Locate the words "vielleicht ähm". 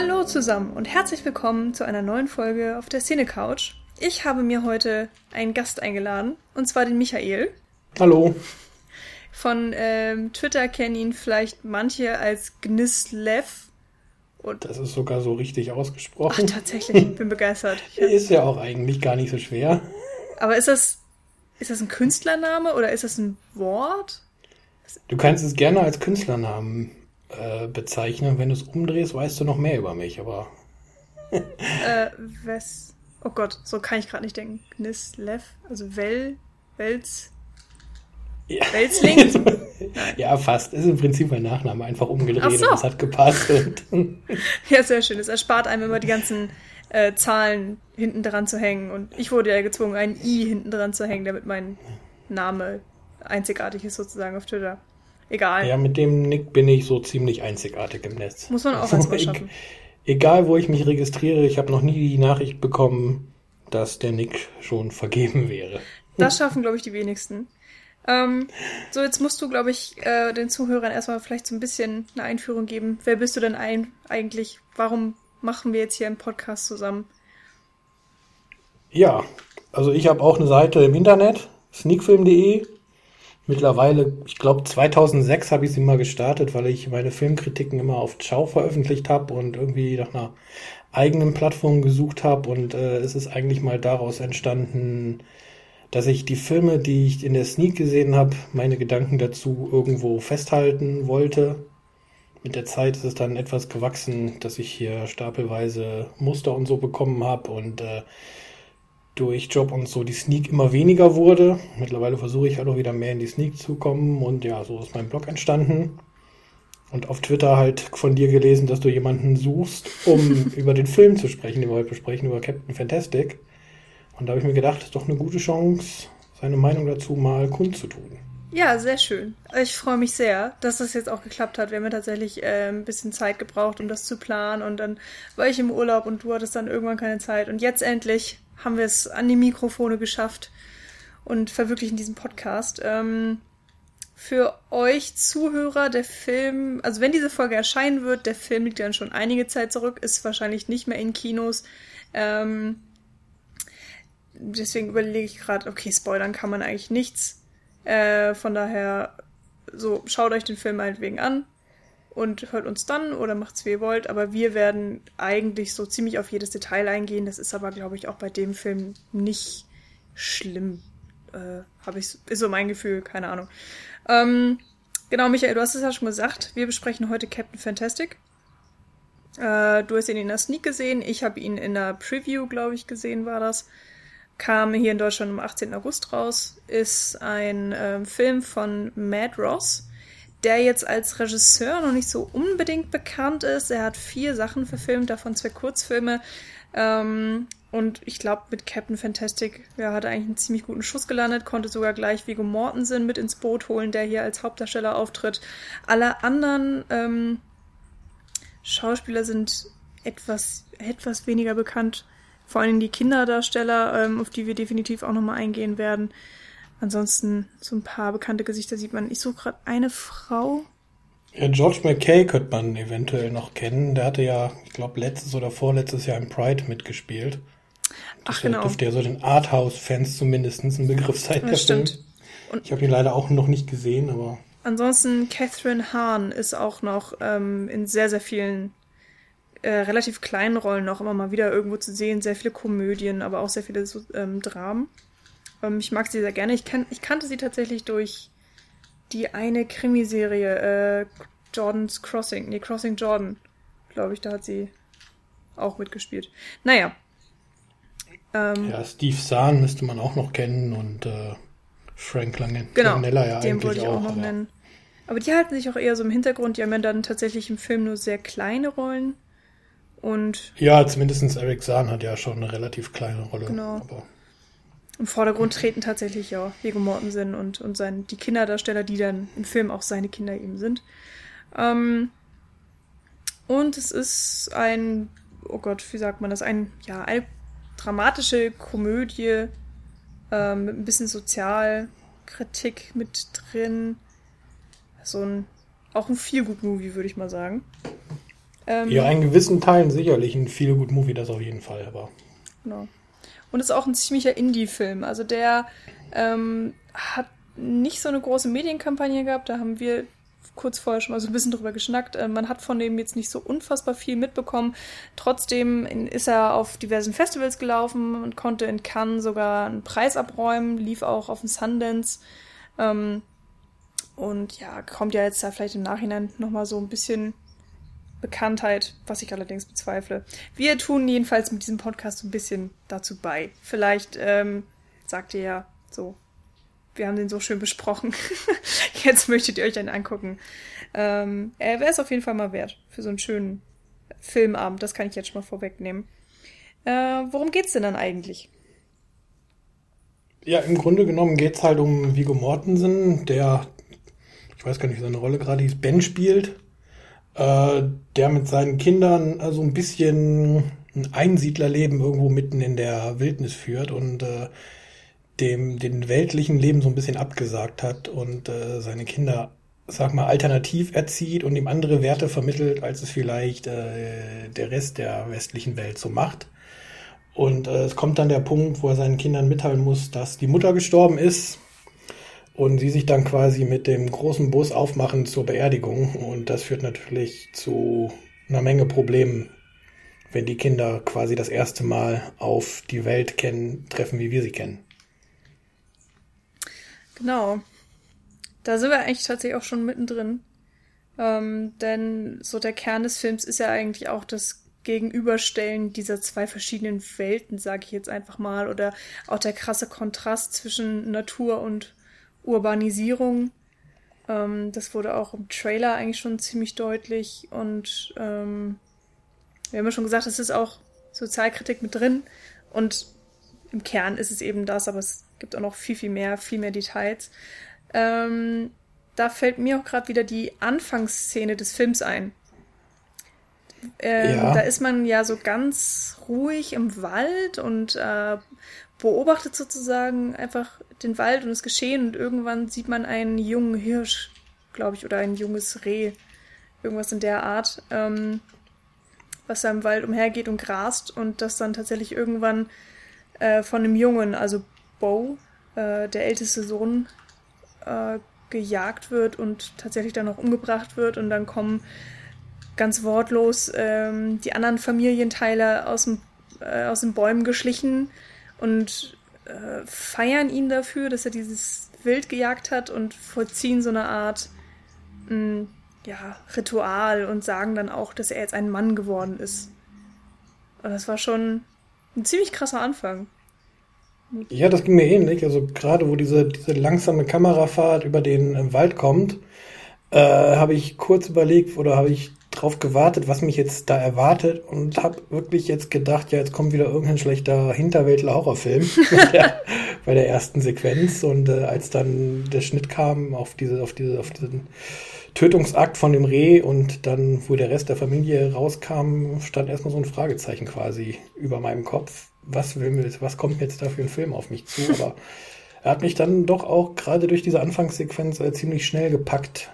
333.62-334.64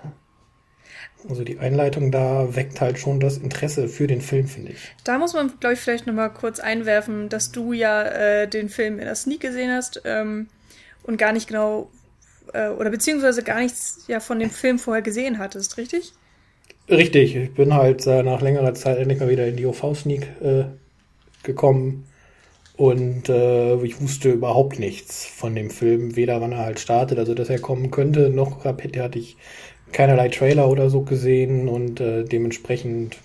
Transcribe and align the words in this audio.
Also 1.28 1.42
die 1.42 1.58
Einleitung 1.58 2.10
da 2.10 2.54
weckt 2.54 2.80
halt 2.80 2.98
schon 2.98 3.18
das 3.18 3.38
Interesse 3.38 3.88
für 3.88 4.06
den 4.06 4.20
Film, 4.20 4.46
finde 4.46 4.72
ich. 4.72 4.92
Da 5.04 5.18
muss 5.18 5.32
man, 5.32 5.52
glaube 5.58 5.74
ich, 5.74 5.80
vielleicht 5.80 6.06
nochmal 6.06 6.30
kurz 6.32 6.60
einwerfen, 6.60 7.28
dass 7.28 7.50
du 7.50 7.72
ja 7.72 8.02
äh, 8.02 8.48
den 8.48 8.68
Film 8.68 8.98
in 8.98 9.06
der 9.06 9.14
Sneak 9.14 9.40
gesehen 9.40 9.72
hast 9.72 10.02
ähm, 10.04 10.48
und 11.02 11.16
gar 11.16 11.32
nicht 11.32 11.48
genau 11.48 11.90
äh, 12.52 12.68
oder 12.68 12.90
beziehungsweise 12.90 13.42
gar 13.42 13.60
nichts 13.60 14.04
ja 14.06 14.20
von 14.20 14.38
dem 14.38 14.50
Film 14.50 14.78
vorher 14.78 15.02
gesehen 15.02 15.38
hattest, 15.38 15.78
richtig? 15.78 16.12
Richtig, 16.88 17.34
ich 17.34 17.54
bin 17.54 17.74
halt 17.74 18.06
äh, 18.06 18.22
nach 18.22 18.42
längerer 18.42 18.74
Zeit 18.74 18.98
endlich 18.98 19.18
mal 19.18 19.30
wieder 19.30 19.46
in 19.46 19.56
die 19.56 19.64
OV-Sneak 19.64 20.28
äh, 20.42 20.64
gekommen 21.42 22.04
und 22.76 23.28
äh, 23.28 23.76
ich 23.84 24.00
wusste 24.00 24.32
überhaupt 24.32 24.78
nichts 24.78 25.24
von 25.24 25.54
dem 25.54 25.70
Film, 25.70 26.16
weder 26.16 26.40
wann 26.40 26.52
er 26.52 26.58
halt 26.58 26.80
startet, 26.80 27.18
also 27.18 27.34
dass 27.34 27.48
er 27.48 27.60
kommen 27.60 27.90
könnte, 27.90 28.30
noch 28.30 28.64
hatte 28.64 29.18
ich 29.18 29.36
keinerlei 29.94 30.28
Trailer 30.28 30.68
oder 30.68 30.90
so 30.90 31.02
gesehen 31.02 31.68
und 31.68 32.00
äh, 32.00 32.24
dementsprechend 32.24 33.16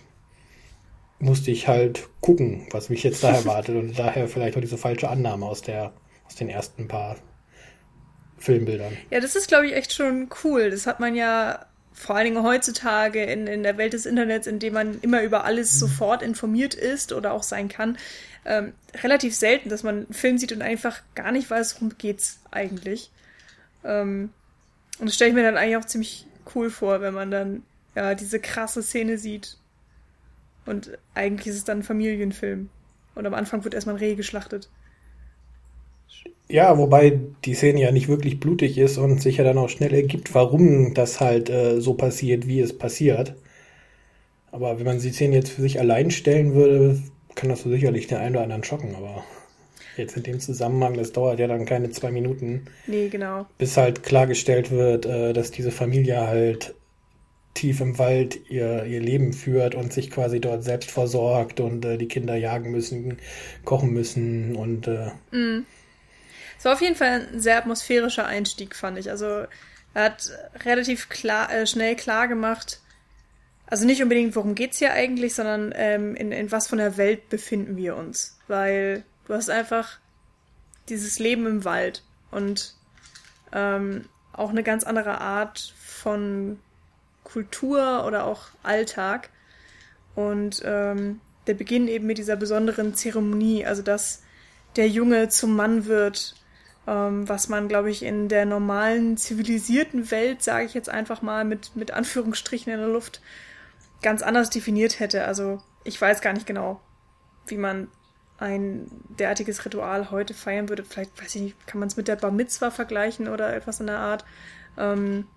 musste 1.18 1.52
ich 1.52 1.68
halt 1.68 2.08
gucken, 2.22 2.68
was 2.72 2.90
mich 2.90 3.04
jetzt 3.04 3.24
da 3.24 3.32
erwartet 3.36 3.76
und 3.76 3.98
daher 4.00 4.30
vielleicht 4.30 4.56
auch 4.56 4.62
diese 4.62 4.78
falsche 4.78 5.10
Annahme 5.10 5.46
aus 5.46 5.62
der 5.62 5.92
aus 6.26 6.36
den 6.36 6.48
ersten 6.48 6.88
paar 6.88 7.18
Filmbildern. 8.38 8.96
Ja, 9.10 9.20
das 9.20 9.36
ist 9.36 9.48
glaube 9.48 9.66
ich 9.68 9.76
echt 9.76 9.94
schon 9.94 10.30
cool. 10.44 10.70
Das 10.70 10.86
hat 10.86 11.00
man 11.00 11.16
ja 11.16 11.66
vor 11.92 12.16
allen 12.16 12.26
Dingen 12.26 12.44
heutzutage 12.44 13.24
in, 13.24 13.48
in 13.48 13.64
der 13.64 13.78
Welt 13.78 13.94
des 13.94 14.06
Internets, 14.06 14.46
in 14.48 14.60
dem 14.60 14.74
man 14.74 15.00
immer 15.02 15.24
über 15.24 15.44
alles 15.44 15.74
mhm. 15.74 15.80
sofort 15.80 16.22
informiert 16.22 16.76
ist 16.76 17.12
oder 17.12 17.34
auch 17.34 17.44
sein 17.44 17.68
kann, 17.68 17.98
ähm, 18.46 18.74
relativ 19.04 19.36
selten, 19.36 19.70
dass 19.70 19.84
man 19.84 19.96
einen 19.96 20.14
Film 20.14 20.38
sieht 20.38 20.52
und 20.52 20.62
einfach 20.62 21.02
gar 21.16 21.32
nicht 21.32 21.50
weiß, 21.50 21.76
worum 21.76 21.98
geht's 21.98 22.40
eigentlich. 22.52 23.12
Ähm, 23.84 24.30
und 25.00 25.08
das 25.08 25.16
stelle 25.16 25.30
ich 25.30 25.36
mir 25.36 25.44
dann 25.44 25.58
eigentlich 25.58 25.78
auch 25.78 25.86
ziemlich 25.86 26.26
cool 26.56 26.70
vor, 26.70 27.01
wenn 27.01 27.13
man 27.13 27.32
dann 27.32 27.63
ja 27.96 28.15
diese 28.15 28.39
krasse 28.39 28.84
Szene 28.84 29.18
sieht. 29.18 29.58
Und 30.65 30.98
eigentlich 31.15 31.48
ist 31.48 31.58
es 31.58 31.63
dann 31.63 31.79
ein 31.79 31.84
Familienfilm. 31.84 32.70
Und 33.15 33.25
am 33.25 33.34
Anfang 33.34 33.63
wird 33.63 33.74
erstmal 33.74 33.96
ein 33.96 34.00
Reh 34.00 34.15
geschlachtet. 34.15 34.70
Ja, 36.48 36.77
wobei 36.77 37.20
die 37.46 37.53
Szene 37.53 37.82
ja 37.82 37.91
nicht 37.91 38.08
wirklich 38.08 38.39
blutig 38.39 38.77
ist 38.77 38.98
und 38.98 39.22
sich 39.22 39.38
ja 39.38 39.44
dann 39.44 39.58
auch 39.58 39.70
schnell 39.70 39.94
ergibt, 39.94 40.34
warum 40.34 40.94
das 40.96 41.20
halt 41.20 41.50
äh, 41.50 41.79
so 41.79 41.94
passiert, 41.94 42.48
wie 42.48 42.60
es 42.60 42.75
passiert. 42.77 43.36
Aber 44.51 44.79
wenn 44.79 44.86
man 44.86 45.00
die 45.00 45.12
Szene 45.12 45.36
jetzt 45.36 45.51
für 45.51 45.62
sich 45.62 45.79
allein 45.79 46.10
stellen 46.12 46.56
würde, 46.56 47.00
kann 47.36 47.50
das 47.50 47.62
so 47.62 47.70
sicherlich 47.70 48.08
den 48.08 48.18
einen 48.18 48.36
oder 48.36 48.44
anderen 48.44 48.63
schocken, 48.63 48.96
aber 48.96 49.24
jetzt 50.00 50.18
in 50.18 50.24
dem 50.24 50.39
Zusammenhang, 50.39 50.96
das 50.96 51.12
dauert 51.12 51.39
ja 51.39 51.48
dann 51.48 51.65
keine 51.65 51.91
zwei 51.91 52.12
Minuten. 52.12 52.65
Nee, 52.88 53.10
genau. 53.10 53.46
Bis 53.58 53.77
halt 53.77 54.03
klargestellt 54.03 54.72
wird, 54.72 55.06
äh, 55.06 55.34
dass 55.34 55.51
diese 55.51 55.72
Familie 55.72 56.27
halt 56.27 56.74
tief 57.53 57.82
im 57.82 57.98
Wald 58.00 58.50
ihr, 58.50 58.86
ihr 58.86 59.00
Leben 59.00 59.34
führt 59.34 59.75
und 59.75 59.91
sich 59.91 60.12
quasi 60.12 60.39
dort 60.39 60.63
selbst 60.63 60.91
versorgt 60.91 61.60
und 61.60 61.84
äh, 61.86 61.98
die 61.98 62.08
Kinder 62.08 62.36
jagen 62.36 62.72
müssen, 62.72 63.18
kochen 63.65 63.91
müssen 63.91 64.56
und 64.56 64.88
mm. 64.88 65.65
Es 66.58 66.65
war 66.65 66.74
auf 66.74 66.82
jeden 66.82 66.96
Fall 66.96 67.27
ein 67.32 67.39
sehr 67.39 67.58
atmosphärischer 67.58 68.25
Einstieg, 68.25 68.75
fand 68.75 68.98
ich. 68.98 69.10
Also 69.10 69.46
er 69.94 70.03
hat 70.03 70.29
relativ 70.65 71.08
klar, 71.08 71.51
äh, 71.53 71.65
schnell 71.65 71.96
klar 71.96 72.27
gemacht, 72.27 72.82
also 73.70 73.86
nicht 73.86 74.01
unbedingt, 74.01 74.36
worum 74.36 74.56
geht's 74.56 74.79
hier 74.79 74.94
eigentlich, 74.94 75.36
sondern 75.36 75.72
ähm, 75.75 76.15
in, 76.15 76.32
in 76.32 76.51
was 76.51 76.68
von 76.68 76.79
der 76.79 76.98
Welt 76.98 77.29
befinden 77.29 77.77
wir 77.77 77.96
uns. 77.96 78.38
Weil 78.48 79.03
du 79.30 79.36
hast 79.36 79.50
einfach 79.50 80.00
dieses 80.90 81.20
Leben 81.20 81.46
im 81.46 81.64
Wald 81.64 82.04
und 82.32 82.74
ähm, 83.54 84.06
auch 84.34 84.50
eine 84.50 84.64
ganz 84.64 84.84
andere 84.84 85.22
Art 85.22 85.74
von 85.78 86.60
Kultur 87.24 88.06
oder 88.08 88.26
auch 88.26 88.48
Alltag. 88.64 89.30
Und 90.16 90.64
ähm, 90.66 91.22
der 91.46 91.54
Beginn 91.54 91.88
eben 91.88 92.08
mit 92.08 92.18
dieser 92.18 92.36
besonderen 92.38 92.96
Zeremonie, 92.96 93.66
also 93.66 93.84
dass 93.84 94.24
der 94.76 94.90
Junge 94.90 95.30
zum 95.30 95.56
Mann 95.56 95.86
wird, 95.86 96.36
ähm, 96.88 97.30
was 97.30 97.50
man, 97.50 97.68
glaube 97.68 97.92
ich, 97.92 98.02
in 98.02 98.30
der 98.30 98.46
normalen 98.46 99.16
zivilisierten 99.16 100.10
Welt, 100.10 100.42
sage 100.42 100.66
ich 100.66 100.74
jetzt 100.74 100.90
einfach 100.90 101.22
mal 101.22 101.46
mit, 101.46 101.76
mit 101.76 101.92
Anführungsstrichen 101.92 102.74
in 102.74 102.80
der 102.80 102.90
Luft, 102.90 103.22
ganz 104.02 104.24
anders 104.24 104.50
definiert 104.50 105.00
hätte. 105.00 105.26
Also 105.26 105.62
ich 105.84 106.02
weiß 106.02 106.22
gar 106.22 106.34
nicht 106.34 106.48
genau, 106.48 106.82
wie 107.46 107.58
man 107.58 107.90
ein 108.39 108.89
derartiges 109.10 109.65
Ritual 109.65 110.12
heute 110.12 110.34
feiern 110.34 110.69
würde. 110.69 110.84
Vielleicht, 110.84 111.22
weiß 111.22 111.36
ich 111.36 111.41
nicht, 111.41 111.67
kann 111.67 111.79
man 111.79 111.89
es 111.89 111.98
mit 111.98 112.08
der 112.08 112.15
Bar 112.15 112.31
Mitzwa 112.31 112.72
vergleichen 112.72 113.27
oder 113.27 113.53
etwas 113.53 113.79
in 113.79 113.88
der 113.88 114.00
Art. 114.00 114.25
Ähm, 114.77 115.27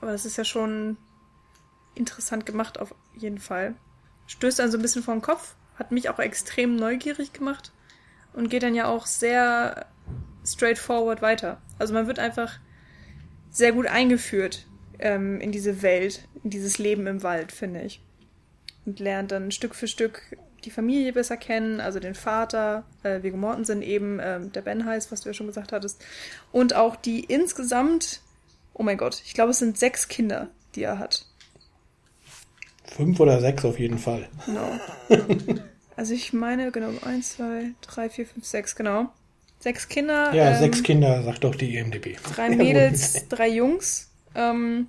aber 0.00 0.12
das 0.12 0.24
ist 0.24 0.36
ja 0.36 0.44
schon 0.44 0.96
interessant 1.94 2.46
gemacht 2.46 2.78
auf 2.78 2.94
jeden 3.14 3.38
Fall. 3.38 3.74
Stößt 4.28 4.58
dann 4.58 4.70
so 4.70 4.78
ein 4.78 4.82
bisschen 4.82 5.02
vor 5.02 5.14
den 5.14 5.22
Kopf, 5.22 5.54
hat 5.76 5.92
mich 5.92 6.08
auch 6.08 6.18
extrem 6.18 6.76
neugierig 6.76 7.32
gemacht 7.32 7.72
und 8.32 8.48
geht 8.48 8.62
dann 8.62 8.74
ja 8.74 8.86
auch 8.86 9.06
sehr 9.06 9.86
straightforward 10.44 11.22
weiter. 11.22 11.60
Also 11.78 11.94
man 11.94 12.06
wird 12.06 12.18
einfach 12.18 12.58
sehr 13.50 13.72
gut 13.72 13.86
eingeführt 13.86 14.66
ähm, 14.98 15.40
in 15.40 15.50
diese 15.50 15.82
Welt, 15.82 16.28
in 16.44 16.50
dieses 16.50 16.78
Leben 16.78 17.06
im 17.06 17.22
Wald, 17.22 17.50
finde 17.52 17.82
ich. 17.82 18.02
Und 18.84 19.00
lernt 19.00 19.32
dann 19.32 19.50
Stück 19.50 19.74
für 19.74 19.88
Stück 19.88 20.36
die 20.64 20.70
Familie 20.70 21.12
besser 21.12 21.36
kennen, 21.36 21.80
also 21.80 22.00
den 22.00 22.14
Vater, 22.14 22.84
äh, 23.02 23.22
Viggo 23.22 23.36
Mortensen 23.36 23.82
eben, 23.82 24.18
ähm, 24.22 24.52
der 24.52 24.62
Ben 24.62 24.84
heißt, 24.84 25.12
was 25.12 25.20
du 25.20 25.28
ja 25.28 25.34
schon 25.34 25.46
gesagt 25.46 25.72
hattest. 25.72 26.04
Und 26.52 26.74
auch 26.74 26.96
die 26.96 27.20
insgesamt, 27.20 28.20
oh 28.74 28.82
mein 28.82 28.98
Gott, 28.98 29.22
ich 29.24 29.34
glaube, 29.34 29.50
es 29.50 29.58
sind 29.58 29.78
sechs 29.78 30.08
Kinder, 30.08 30.48
die 30.74 30.82
er 30.82 30.98
hat. 30.98 31.26
Fünf 32.84 33.20
oder 33.20 33.40
sechs 33.40 33.64
auf 33.64 33.78
jeden 33.78 33.98
Fall. 33.98 34.28
Genau. 34.46 34.70
Also 35.96 36.12
ich 36.12 36.34
meine, 36.34 36.70
genau, 36.72 36.90
eins, 37.06 37.36
zwei, 37.36 37.70
drei, 37.80 38.10
vier, 38.10 38.26
fünf, 38.26 38.44
sechs, 38.44 38.76
genau. 38.76 39.08
Sechs 39.58 39.88
Kinder. 39.88 40.34
Ja, 40.34 40.50
ähm, 40.50 40.58
sechs 40.58 40.82
Kinder, 40.82 41.22
sagt 41.22 41.42
doch 41.42 41.54
die 41.54 41.76
EMDB. 41.76 42.16
Drei 42.34 42.50
Mädels, 42.54 43.26
drei 43.28 43.48
Jungs. 43.48 44.10
Ähm, 44.34 44.88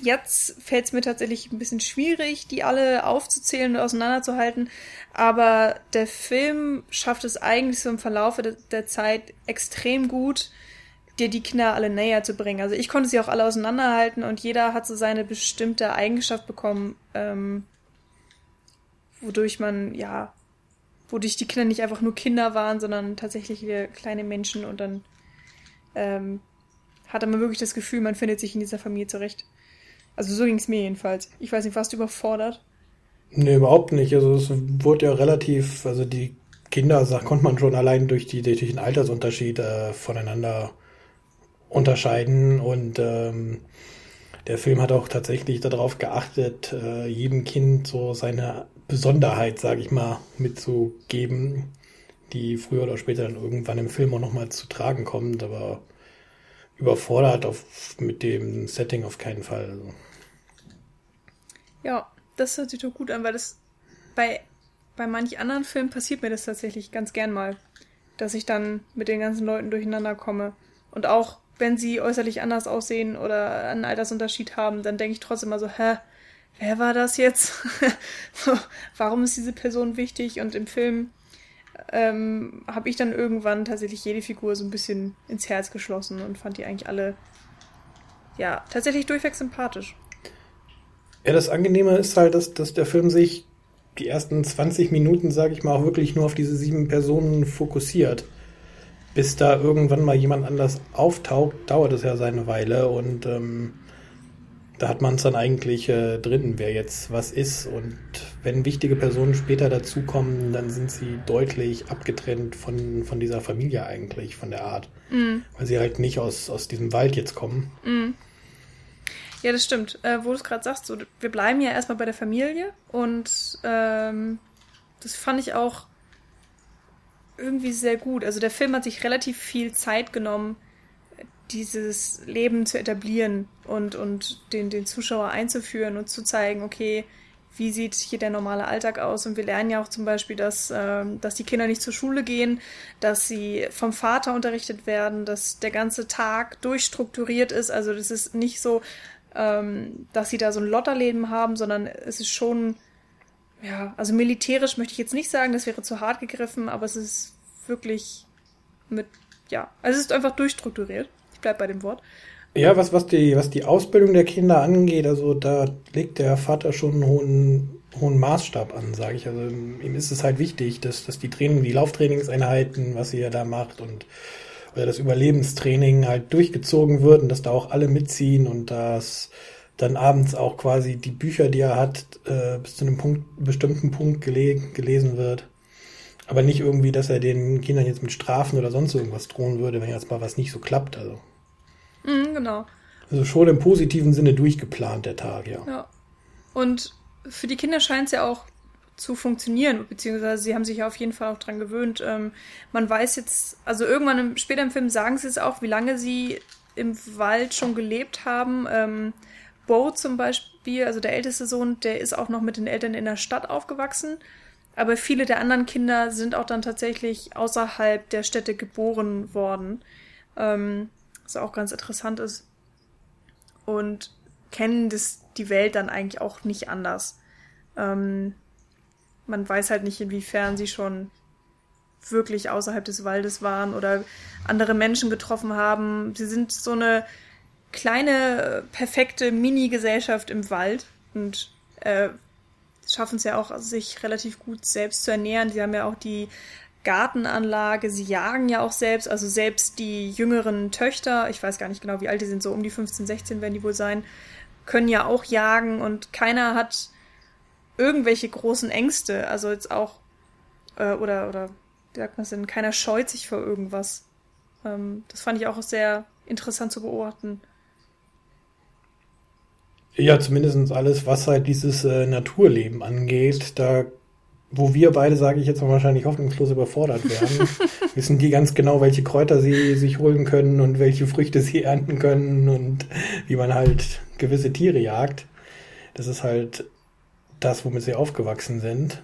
jetzt 0.00 0.60
fällt 0.62 0.86
es 0.86 0.92
mir 0.92 1.00
tatsächlich 1.00 1.52
ein 1.52 1.58
bisschen 1.58 1.80
schwierig, 1.80 2.46
die 2.46 2.64
alle 2.64 3.04
aufzuzählen 3.04 3.74
und 3.74 3.80
auseinanderzuhalten. 3.80 4.70
Aber 5.12 5.80
der 5.92 6.06
Film 6.06 6.84
schafft 6.90 7.24
es 7.24 7.36
eigentlich 7.36 7.80
so 7.80 7.90
im 7.90 7.98
Verlauf 7.98 8.36
der, 8.36 8.56
der 8.70 8.86
Zeit 8.86 9.34
extrem 9.46 10.08
gut, 10.08 10.50
dir 11.18 11.28
die 11.28 11.42
Kinder 11.42 11.74
alle 11.74 11.90
näher 11.90 12.22
zu 12.22 12.34
bringen. 12.34 12.60
Also 12.60 12.74
ich 12.74 12.88
konnte 12.88 13.08
sie 13.08 13.18
auch 13.20 13.28
alle 13.28 13.44
auseinanderhalten 13.44 14.22
und 14.22 14.40
jeder 14.40 14.72
hat 14.72 14.86
so 14.86 14.94
seine 14.94 15.24
bestimmte 15.24 15.92
Eigenschaft 15.92 16.46
bekommen, 16.46 16.96
ähm, 17.14 17.64
wodurch 19.20 19.58
man, 19.58 19.94
ja, 19.94 20.32
wodurch 21.08 21.36
die 21.36 21.48
Kinder 21.48 21.64
nicht 21.66 21.82
einfach 21.82 22.00
nur 22.00 22.14
Kinder 22.14 22.54
waren, 22.54 22.78
sondern 22.80 23.16
tatsächlich 23.16 23.64
kleine 23.94 24.22
Menschen 24.22 24.64
und 24.64 24.78
dann 24.78 25.04
ähm, 25.94 26.40
hatte 27.08 27.26
man 27.26 27.40
wirklich 27.40 27.58
das 27.58 27.74
Gefühl, 27.74 28.00
man 28.00 28.14
findet 28.14 28.38
sich 28.38 28.54
in 28.54 28.60
dieser 28.60 28.78
Familie 28.78 29.06
zurecht. 29.06 29.44
Also 30.18 30.34
so 30.34 30.46
ging 30.46 30.56
es 30.56 30.66
mir 30.66 30.82
jedenfalls. 30.82 31.30
Ich 31.38 31.52
weiß 31.52 31.64
nicht, 31.64 31.76
warst 31.76 31.92
du 31.92 31.96
überfordert? 31.96 32.60
Nee, 33.30 33.54
überhaupt 33.54 33.92
nicht. 33.92 34.12
Also 34.12 34.34
es 34.34 34.50
wurde 34.50 35.06
ja 35.06 35.12
relativ, 35.12 35.86
also 35.86 36.04
die 36.04 36.34
Kinder, 36.72 37.06
sag, 37.06 37.24
konnte 37.24 37.44
man 37.44 37.56
schon 37.56 37.76
allein 37.76 38.08
durch, 38.08 38.26
die, 38.26 38.42
durch 38.42 38.58
den 38.58 38.80
Altersunterschied 38.80 39.60
äh, 39.60 39.92
voneinander 39.92 40.72
unterscheiden 41.68 42.58
und 42.58 42.98
ähm, 42.98 43.60
der 44.48 44.58
Film 44.58 44.82
hat 44.82 44.90
auch 44.90 45.06
tatsächlich 45.06 45.60
darauf 45.60 45.98
geachtet, 45.98 46.72
äh, 46.72 47.06
jedem 47.06 47.44
Kind 47.44 47.86
so 47.86 48.12
seine 48.12 48.66
Besonderheit, 48.88 49.60
sage 49.60 49.82
ich 49.82 49.92
mal, 49.92 50.18
mitzugeben, 50.36 51.74
die 52.32 52.56
früher 52.56 52.82
oder 52.82 52.98
später 52.98 53.22
dann 53.22 53.36
irgendwann 53.36 53.78
im 53.78 53.88
Film 53.88 54.14
auch 54.14 54.20
nochmal 54.20 54.48
zu 54.48 54.66
tragen 54.66 55.04
kommt, 55.04 55.44
aber 55.44 55.80
überfordert 56.76 57.46
auf, 57.46 57.64
mit 58.00 58.24
dem 58.24 58.66
Setting 58.66 59.04
auf 59.04 59.18
keinen 59.18 59.44
Fall. 59.44 59.70
Also. 59.70 59.94
Ja, 61.82 62.10
das 62.36 62.56
hört 62.56 62.70
sich 62.70 62.80
doch 62.80 62.94
gut 62.94 63.10
an, 63.10 63.24
weil 63.24 63.32
das 63.32 63.58
bei, 64.14 64.40
bei 64.96 65.06
manch 65.06 65.38
anderen 65.38 65.64
Filmen 65.64 65.90
passiert 65.90 66.22
mir 66.22 66.30
das 66.30 66.44
tatsächlich 66.44 66.90
ganz 66.90 67.12
gern 67.12 67.32
mal, 67.32 67.56
dass 68.16 68.34
ich 68.34 68.46
dann 68.46 68.84
mit 68.94 69.08
den 69.08 69.20
ganzen 69.20 69.46
Leuten 69.46 69.70
durcheinander 69.70 70.14
komme. 70.14 70.54
Und 70.90 71.06
auch 71.06 71.38
wenn 71.58 71.76
sie 71.76 72.00
äußerlich 72.00 72.40
anders 72.40 72.66
aussehen 72.66 73.16
oder 73.16 73.68
einen 73.68 73.84
Altersunterschied 73.84 74.56
haben, 74.56 74.82
dann 74.82 74.96
denke 74.96 75.12
ich 75.12 75.20
trotzdem 75.20 75.48
immer 75.48 75.58
so, 75.58 75.68
hä, 75.68 75.98
wer 76.58 76.78
war 76.78 76.94
das 76.94 77.16
jetzt? 77.16 77.52
so, 78.32 78.56
warum 78.96 79.24
ist 79.24 79.36
diese 79.36 79.52
Person 79.52 79.96
wichtig? 79.96 80.40
Und 80.40 80.54
im 80.54 80.66
Film 80.66 81.10
ähm, 81.92 82.64
habe 82.66 82.88
ich 82.88 82.96
dann 82.96 83.12
irgendwann 83.12 83.64
tatsächlich 83.64 84.04
jede 84.04 84.22
Figur 84.22 84.56
so 84.56 84.64
ein 84.64 84.70
bisschen 84.70 85.16
ins 85.28 85.48
Herz 85.48 85.70
geschlossen 85.70 86.22
und 86.22 86.38
fand 86.38 86.56
die 86.56 86.64
eigentlich 86.64 86.88
alle, 86.88 87.16
ja, 88.36 88.64
tatsächlich 88.70 89.06
durchweg 89.06 89.34
sympathisch. 89.34 89.96
Ja, 91.24 91.32
das 91.32 91.48
Angenehme 91.48 91.96
ist 91.96 92.16
halt, 92.16 92.34
dass, 92.34 92.54
dass 92.54 92.74
der 92.74 92.86
Film 92.86 93.10
sich 93.10 93.46
die 93.98 94.08
ersten 94.08 94.44
20 94.44 94.92
Minuten, 94.92 95.30
sage 95.30 95.52
ich 95.52 95.64
mal, 95.64 95.74
auch 95.74 95.84
wirklich 95.84 96.14
nur 96.14 96.24
auf 96.24 96.34
diese 96.34 96.56
sieben 96.56 96.88
Personen 96.88 97.44
fokussiert. 97.44 98.24
Bis 99.14 99.36
da 99.36 99.60
irgendwann 99.60 100.04
mal 100.04 100.14
jemand 100.14 100.46
anders 100.46 100.80
auftaucht, 100.92 101.56
dauert 101.66 101.92
es 101.92 102.02
ja 102.02 102.16
seine 102.16 102.46
Weile 102.46 102.88
und 102.88 103.26
ähm, 103.26 103.72
da 104.78 104.88
hat 104.88 105.02
man 105.02 105.16
es 105.16 105.22
dann 105.22 105.34
eigentlich 105.34 105.88
äh, 105.88 106.18
drin, 106.18 106.54
wer 106.56 106.72
jetzt 106.72 107.10
was 107.10 107.32
ist. 107.32 107.66
Und 107.66 107.98
wenn 108.44 108.64
wichtige 108.64 108.94
Personen 108.94 109.34
später 109.34 109.68
dazukommen, 109.68 110.52
dann 110.52 110.70
sind 110.70 110.90
sie 110.90 111.18
deutlich 111.26 111.86
abgetrennt 111.90 112.54
von, 112.54 113.02
von 113.04 113.18
dieser 113.18 113.40
Familie 113.40 113.86
eigentlich, 113.86 114.36
von 114.36 114.50
der 114.50 114.64
Art. 114.64 114.88
Mm. 115.10 115.38
Weil 115.56 115.66
sie 115.66 115.78
halt 115.78 115.98
nicht 115.98 116.20
aus, 116.20 116.48
aus 116.48 116.68
diesem 116.68 116.92
Wald 116.92 117.16
jetzt 117.16 117.34
kommen. 117.34 117.72
Mm. 117.84 118.14
Ja, 119.42 119.52
das 119.52 119.64
stimmt. 119.64 119.98
Äh, 120.02 120.24
wo 120.24 120.30
du 120.30 120.34
es 120.34 120.44
gerade 120.44 120.64
sagst, 120.64 120.86
so, 120.86 120.96
wir 121.20 121.30
bleiben 121.30 121.60
ja 121.60 121.70
erstmal 121.70 121.96
bei 121.96 122.04
der 122.04 122.14
Familie 122.14 122.72
und 122.88 123.58
ähm, 123.62 124.38
das 125.00 125.14
fand 125.14 125.40
ich 125.40 125.54
auch 125.54 125.86
irgendwie 127.36 127.72
sehr 127.72 127.96
gut. 127.96 128.24
Also 128.24 128.40
der 128.40 128.50
Film 128.50 128.74
hat 128.74 128.84
sich 128.84 129.04
relativ 129.04 129.38
viel 129.38 129.72
Zeit 129.72 130.12
genommen, 130.12 130.56
dieses 131.50 132.20
Leben 132.26 132.66
zu 132.66 132.78
etablieren 132.78 133.48
und, 133.64 133.94
und 133.94 134.52
den, 134.52 134.70
den 134.70 134.86
Zuschauer 134.86 135.28
einzuführen 135.28 135.96
und 135.96 136.08
zu 136.10 136.22
zeigen, 136.22 136.62
okay, 136.62 137.04
wie 137.56 137.72
sieht 137.72 137.94
hier 137.94 138.18
der 138.18 138.30
normale 138.30 138.66
Alltag 138.66 138.98
aus? 138.98 139.26
Und 139.26 139.36
wir 139.36 139.44
lernen 139.44 139.70
ja 139.70 139.80
auch 139.82 139.88
zum 139.88 140.04
Beispiel, 140.04 140.36
dass, 140.36 140.72
ähm, 140.74 141.20
dass 141.20 141.34
die 141.34 141.44
Kinder 141.44 141.66
nicht 141.66 141.82
zur 141.82 141.92
Schule 141.92 142.22
gehen, 142.22 142.60
dass 143.00 143.26
sie 143.26 143.66
vom 143.70 143.92
Vater 143.92 144.34
unterrichtet 144.34 144.86
werden, 144.86 145.24
dass 145.24 145.58
der 145.58 145.70
ganze 145.70 146.06
Tag 146.06 146.60
durchstrukturiert 146.60 147.50
ist. 147.50 147.70
Also 147.70 147.94
das 147.94 148.10
ist 148.10 148.34
nicht 148.34 148.60
so, 148.60 148.82
ähm, 149.38 150.08
dass 150.12 150.30
sie 150.30 150.36
da 150.36 150.50
so 150.52 150.60
ein 150.60 150.66
Lotterleben 150.66 151.30
haben, 151.30 151.56
sondern 151.56 151.86
es 151.86 152.20
ist 152.20 152.28
schon, 152.28 152.74
ja, 153.62 153.94
also 153.96 154.12
militärisch 154.12 154.76
möchte 154.76 154.92
ich 154.92 154.98
jetzt 154.98 155.14
nicht 155.14 155.30
sagen, 155.30 155.52
das 155.52 155.66
wäre 155.66 155.80
zu 155.80 156.00
hart 156.00 156.20
gegriffen, 156.20 156.68
aber 156.68 156.84
es 156.84 156.96
ist 156.96 157.34
wirklich 157.68 158.26
mit, 158.90 159.06
ja, 159.48 159.70
also 159.80 159.96
es 159.96 160.06
ist 160.06 160.12
einfach 160.12 160.34
durchstrukturiert. 160.34 161.08
Ich 161.32 161.40
bleibe 161.40 161.60
bei 161.60 161.66
dem 161.68 161.84
Wort. 161.84 162.02
Ja, 162.54 162.76
was, 162.76 162.92
was, 162.92 163.06
die, 163.06 163.36
was 163.36 163.50
die 163.50 163.64
Ausbildung 163.64 164.12
der 164.12 164.24
Kinder 164.24 164.60
angeht, 164.60 165.06
also 165.06 165.34
da 165.34 165.66
legt 165.92 166.18
der 166.18 166.36
Vater 166.36 166.72
schon 166.72 166.94
einen 166.94 167.06
hohen, 167.06 167.82
hohen 168.00 168.18
Maßstab 168.18 168.74
an, 168.74 168.94
sage 168.94 169.16
ich. 169.16 169.28
Also 169.28 169.40
ihm 169.40 169.94
ist 169.94 170.10
es 170.10 170.24
halt 170.24 170.40
wichtig, 170.40 170.80
dass, 170.80 171.06
dass 171.06 171.20
die 171.20 171.30
Training, 171.30 171.62
die 171.62 171.72
Lauftrainingseinheiten, 171.72 172.96
was 172.96 173.10
sie 173.10 173.20
ja 173.20 173.30
da 173.30 173.44
macht 173.44 173.80
und 173.80 174.06
das 174.86 174.98
Überlebenstraining 174.98 176.06
halt 176.06 176.32
durchgezogen 176.32 177.02
wird 177.02 177.22
und 177.22 177.28
dass 177.28 177.42
da 177.42 177.50
auch 177.50 177.70
alle 177.70 177.88
mitziehen 177.88 178.46
und 178.46 178.70
dass 178.70 179.30
dann 179.76 179.96
abends 179.96 180.34
auch 180.34 180.56
quasi 180.56 180.96
die 180.96 181.12
Bücher, 181.12 181.48
die 181.48 181.60
er 181.60 181.76
hat, 181.76 182.06
äh, 182.26 182.58
bis 182.58 182.76
zu 182.76 182.84
einem 182.84 182.98
Punkt, 182.98 183.24
bestimmten 183.38 183.90
Punkt 183.90 184.20
gele 184.20 184.56
gelesen 184.74 185.16
wird. 185.16 185.48
Aber 186.26 186.42
nicht 186.42 186.60
irgendwie, 186.60 186.92
dass 186.92 187.08
er 187.08 187.20
den 187.20 187.60
Kindern 187.60 187.86
jetzt 187.86 188.02
mit 188.02 188.12
Strafen 188.12 188.58
oder 188.58 188.70
sonst 188.70 188.94
irgendwas 188.94 189.28
drohen 189.28 189.60
würde, 189.60 189.80
wenn 189.80 189.88
jetzt 189.88 190.10
mal 190.10 190.20
was 190.20 190.36
nicht 190.36 190.52
so 190.52 190.58
klappt. 190.58 190.98
Also. 190.98 191.18
Mhm, 192.04 192.34
genau. 192.34 192.66
Also 193.10 193.24
schon 193.24 193.48
im 193.48 193.58
positiven 193.58 194.12
Sinne 194.12 194.34
durchgeplant, 194.34 195.06
der 195.06 195.16
Tag, 195.16 195.46
ja. 195.46 195.64
Ja. 195.66 195.88
Und 196.52 196.92
für 197.28 197.46
die 197.46 197.56
Kinder 197.56 197.80
scheint 197.80 198.06
es 198.06 198.12
ja 198.12 198.28
auch 198.28 198.44
zu 198.98 199.14
funktionieren, 199.14 199.86
beziehungsweise 199.88 200.42
sie 200.42 200.54
haben 200.54 200.64
sich 200.64 200.78
ja 200.78 200.86
auf 200.86 200.96
jeden 200.96 201.12
Fall 201.12 201.32
auch 201.32 201.38
dran 201.38 201.58
gewöhnt. 201.58 202.02
Ähm, 202.04 202.32
man 202.72 202.90
weiß 202.90 203.16
jetzt, 203.16 203.56
also 203.64 203.84
irgendwann 203.84 204.18
im, 204.18 204.36
später 204.36 204.62
im 204.62 204.70
Film 204.70 204.90
sagen 204.90 205.16
sie 205.16 205.28
es 205.28 205.38
auch, 205.38 205.62
wie 205.62 205.68
lange 205.68 205.98
sie 205.98 206.40
im 206.74 206.98
Wald 207.16 207.54
schon 207.54 207.74
gelebt 207.74 208.24
haben. 208.24 208.66
Ähm, 208.70 209.12
Bo 209.66 209.90
zum 209.90 210.16
Beispiel, 210.16 210.84
also 210.84 211.00
der 211.00 211.14
älteste 211.14 211.46
Sohn, 211.46 211.78
der 211.80 212.00
ist 212.00 212.16
auch 212.16 212.28
noch 212.28 212.40
mit 212.40 212.56
den 212.56 212.66
Eltern 212.66 212.94
in 212.94 213.04
der 213.04 213.16
Stadt 213.16 213.48
aufgewachsen. 213.48 214.18
Aber 214.74 214.96
viele 214.96 215.26
der 215.26 215.40
anderen 215.40 215.66
Kinder 215.66 216.10
sind 216.10 216.34
auch 216.34 216.44
dann 216.44 216.62
tatsächlich 216.62 217.36
außerhalb 217.36 218.08
der 218.10 218.22
Städte 218.22 218.54
geboren 218.54 219.32
worden. 219.34 219.82
Ähm, 220.36 220.90
was 221.24 221.36
auch 221.36 221.52
ganz 221.52 221.72
interessant 221.72 222.20
ist. 222.20 222.46
Und 223.66 224.12
kennen 224.50 224.88
das, 224.88 225.20
die 225.36 225.50
Welt 225.50 225.74
dann 225.74 225.90
eigentlich 225.90 226.20
auch 226.20 226.44
nicht 226.44 226.68
anders. 226.68 227.18
Ähm, 227.76 228.34
man 229.28 229.48
weiß 229.48 229.70
halt 229.70 229.84
nicht, 229.84 230.00
inwiefern 230.00 230.56
sie 230.56 230.66
schon 230.66 231.10
wirklich 232.08 232.50
außerhalb 232.50 232.84
des 232.84 233.04
Waldes 233.04 233.42
waren 233.42 233.74
oder 233.74 234.04
andere 234.46 234.74
Menschen 234.74 235.10
getroffen 235.10 235.54
haben. 235.54 236.14
Sie 236.14 236.26
sind 236.26 236.52
so 236.52 236.72
eine 236.72 237.04
kleine, 237.72 238.64
perfekte 238.72 239.32
Mini-Gesellschaft 239.32 240.30
im 240.30 240.48
Wald 240.50 240.86
und 241.14 241.50
äh, 241.80 242.08
schaffen 242.88 243.16
es 243.16 243.24
ja 243.24 243.38
auch, 243.38 243.56
sich 243.58 244.02
relativ 244.02 244.38
gut 244.38 244.64
selbst 244.64 245.04
zu 245.04 245.10
ernähren. 245.10 245.50
Sie 245.50 245.60
haben 245.60 245.74
ja 245.74 245.84
auch 245.84 245.96
die 245.96 246.28
Gartenanlage, 246.84 247.90
sie 247.90 248.04
jagen 248.04 248.48
ja 248.48 248.60
auch 248.60 248.72
selbst, 248.72 249.08
also 249.08 249.28
selbst 249.28 249.78
die 249.78 250.10
jüngeren 250.10 250.70
Töchter, 250.70 251.28
ich 251.28 251.42
weiß 251.42 251.58
gar 251.58 251.68
nicht 251.68 251.82
genau, 251.82 252.00
wie 252.00 252.08
alt 252.08 252.22
die 252.22 252.26
sind, 252.26 252.42
so 252.42 252.52
um 252.52 252.62
die 252.62 252.70
15, 252.70 253.06
16 253.06 253.40
werden 253.42 253.54
die 253.54 253.62
wohl 253.62 253.74
sein, 253.74 254.04
können 254.64 254.88
ja 254.88 255.04
auch 255.04 255.24
jagen 255.24 255.82
und 255.82 256.12
keiner 256.12 256.54
hat 256.54 256.88
irgendwelche 257.78 258.28
großen 258.28 258.70
Ängste. 258.70 259.28
Also 259.28 259.50
jetzt 259.50 259.70
auch, 259.70 259.94
äh, 260.76 260.92
oder, 260.92 261.28
oder, 261.28 261.48
wie 261.94 262.00
sagt 262.00 262.18
man 262.18 262.22
es 262.22 262.30
denn, 262.30 262.46
keiner 262.46 262.72
scheut 262.72 263.08
sich 263.08 263.28
vor 263.28 263.38
irgendwas. 263.38 264.04
Ähm, 264.64 265.04
das 265.08 265.22
fand 265.22 265.38
ich 265.38 265.46
auch 265.46 265.62
sehr 265.62 266.04
interessant 266.26 266.72
zu 266.72 266.82
beobachten. 266.82 267.40
Ja, 269.94 270.20
zumindest 270.20 270.70
alles, 270.70 271.06
was 271.06 271.26
halt 271.26 271.46
dieses 271.46 271.84
äh, 271.84 272.06
Naturleben 272.06 272.82
angeht, 272.82 273.58
da 273.58 273.86
wo 274.50 274.72
wir 274.72 274.92
beide, 274.92 275.16
sage 275.16 275.40
ich 275.40 275.46
jetzt 275.46 275.60
mal, 275.60 275.68
wahrscheinlich 275.68 276.06
hoffnungslos 276.06 276.50
überfordert 276.50 277.04
werden, 277.08 277.48
wissen 277.94 278.18
die 278.18 278.30
ganz 278.30 278.54
genau, 278.54 278.80
welche 278.80 279.02
Kräuter 279.02 279.40
sie 279.40 279.74
sich 279.74 279.98
holen 279.98 280.24
können 280.24 280.60
und 280.60 280.78
welche 280.78 281.06
Früchte 281.06 281.40
sie 281.40 281.64
ernten 281.64 281.98
können 281.98 282.48
und 282.48 282.86
wie 283.26 283.36
man 283.36 283.54
halt 283.54 284.00
gewisse 284.16 284.52
Tiere 284.52 284.78
jagt. 284.78 285.26
Das 285.94 286.06
ist 286.06 286.22
halt 286.22 286.64
das, 287.40 287.64
womit 287.64 287.82
sie 287.82 287.94
aufgewachsen 287.94 288.60
sind. 288.60 289.02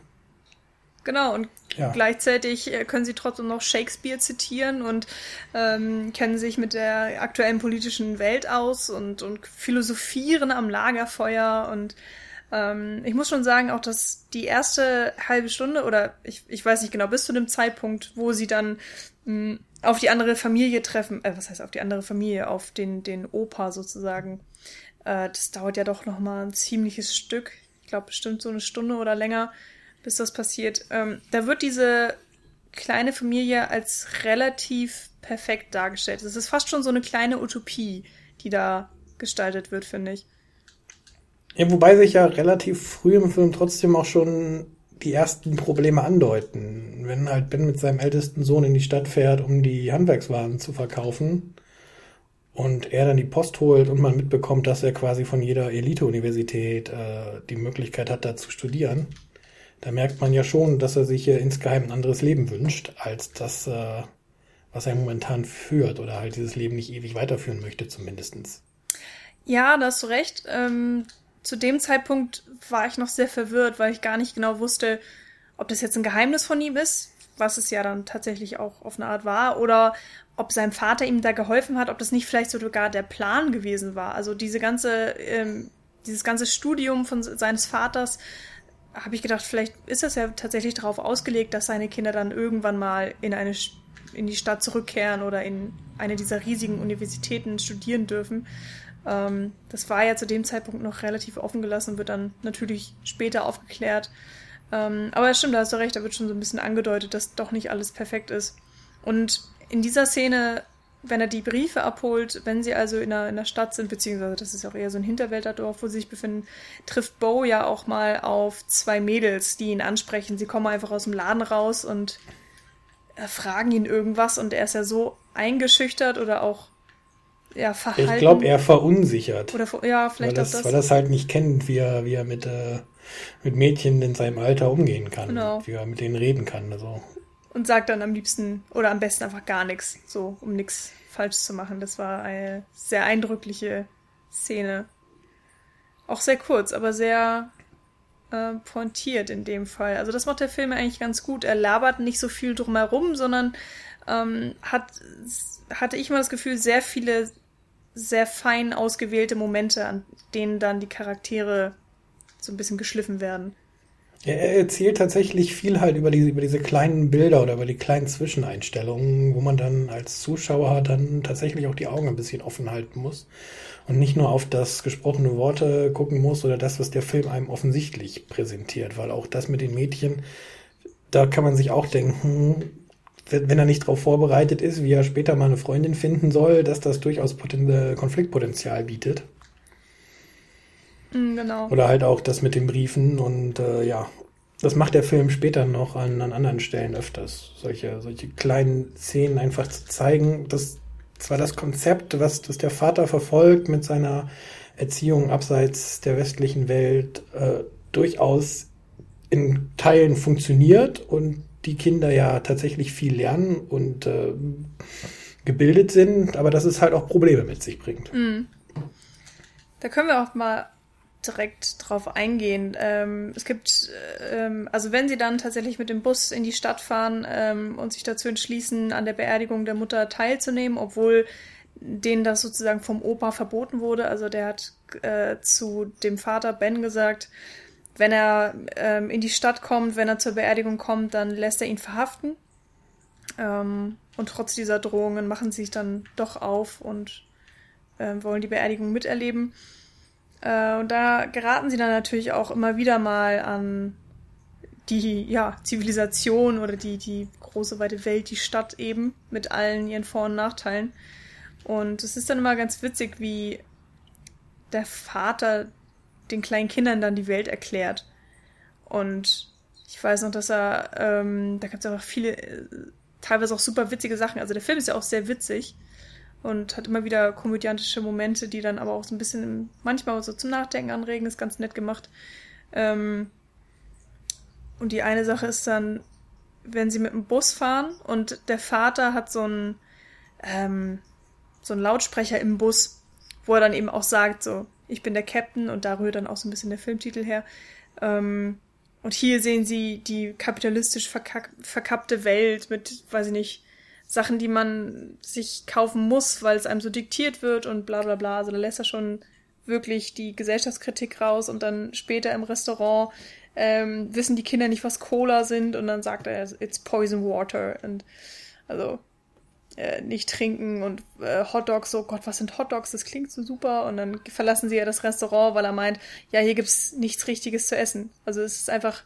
Genau, 1.05 1.35
und 1.35 1.49
ja. 1.77 1.93
gleichzeitig 1.93 2.73
äh, 2.73 2.85
können 2.85 3.05
sie 3.05 3.13
trotzdem 3.13 3.47
noch 3.47 3.61
Shakespeare 3.61 4.19
zitieren 4.19 4.83
und 4.83 5.07
ähm, 5.53 6.13
kennen 6.13 6.39
sich 6.39 6.57
mit 6.57 6.73
der 6.73 7.23
aktuellen 7.23 7.59
politischen 7.59 8.19
Welt 8.19 8.49
aus 8.49 8.89
und, 8.89 9.23
und 9.23 9.47
philosophieren 9.47 10.51
am 10.51 10.71
Lagerfeuer. 10.71 11.69
Und 11.71 11.95
ähm, 12.51 13.03
ich 13.05 13.15
muss 13.15 13.29
schon 13.29 13.45
sagen, 13.45 13.71
auch 13.71 13.81
dass 13.81 14.29
die 14.33 14.45
erste 14.45 15.13
halbe 15.29 15.51
Stunde 15.51 15.85
oder 15.85 16.15
ich, 16.23 16.45
ich 16.49 16.65
weiß 16.65 16.81
nicht 16.81 16.93
genau, 16.93 17.07
bis 17.07 17.27
zu 17.27 17.35
dem 17.35 17.49
Zeitpunkt, 17.49 18.13
wo 18.15 18.33
sie 18.33 18.47
dann 18.47 18.79
mh, 19.27 19.59
auf 19.83 20.01
die 20.01 20.09
andere 20.09 20.37
Familie 20.37 20.81
treffen, 20.81 21.23
äh, 21.23 21.37
was 21.37 21.51
heißt 21.51 21.61
auf 21.61 21.71
die 21.71 21.83
andere 21.83 22.03
Familie, 22.03 22.49
auf 22.49 22.71
den, 22.71 23.03
den 23.03 23.27
Opa 23.27 23.73
sozusagen, 23.73 24.41
äh, 25.05 25.29
das 25.29 25.51
dauert 25.51 25.77
ja 25.77 25.85
doch 25.85 26.07
nochmal 26.07 26.47
ein 26.47 26.55
ziemliches 26.55 27.15
Stück 27.15 27.53
ich 27.85 27.89
glaube 27.89 28.07
bestimmt 28.07 28.41
so 28.41 28.49
eine 28.49 28.61
Stunde 28.61 28.97
oder 28.97 29.15
länger, 29.15 29.53
bis 30.03 30.17
das 30.17 30.33
passiert. 30.33 30.87
Ähm, 30.91 31.21
da 31.31 31.47
wird 31.47 31.61
diese 31.61 32.15
kleine 32.73 33.13
Familie 33.13 33.71
als 33.71 34.07
relativ 34.25 35.11
perfekt 35.21 35.75
dargestellt. 35.75 36.23
Es 36.23 36.35
ist 36.35 36.49
fast 36.49 36.69
schon 36.69 36.83
so 36.83 36.89
eine 36.89 37.03
kleine 37.03 37.41
Utopie, 37.41 38.05
die 38.41 38.49
da 38.49 38.89
gestaltet 39.19 39.71
wird, 39.71 39.85
finde 39.85 40.13
ich. 40.13 40.27
Ja, 41.57 41.71
wobei 41.71 41.97
sich 41.97 42.15
ja 42.15 42.25
relativ 42.25 42.83
früh 42.83 43.15
im 43.17 43.31
Film 43.31 43.53
trotzdem 43.53 43.95
auch 43.97 44.07
schon 44.07 44.67
die 45.03 45.13
ersten 45.13 45.57
Probleme 45.57 46.03
andeuten. 46.03 47.03
Wenn 47.07 47.29
halt 47.29 47.51
Ben 47.51 47.67
mit 47.67 47.79
seinem 47.79 48.01
ältesten 48.01 48.45
Sohn 48.45 48.65
in 48.65 48.75
die 48.75 48.81
Stadt 48.81 49.09
fährt, 49.09 49.43
um 49.43 49.63
die 49.63 49.93
Handwerkswaren 49.93 50.59
zu 50.59 50.73
verkaufen, 50.73 51.55
und 52.55 52.93
er 52.93 53.07
dann 53.07 53.17
die 53.17 53.25
Post 53.25 53.61
holt 53.61 53.89
und 53.89 54.01
man 54.01 54.17
mitbekommt, 54.17 54.67
dass 54.67 54.83
er 54.83 54.93
quasi 54.93 55.25
von 55.25 55.43
jeder 55.43 55.73
Elite-Universität 55.73 56.89
äh, 56.89 57.41
die 57.51 57.57
Möglichkeit 57.57 58.11
hat, 58.11 58.25
da 58.25 58.37
zu 58.37 58.51
studieren, 58.51 59.09
da 59.81 59.93
merkt 59.93 60.21
man 60.21 60.33
ja 60.33 60.45
schon, 60.45 60.79
dass 60.79 60.97
er 60.97 61.05
sich 61.05 61.25
hier 61.25 61.41
insgeheim 61.41 61.85
ein 61.85 61.93
anderes 61.93 62.23
Leben 62.23 62.49
wünscht, 62.51 62.93
als 62.97 63.33
das, 63.33 63.67
äh, 63.67 64.03
was 64.73 64.87
er 64.87 64.95
momentan 64.95 65.45
führt 65.45 66.01
oder 66.01 66.21
halt 66.21 66.37
dieses 66.37 66.57
Leben 66.57 66.77
nicht 66.77 66.91
ewig 66.91 67.15
weiterführen 67.15 67.61
möchte, 67.61 67.89
zumindestens. 67.89 68.63
Ja, 69.45 69.77
da 69.77 69.87
hast 69.87 70.03
du 70.03 70.07
recht. 70.07 70.45
Ähm, 70.49 71.07
zu 71.43 71.57
dem 71.57 71.81
Zeitpunkt 71.81 72.45
war 72.71 72.87
ich 72.87 72.97
noch 72.97 73.09
sehr 73.09 73.29
verwirrt, 73.29 73.79
weil 73.79 73.93
ich 73.93 74.01
gar 74.01 74.17
nicht 74.17 74.37
genau 74.37 74.59
wusste, 74.59 75.01
ob 75.59 75.69
das 75.69 75.83
jetzt 75.83 75.97
ein 75.97 76.03
Geheimnis 76.03 76.47
von 76.47 76.61
ihm 76.61 76.77
ist, 76.77 77.13
was 77.37 77.59
es 77.59 77.69
ja 77.71 77.83
dann 77.83 78.07
tatsächlich 78.07 78.59
auch 78.59 78.81
auf 78.83 78.99
eine 78.99 79.07
Art 79.07 79.25
war, 79.25 79.61
oder 79.61 79.95
ob 80.37 80.53
sein 80.53 80.73
Vater 80.73 81.05
ihm 81.05 81.21
da 81.21 81.33
geholfen 81.33 81.79
hat, 81.79 81.91
ob 81.91 81.99
das 81.99 82.13
nicht 82.13 82.27
vielleicht 82.27 82.51
sogar 82.51 82.91
der 82.91 83.03
Plan 83.03 83.53
gewesen 83.53 83.95
war. 83.95 84.15
Also 84.15 84.35
diese 84.35 84.59
ganze, 84.59 85.11
ähm, 85.19 85.71
dieses 86.07 86.25
ganze 86.25 86.47
Studium 86.47 87.05
von 87.05 87.23
seines 87.23 87.67
Vaters, 87.67 88.19
habe 88.95 89.15
ich 89.17 89.23
gedacht, 89.23 89.43
vielleicht 89.43 89.75
ist 89.87 90.03
das 90.03 90.15
ja 90.15 90.29
tatsächlich 90.29 90.75
darauf 90.75 90.99
ausgelegt, 90.99 91.53
dass 91.53 91.67
seine 91.67 91.89
Kinder 91.89 92.13
dann 92.13 92.31
irgendwann 92.31 92.79
mal 92.79 93.15
in 93.21 93.35
eine 93.35 93.55
in 94.13 94.29
die 94.29 94.37
Stadt 94.37 94.63
zurückkehren 94.63 95.23
oder 95.23 95.43
in 95.43 95.73
eine 95.99 96.15
dieser 96.15 96.45
riesigen 96.45 96.79
Universitäten 96.79 97.59
studieren 97.59 98.07
dürfen. 98.07 98.47
Ähm, 99.07 99.53
das 99.69 99.91
war 99.91 100.05
ja 100.05 100.15
zu 100.15 100.27
dem 100.27 100.45
Zeitpunkt 100.45 100.83
noch 100.83 101.03
relativ 101.03 101.37
offen 101.37 101.63
gelassen, 101.63 101.99
wird 101.99 102.09
dann 102.09 102.33
natürlich 102.43 102.95
später 103.03 103.45
aufgeklärt. 103.45 104.11
Ähm, 104.73 105.11
aber 105.13 105.35
stimmt, 105.35 105.55
da 105.55 105.59
hast 105.59 105.73
du 105.73 105.77
recht, 105.77 105.97
da 105.97 106.03
wird 106.03 106.15
schon 106.15 106.29
so 106.29 106.35
ein 106.35 106.39
bisschen 106.39 106.59
angedeutet, 106.59 107.13
dass 107.15 107.35
doch 107.35 107.53
nicht 107.53 107.71
alles 107.71 107.93
perfekt 107.93 108.31
ist. 108.31 108.57
Und 109.03 109.43
in 109.75 109.83
dieser 109.83 110.07
Szene, 110.07 110.63
wenn 111.03 111.21
er 111.21 111.27
die 111.27 111.41
Briefe 111.41 111.83
abholt, 111.83 112.43
wenn 112.45 112.63
sie 112.63 112.75
also 112.75 112.99
in 112.99 113.11
der, 113.11 113.29
in 113.29 113.35
der 113.35 113.45
Stadt 113.45 113.75
sind, 113.75 113.89
beziehungsweise 113.89 114.37
das 114.37 114.55
ist 114.55 114.65
auch 114.65 114.77
eher 114.77 114.89
so 114.89 114.99
ein 114.99 115.03
Hinterwäldlerdorf, 115.03 115.83
wo 115.83 115.89
sie 115.89 115.95
sich 115.95 116.09
befinden, 116.09 116.47
trifft 116.87 117.19
Bo 117.19 117.43
ja 117.43 117.67
auch 117.67 117.89
mal 117.89 118.21
auf 118.21 118.65
zwei 118.69 119.01
Mädels, 119.01 119.57
die 119.57 119.71
ihn 119.71 119.81
ansprechen. 119.81 120.39
Sie 120.39 120.47
kommen 120.47 120.69
einfach 120.69 120.93
aus 120.93 121.05
dem 121.05 121.13
Laden 121.13 121.43
raus 121.43 121.85
und 121.85 122.21
äh, 123.17 123.27
fragen 123.27 123.73
ihn 123.73 123.85
irgendwas 123.85 124.39
und 124.39 124.53
er 124.53 124.63
ist 124.63 124.77
ja 124.77 124.85
so 124.85 125.17
eingeschüchtert 125.35 126.19
oder 126.19 126.45
auch 126.45 126.69
ja, 127.57 127.75
verhalten. 127.75 128.13
Ich 128.13 128.19
glaube, 128.21 128.47
er 128.47 128.61
verunsichert. 128.61 129.55
Oder 129.55 129.67
ja, 129.85 130.09
vielleicht 130.09 130.37
weil 130.37 130.45
das, 130.45 130.55
auch 130.55 130.59
das. 130.59 130.65
Weil 130.67 130.73
er 130.73 130.77
das 130.77 130.91
halt 130.93 131.11
nicht 131.11 131.29
kennt, 131.29 131.67
wie 131.67 131.79
er, 131.79 132.05
wie 132.05 132.15
er 132.15 132.25
mit, 132.25 132.47
äh, 132.47 132.79
mit 133.43 133.57
Mädchen 133.57 134.01
in 134.03 134.15
seinem 134.15 134.39
Alter 134.39 134.71
umgehen 134.71 135.11
kann. 135.11 135.31
Genau. 135.31 135.67
Wie 135.67 135.73
er 135.73 135.85
mit 135.85 135.99
denen 135.99 136.15
reden 136.15 136.45
kann. 136.45 136.73
Also 136.73 137.03
und 137.55 137.67
sagt 137.67 137.89
dann 137.89 138.03
am 138.03 138.13
liebsten 138.13 138.65
oder 138.71 138.91
am 138.91 139.01
besten 139.01 139.25
einfach 139.25 139.47
gar 139.47 139.65
nichts, 139.65 139.99
so 140.07 140.37
um 140.41 140.55
nichts 140.55 140.93
falsch 141.09 141.37
zu 141.37 141.55
machen. 141.55 141.81
Das 141.81 141.99
war 141.99 142.23
eine 142.23 142.65
sehr 142.75 143.05
eindrückliche 143.05 143.87
Szene. 144.31 144.87
Auch 146.07 146.21
sehr 146.21 146.37
kurz, 146.37 146.73
aber 146.73 146.93
sehr 146.93 147.51
äh, 148.31 148.55
pointiert 148.65 149.31
in 149.31 149.45
dem 149.45 149.67
Fall. 149.67 149.97
Also 149.97 150.13
das 150.13 150.27
macht 150.27 150.41
der 150.41 150.49
Film 150.49 150.73
eigentlich 150.73 150.99
ganz 150.99 151.23
gut. 151.23 151.45
Er 151.45 151.55
labert 151.55 152.01
nicht 152.01 152.19
so 152.19 152.29
viel 152.29 152.55
drumherum, 152.55 153.15
sondern 153.15 153.55
ähm, 154.07 154.57
hat, 154.61 154.93
hatte 155.73 155.97
ich 155.97 156.11
mal 156.11 156.19
das 156.19 156.29
Gefühl, 156.29 156.59
sehr 156.59 156.83
viele 156.83 157.31
sehr 157.95 158.27
fein 158.27 158.73
ausgewählte 158.73 159.37
Momente, 159.37 159.87
an 159.87 160.05
denen 160.35 160.59
dann 160.59 160.81
die 160.81 160.89
Charaktere 160.89 161.77
so 162.41 162.53
ein 162.53 162.57
bisschen 162.57 162.77
geschliffen 162.77 163.21
werden. 163.21 163.55
Er 164.27 164.57
erzählt 164.57 164.97
tatsächlich 164.97 165.55
viel 165.55 165.81
halt 165.81 165.97
über, 165.97 166.11
die, 166.11 166.29
über 166.29 166.41
diese 166.41 166.59
kleinen 166.59 167.11
Bilder 167.11 167.43
oder 167.43 167.55
über 167.55 167.67
die 167.67 167.77
kleinen 167.77 168.07
Zwischeneinstellungen, 168.07 169.35
wo 169.35 169.41
man 169.41 169.57
dann 169.59 169.91
als 169.91 170.21
Zuschauer 170.23 170.81
dann 170.81 171.23
tatsächlich 171.23 171.67
auch 171.67 171.75
die 171.75 171.87
Augen 171.87 172.09
ein 172.09 172.17
bisschen 172.17 172.41
offen 172.41 172.71
halten 172.71 173.01
muss 173.01 173.27
und 173.87 173.99
nicht 173.99 174.17
nur 174.17 174.31
auf 174.31 174.47
das 174.47 174.83
gesprochene 174.83 175.37
Worte 175.37 175.93
gucken 175.93 176.23
muss 176.23 176.45
oder 176.45 176.57
das, 176.57 176.81
was 176.81 176.91
der 176.91 177.03
Film 177.03 177.29
einem 177.29 177.51
offensichtlich 177.51 178.27
präsentiert, 178.27 178.97
weil 178.97 179.11
auch 179.11 179.27
das 179.27 179.49
mit 179.49 179.61
den 179.61 179.75
Mädchen, 179.75 180.23
da 181.11 181.27
kann 181.27 181.45
man 181.45 181.57
sich 181.57 181.71
auch 181.71 181.87
denken, 181.87 182.65
wenn 183.29 183.59
er 183.59 183.65
nicht 183.67 183.83
darauf 183.83 184.01
vorbereitet 184.01 184.63
ist, 184.63 184.83
wie 184.83 184.93
er 184.93 185.05
später 185.05 185.37
mal 185.37 185.47
eine 185.47 185.57
Freundin 185.59 185.95
finden 185.95 186.31
soll, 186.31 186.65
dass 186.65 186.81
das 186.81 187.01
durchaus 187.01 187.37
Konfliktpotenzial 187.37 188.85
bietet. 188.85 189.25
Mm, 191.15 191.37
genau. 191.37 191.69
Oder 191.69 191.89
halt 191.89 192.05
auch 192.05 192.21
das 192.21 192.43
mit 192.43 192.55
den 192.55 192.67
Briefen 192.67 193.19
und 193.19 193.59
äh, 193.59 193.85
ja, 193.85 194.09
das 194.61 194.77
macht 194.77 194.95
der 194.95 195.03
Film 195.03 195.31
später 195.31 195.65
noch 195.65 195.97
an, 195.97 196.21
an 196.23 196.33
anderen 196.33 196.61
Stellen 196.61 196.95
öfters. 196.95 197.53
Solche, 197.57 198.01
solche 198.01 198.29
kleinen 198.29 198.97
Szenen 198.97 199.39
einfach 199.39 199.67
zu 199.67 199.85
zeigen, 199.87 200.49
dass 200.49 200.79
zwar 201.19 201.39
das 201.39 201.57
Konzept, 201.57 202.19
was 202.19 202.43
das 202.43 202.59
der 202.59 202.71
Vater 202.71 203.07
verfolgt 203.07 203.69
mit 203.69 203.85
seiner 203.85 204.29
Erziehung 204.77 205.31
abseits 205.31 206.01
der 206.01 206.17
westlichen 206.17 206.69
Welt, 206.69 207.23
äh, 207.33 207.65
durchaus 207.93 208.69
in 209.31 209.71
Teilen 209.77 210.17
funktioniert 210.17 211.01
und 211.01 211.43
die 211.65 211.77
Kinder 211.77 212.11
ja 212.11 212.41
tatsächlich 212.41 212.93
viel 212.93 213.17
lernen 213.17 213.57
und 213.57 214.07
äh, 214.07 214.33
gebildet 215.45 215.91
sind, 215.91 216.37
aber 216.37 216.51
dass 216.51 216.65
es 216.65 216.81
halt 216.81 216.93
auch 216.93 217.07
Probleme 217.07 217.45
mit 217.45 217.63
sich 217.63 217.79
bringt. 217.79 218.13
Mm. 218.13 218.47
Da 219.81 219.89
können 219.89 220.09
wir 220.09 220.23
auch 220.23 220.35
mal 220.35 220.67
direkt 221.27 221.77
drauf 221.79 222.17
eingehen. 222.17 222.77
Ähm, 222.79 223.33
es 223.35 223.45
gibt, 223.45 223.91
ähm, 224.31 224.69
also 224.73 224.93
wenn 224.93 225.09
sie 225.09 225.17
dann 225.17 225.39
tatsächlich 225.39 225.79
mit 225.79 225.89
dem 225.89 226.03
Bus 226.03 226.31
in 226.31 226.45
die 226.45 226.53
Stadt 226.53 226.81
fahren 226.81 227.27
ähm, 227.29 227.79
und 227.79 227.93
sich 227.93 228.03
dazu 228.03 228.29
entschließen, 228.29 228.93
an 228.93 229.05
der 229.05 229.13
Beerdigung 229.13 229.65
der 229.65 229.75
Mutter 229.75 230.09
teilzunehmen, 230.09 230.79
obwohl 230.79 231.27
denen 231.77 232.25
das 232.25 232.41
sozusagen 232.41 232.81
vom 232.81 233.03
Opa 233.03 233.33
verboten 233.33 233.81
wurde. 233.81 234.07
Also 234.07 234.29
der 234.29 234.47
hat 234.47 234.73
äh, 235.03 235.37
zu 235.41 235.93
dem 236.03 236.19
Vater 236.19 236.53
Ben 236.53 236.83
gesagt, 236.83 237.29
wenn 237.97 238.13
er 238.13 238.55
ähm, 238.77 239.11
in 239.11 239.21
die 239.21 239.29
Stadt 239.29 239.63
kommt, 239.63 239.97
wenn 239.97 240.09
er 240.09 240.19
zur 240.19 240.33
Beerdigung 240.33 240.79
kommt, 240.79 241.15
dann 241.15 241.31
lässt 241.31 241.61
er 241.63 241.69
ihn 241.69 241.79
verhaften. 241.79 242.37
Ähm, 243.39 243.97
und 244.17 244.29
trotz 244.29 244.55
dieser 244.55 244.79
Drohungen 244.79 245.27
machen 245.27 245.53
sie 245.53 245.63
sich 245.63 245.71
dann 245.71 246.05
doch 246.17 246.41
auf 246.41 246.81
und 246.81 247.25
äh, 247.99 248.15
wollen 248.21 248.41
die 248.41 248.49
Beerdigung 248.49 248.93
miterleben. 248.93 249.53
Äh, 250.45 250.77
und 250.77 250.89
da 250.89 251.25
geraten 251.25 251.71
sie 251.71 251.77
dann 251.77 251.91
natürlich 251.91 252.33
auch 252.33 252.51
immer 252.51 252.77
wieder 252.77 252.99
mal 252.99 253.41
an 253.41 253.97
die 254.91 255.25
ja, 255.25 255.57
Zivilisation 255.65 256.59
oder 256.59 256.77
die, 256.77 256.99
die 256.99 257.29
große 257.41 257.79
weite 257.79 258.05
Welt, 258.05 258.29
die 258.31 258.37
Stadt 258.37 258.75
eben, 258.79 259.15
mit 259.31 259.51
allen 259.51 259.89
ihren 259.89 260.05
Vor- 260.05 260.27
und 260.27 260.35
Nachteilen. 260.35 260.93
Und 261.65 262.05
es 262.05 262.19
ist 262.19 262.29
dann 262.29 262.39
immer 262.39 262.55
ganz 262.57 262.83
witzig, 262.83 263.19
wie 263.19 263.61
der 264.73 264.85
Vater 264.85 265.69
den 266.31 266.43
kleinen 266.43 266.69
Kindern 266.69 267.01
dann 267.01 267.17
die 267.17 267.27
Welt 267.27 267.49
erklärt. 267.49 268.07
Und 268.85 269.51
ich 269.89 270.03
weiß 270.03 270.23
noch, 270.23 270.31
dass 270.31 270.51
er, 270.51 270.91
ähm, 270.99 271.59
da 271.61 271.69
gibt 271.69 271.83
es 271.83 271.91
auch 271.91 272.01
viele, 272.03 272.37
äh, 272.37 272.67
teilweise 273.23 273.55
auch 273.55 273.59
super 273.59 273.91
witzige 273.91 274.19
Sachen. 274.19 274.41
Also 274.41 274.53
der 274.53 274.63
Film 274.63 274.77
ist 274.77 274.89
ja 274.89 274.95
auch 274.95 275.03
sehr 275.03 275.27
witzig 275.27 275.75
und 276.45 276.77
hat 276.77 276.87
immer 276.87 277.05
wieder 277.05 277.33
komödiantische 277.33 278.03
Momente, 278.03 278.49
die 278.49 278.61
dann 278.61 278.79
aber 278.79 278.93
auch 278.93 279.03
so 279.03 279.15
ein 279.15 279.19
bisschen 279.19 279.71
manchmal 279.83 280.23
so 280.23 280.35
zum 280.35 280.51
Nachdenken 280.51 280.91
anregen. 280.91 281.27
Ist 281.27 281.39
ganz 281.39 281.59
nett 281.59 281.75
gemacht. 281.75 282.11
Ähm, 282.73 283.31
und 284.79 284.93
die 284.93 285.03
eine 285.03 285.25
Sache 285.25 285.47
ist 285.47 285.67
dann, 285.67 286.01
wenn 286.63 286.91
sie 286.91 286.99
mit 286.99 287.13
dem 287.13 287.25
Bus 287.25 287.53
fahren 287.53 287.95
und 288.05 288.41
der 288.49 288.59
Vater 288.59 289.15
hat 289.15 289.33
so 289.33 289.41
einen, 289.41 289.77
ähm, 290.43 290.99
so 291.63 291.73
einen 291.73 291.83
Lautsprecher 291.83 292.39
im 292.39 292.59
Bus, 292.59 293.01
wo 293.47 293.55
er 293.55 293.61
dann 293.61 293.73
eben 293.73 293.89
auch 293.89 294.03
sagt, 294.03 294.43
so, 294.43 294.67
ich 294.87 295.03
bin 295.03 295.15
der 295.15 295.23
Captain 295.23 295.71
und 295.71 295.87
da 295.87 295.95
rührt 295.95 296.15
dann 296.15 296.27
auch 296.27 296.37
so 296.37 296.47
ein 296.47 296.51
bisschen 296.51 296.71
der 296.71 296.79
Filmtitel 296.79 297.25
her. 297.25 297.43
Ähm, 298.03 298.59
und 299.03 299.15
hier 299.15 299.41
sehen 299.41 299.65
sie 299.65 299.99
die 299.99 300.35
kapitalistisch 300.35 301.09
verkack 301.09 301.51
verkappte 301.63 302.25
Welt 302.25 302.69
mit, 302.69 303.03
weiß 303.11 303.29
ich 303.29 303.33
nicht, 303.33 303.64
Sachen, 304.15 304.39
die 304.39 304.49
man 304.49 305.19
sich 305.21 305.67
kaufen 305.67 306.03
muss, 306.03 306.43
weil 306.43 306.57
es 306.57 306.67
einem 306.67 306.81
so 306.81 306.89
diktiert 306.89 307.43
wird 307.43 307.67
und 307.67 307.85
bla 307.85 308.03
bla 308.03 308.15
bla. 308.15 308.39
Also 308.39 308.53
da 308.53 308.57
lässt 308.57 308.79
er 308.79 308.85
schon 308.85 309.21
wirklich 309.67 310.15
die 310.15 310.37
Gesellschaftskritik 310.37 311.21
raus 311.21 311.49
und 311.49 311.63
dann 311.63 311.93
später 311.95 312.33
im 312.33 312.45
Restaurant 312.45 313.13
ähm, 313.57 314.15
wissen 314.15 314.37
die 314.37 314.45
Kinder 314.45 314.69
nicht, 314.69 314.85
was 314.85 315.01
Cola 315.01 315.45
sind 315.45 315.75
und 315.75 315.89
dann 315.89 316.03
sagt 316.03 316.27
er, 316.29 316.43
it's 316.61 316.79
poison 316.79 317.25
water 317.25 317.79
und 317.83 318.05
also 318.69 319.01
äh, 319.77 320.01
nicht 320.01 320.29
trinken 320.29 320.85
und 320.85 321.03
äh, 321.21 321.45
Hotdogs, 321.45 321.91
so 321.91 322.05
Gott, 322.05 322.25
was 322.25 322.39
sind 322.39 322.57
Hotdogs? 322.57 322.93
Das 322.93 323.05
klingt 323.05 323.33
so 323.33 323.43
super 323.43 323.87
und 323.87 323.97
dann 323.97 324.21
verlassen 324.29 324.69
sie 324.69 324.77
ja 324.77 324.85
das 324.85 325.03
Restaurant, 325.03 325.57
weil 325.57 325.65
er 325.65 325.73
meint, 325.73 325.99
ja, 326.31 326.39
hier 326.39 326.55
gibt's 326.55 326.93
nichts 326.93 327.27
Richtiges 327.27 327.67
zu 327.67 327.77
essen. 327.77 328.11
Also 328.25 328.43
es 328.43 328.61
ist 328.61 328.71
einfach, 328.71 329.03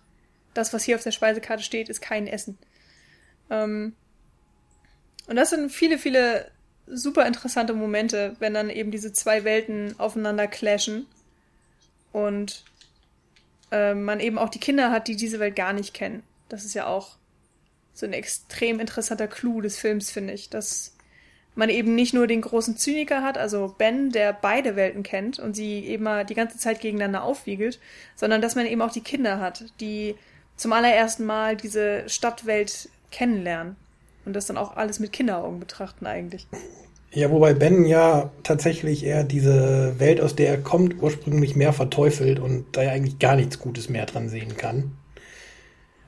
das, 0.53 0.75
was 0.75 0.85
hier 0.85 0.97
auf 0.97 1.03
der 1.03 1.13
Speisekarte 1.13 1.63
steht, 1.63 1.89
ist 1.89 2.03
kein 2.03 2.27
Essen. 2.27 2.59
Ähm, 3.49 3.95
und 5.29 5.37
das 5.37 5.51
sind 5.51 5.71
viele, 5.71 5.99
viele 5.99 6.51
super 6.87 7.27
interessante 7.27 7.75
Momente, 7.75 8.35
wenn 8.39 8.55
dann 8.55 8.71
eben 8.71 8.91
diese 8.91 9.13
zwei 9.13 9.45
Welten 9.45 9.95
aufeinander 9.99 10.47
clashen 10.47 11.07
und 12.13 12.65
äh, 13.71 13.95
man 13.95 14.21
eben 14.21 14.39
auch 14.39 14.49
die 14.49 14.59
Kinder 14.59 14.91
hat, 14.91 15.07
die 15.07 15.17
diese 15.17 15.39
Welt 15.39 15.55
gar 15.55 15.75
nicht 15.75 15.93
kennen. 15.93 16.23
Das 16.49 16.65
ist 16.65 16.75
ja 16.75 16.87
auch 16.87 17.17
so 17.93 18.07
ein 18.07 18.15
extrem 18.15 18.81
interessanter 18.81 19.29
Clou 19.29 19.61
des 19.61 19.79
Films, 19.79 20.11
finde 20.11 20.33
ich, 20.33 20.49
dass 20.49 20.95
man 21.55 21.69
eben 21.69 21.95
nicht 21.95 22.15
nur 22.15 22.27
den 22.27 22.41
großen 22.41 22.79
Zyniker 22.79 23.23
hat, 23.23 23.37
also 23.37 23.75
Ben, 23.77 24.11
der 24.11 24.33
beide 24.33 24.77
Welten 24.77 25.03
kennt 25.03 25.39
und 25.39 25.55
sie 25.55 25.85
eben 25.85 26.05
mal 26.05 26.25
die 26.25 26.35
ganze 26.35 26.57
Zeit 26.57 26.81
gegeneinander 26.81 27.23
aufwiegelt, 27.23 27.81
sondern 28.17 28.41
dass 28.41 28.55
man 28.55 28.65
eben 28.65 28.81
auch 28.81 28.93
die 28.93 29.03
Kinder 29.03 29.41
hat, 29.41 29.65
die 29.81 30.15
zum 30.57 30.73
allerersten 30.73 31.27
Mal 31.27 31.57
diese 31.57 32.09
Stadtwelt 32.09 32.89
kennenlernen 33.11 33.77
und 34.29 34.35
das 34.35 34.47
dann 34.47 34.59
auch 34.59 34.77
alles 34.77 35.01
mit 35.01 35.13
Kinderaugen 35.13 35.59
betrachten 35.59 36.07
eigentlich. 36.07 36.47
Ja, 37.11 37.31
wobei 37.31 37.55
Ben 37.55 37.87
ja 37.87 38.31
tatsächlich 38.43 39.05
eher 39.05 39.25
diese 39.25 39.99
Welt, 39.99 40.21
aus 40.21 40.37
der 40.37 40.51
er 40.51 40.59
kommt, 40.59 41.03
ursprünglich 41.03 41.57
mehr 41.57 41.73
verteufelt 41.73 42.39
und 42.39 42.67
da 42.73 42.83
ja 42.83 42.93
eigentlich 42.93 43.19
gar 43.19 43.35
nichts 43.35 43.59
Gutes 43.59 43.89
mehr 43.89 44.05
dran 44.05 44.29
sehen 44.29 44.57
kann. 44.59 44.93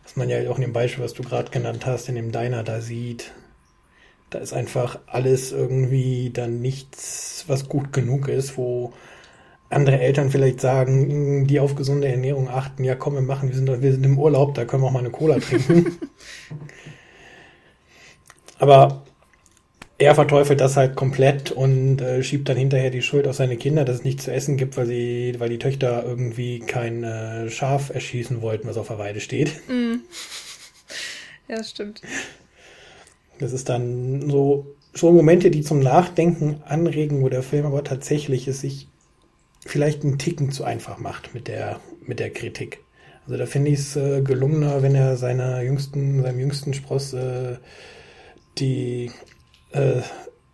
Was 0.05 0.17
man 0.17 0.29
ja 0.29 0.49
auch 0.51 0.57
in 0.57 0.63
dem 0.63 0.75
Beispiel, 0.75 1.03
was 1.03 1.15
du 1.15 1.23
gerade 1.23 1.51
genannt 1.51 1.87
hast, 1.87 2.11
in 2.11 2.15
dem 2.17 2.31
Diner 2.31 2.63
da 2.63 2.83
sieht. 2.83 3.33
Da 4.29 4.39
ist 4.39 4.53
einfach 4.53 4.99
alles 5.07 5.51
irgendwie 5.51 6.31
dann 6.31 6.61
nichts, 6.61 7.45
was 7.47 7.69
gut 7.69 7.93
genug 7.95 8.29
ist, 8.29 8.59
wo 8.59 8.93
andere 9.71 10.01
Eltern 10.01 10.31
vielleicht 10.31 10.61
sagen, 10.61 11.47
die 11.47 11.61
auf 11.61 11.75
gesunde 11.75 12.09
Ernährung 12.09 12.49
achten, 12.51 12.85
ja 12.85 12.95
komm, 12.95 13.15
wir 13.15 13.23
machen, 13.23 13.49
wir 13.49 13.57
sind, 13.57 13.83
wir 13.83 13.93
sind 13.93 14.05
im 14.05 14.19
Urlaub, 14.19 14.55
da 14.55 14.67
können 14.67 14.83
wir 14.83 14.89
auch 14.89 14.93
mal 14.93 14.99
eine 14.99 15.11
Cola 15.11 15.39
trinken. 15.39 15.97
Aber 18.61 19.03
er 19.99 20.15
verteufelt 20.15 20.61
das 20.61 20.77
halt 20.77 20.95
komplett 20.97 21.51
und 21.51 22.01
äh, 22.01 22.23
schiebt 22.23 22.49
dann 22.49 22.57
hinterher 22.57 22.91
die 22.91 23.03
Schuld 23.03 23.27
auf 23.27 23.37
seine 23.37 23.57
Kinder, 23.57 23.85
dass 23.85 23.97
es 23.97 24.05
nichts 24.05 24.25
zu 24.25 24.33
essen 24.33 24.57
gibt, 24.57 24.77
weil 24.77 24.87
sie, 24.87 25.35
weil 25.39 25.49
die 25.49 25.59
Töchter 25.59 26.05
irgendwie 26.05 26.61
kein 26.61 27.03
äh, 27.03 27.51
Schaf 27.51 27.91
erschießen 27.91 28.41
wollten, 28.43 28.69
was 28.69 28.77
auf 28.77 28.89
der 28.89 28.99
Weide 28.99 29.21
steht. 29.21 29.53
Mm. 29.69 30.01
Ja, 31.49 31.65
stimmt. 31.65 32.01
Das 33.41 33.53
ist 33.53 33.69
dann 33.69 34.31
so 34.31 34.77
schon 34.95 35.17
Momente, 35.17 35.51
die 35.51 35.63
zum 35.63 35.81
Nachdenken 35.81 36.63
anregen, 36.65 37.23
wo 37.23 37.29
der 37.29 37.43
Film 37.43 37.67
aber 37.67 37.83
tatsächlich 37.83 38.47
es 38.47 38.61
sich 38.61 38.87
vielleicht 39.67 40.05
einen 40.05 40.19
Ticken 40.19 40.53
zu 40.53 40.65
einfach 40.65 40.99
macht 40.99 41.35
mit 41.35 41.49
der, 41.49 41.81
mit 42.07 42.21
der 42.21 42.31
Kritik. 42.31 42.85
Also 43.25 43.37
da 43.37 43.47
finde 43.47 43.71
ich 43.73 43.81
es 43.81 43.97
äh, 43.97 44.23
gelungener, 44.23 44.83
wenn 44.83 44.95
er 44.95 45.17
seiner 45.17 45.63
jüngsten, 45.63 46.23
seinem 46.23 46.39
jüngsten 46.39 46.73
Spross 46.73 47.13
äh, 47.15 47.57
die 48.59 49.11
äh, 49.73 50.03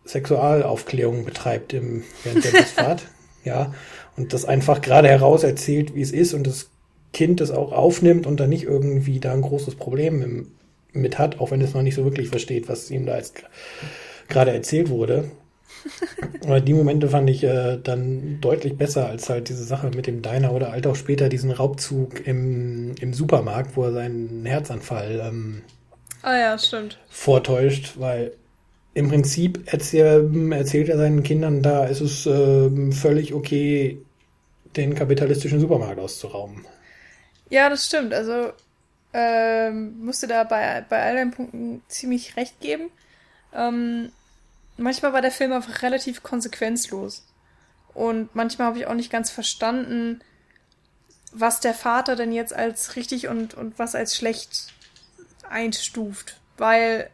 Sexualaufklärung 0.05 1.25
betreibt 1.25 1.73
im, 1.73 2.05
während 2.25 2.45
der 2.45 2.51
Busfahrt. 2.51 3.03
ja. 3.45 3.75
Und 4.17 4.33
das 4.33 4.45
einfach 4.45 4.81
gerade 4.81 5.09
heraus 5.09 5.43
erzählt, 5.43 5.95
wie 5.95 6.03
es 6.03 6.13
ist 6.13 6.35
und 6.35 6.47
das 6.47 6.71
Kind 7.13 7.41
das 7.41 7.51
auch 7.51 7.73
aufnimmt 7.73 8.27
und 8.27 8.41
dann 8.41 8.51
nicht 8.51 8.65
irgendwie 8.65 9.21
da 9.21 9.33
ein 9.33 9.43
großes 9.43 9.77
Problem 9.77 10.23
im, 10.23 10.49
mit 10.93 11.19
hat, 11.19 11.41
auch 11.41 11.51
wenn 11.51 11.61
es 11.61 11.75
noch 11.75 11.83
nicht 11.83 11.95
so 11.95 12.05
wirklich 12.05 12.29
versteht, 12.29 12.69
was 12.69 12.91
ihm 12.91 13.07
da 13.07 13.17
jetzt 13.17 13.43
gerade 14.29 14.53
erzählt 14.53 14.91
wurde. 14.91 15.31
Aber 16.45 16.61
die 16.61 16.75
Momente 16.75 17.09
fand 17.09 17.29
ich 17.31 17.45
äh, 17.45 17.79
dann 17.83 18.39
deutlich 18.41 18.77
besser 18.77 19.07
als 19.07 19.29
halt 19.29 19.49
diese 19.49 19.65
Sache 19.65 19.91
mit 19.95 20.07
dem 20.07 20.23
Diner 20.23 20.53
oder 20.53 20.73
halt 20.73 20.87
auch 20.87 20.97
später 20.97 21.29
diesen 21.29 21.51
Raubzug 21.51 22.27
im, 22.27 22.95
im 23.01 23.13
Supermarkt, 23.13 23.77
wo 23.77 23.85
er 23.85 23.93
seinen 23.93 24.45
Herzanfall 24.45 25.21
ähm, 25.23 25.63
ah 26.27 26.37
ja, 26.37 26.59
stimmt. 26.59 26.99
vortäuscht, 27.09 27.95
weil 27.97 28.33
im 28.95 29.09
Prinzip 29.09 29.63
erzähl, 29.67 30.53
erzählt 30.53 30.89
er 30.89 30.97
seinen 30.97 31.23
Kindern, 31.23 31.63
da 31.63 31.85
ist 31.87 32.01
es 32.01 32.27
äh, 32.27 32.93
völlig 32.93 33.33
okay, 33.33 33.99
den 34.77 34.95
kapitalistischen 34.95 35.61
Supermarkt 35.61 35.99
auszurauben. 35.99 36.67
Ja, 37.49 37.69
das 37.69 37.87
stimmt. 37.87 38.13
Also 38.13 38.53
ähm, 39.13 39.99
musste 40.05 40.27
da 40.27 40.45
bei, 40.45 40.85
bei 40.89 41.03
all 41.03 41.15
deinen 41.15 41.31
Punkten 41.31 41.83
ziemlich 41.89 42.37
recht 42.37 42.61
geben. 42.61 42.91
Ähm, 43.55 44.11
manchmal 44.77 45.13
war 45.13 45.23
der 45.23 45.31
Film 45.31 45.53
einfach 45.53 45.83
relativ 45.83 46.23
konsequenzlos. 46.23 47.25
Und 47.95 48.35
manchmal 48.35 48.69
habe 48.69 48.79
ich 48.79 48.87
auch 48.87 48.95
nicht 48.95 49.13
ganz 49.13 49.31
verstanden, 49.31 50.21
was 51.33 51.61
der 51.61 51.75
Vater 51.75 52.17
denn 52.17 52.33
jetzt 52.33 52.55
als 52.55 52.97
richtig 52.97 53.29
und, 53.29 53.55
und 53.55 53.79
was 53.79 53.95
als 53.95 54.17
schlecht 54.17 54.73
einstuft. 55.51 56.41
Weil 56.57 57.11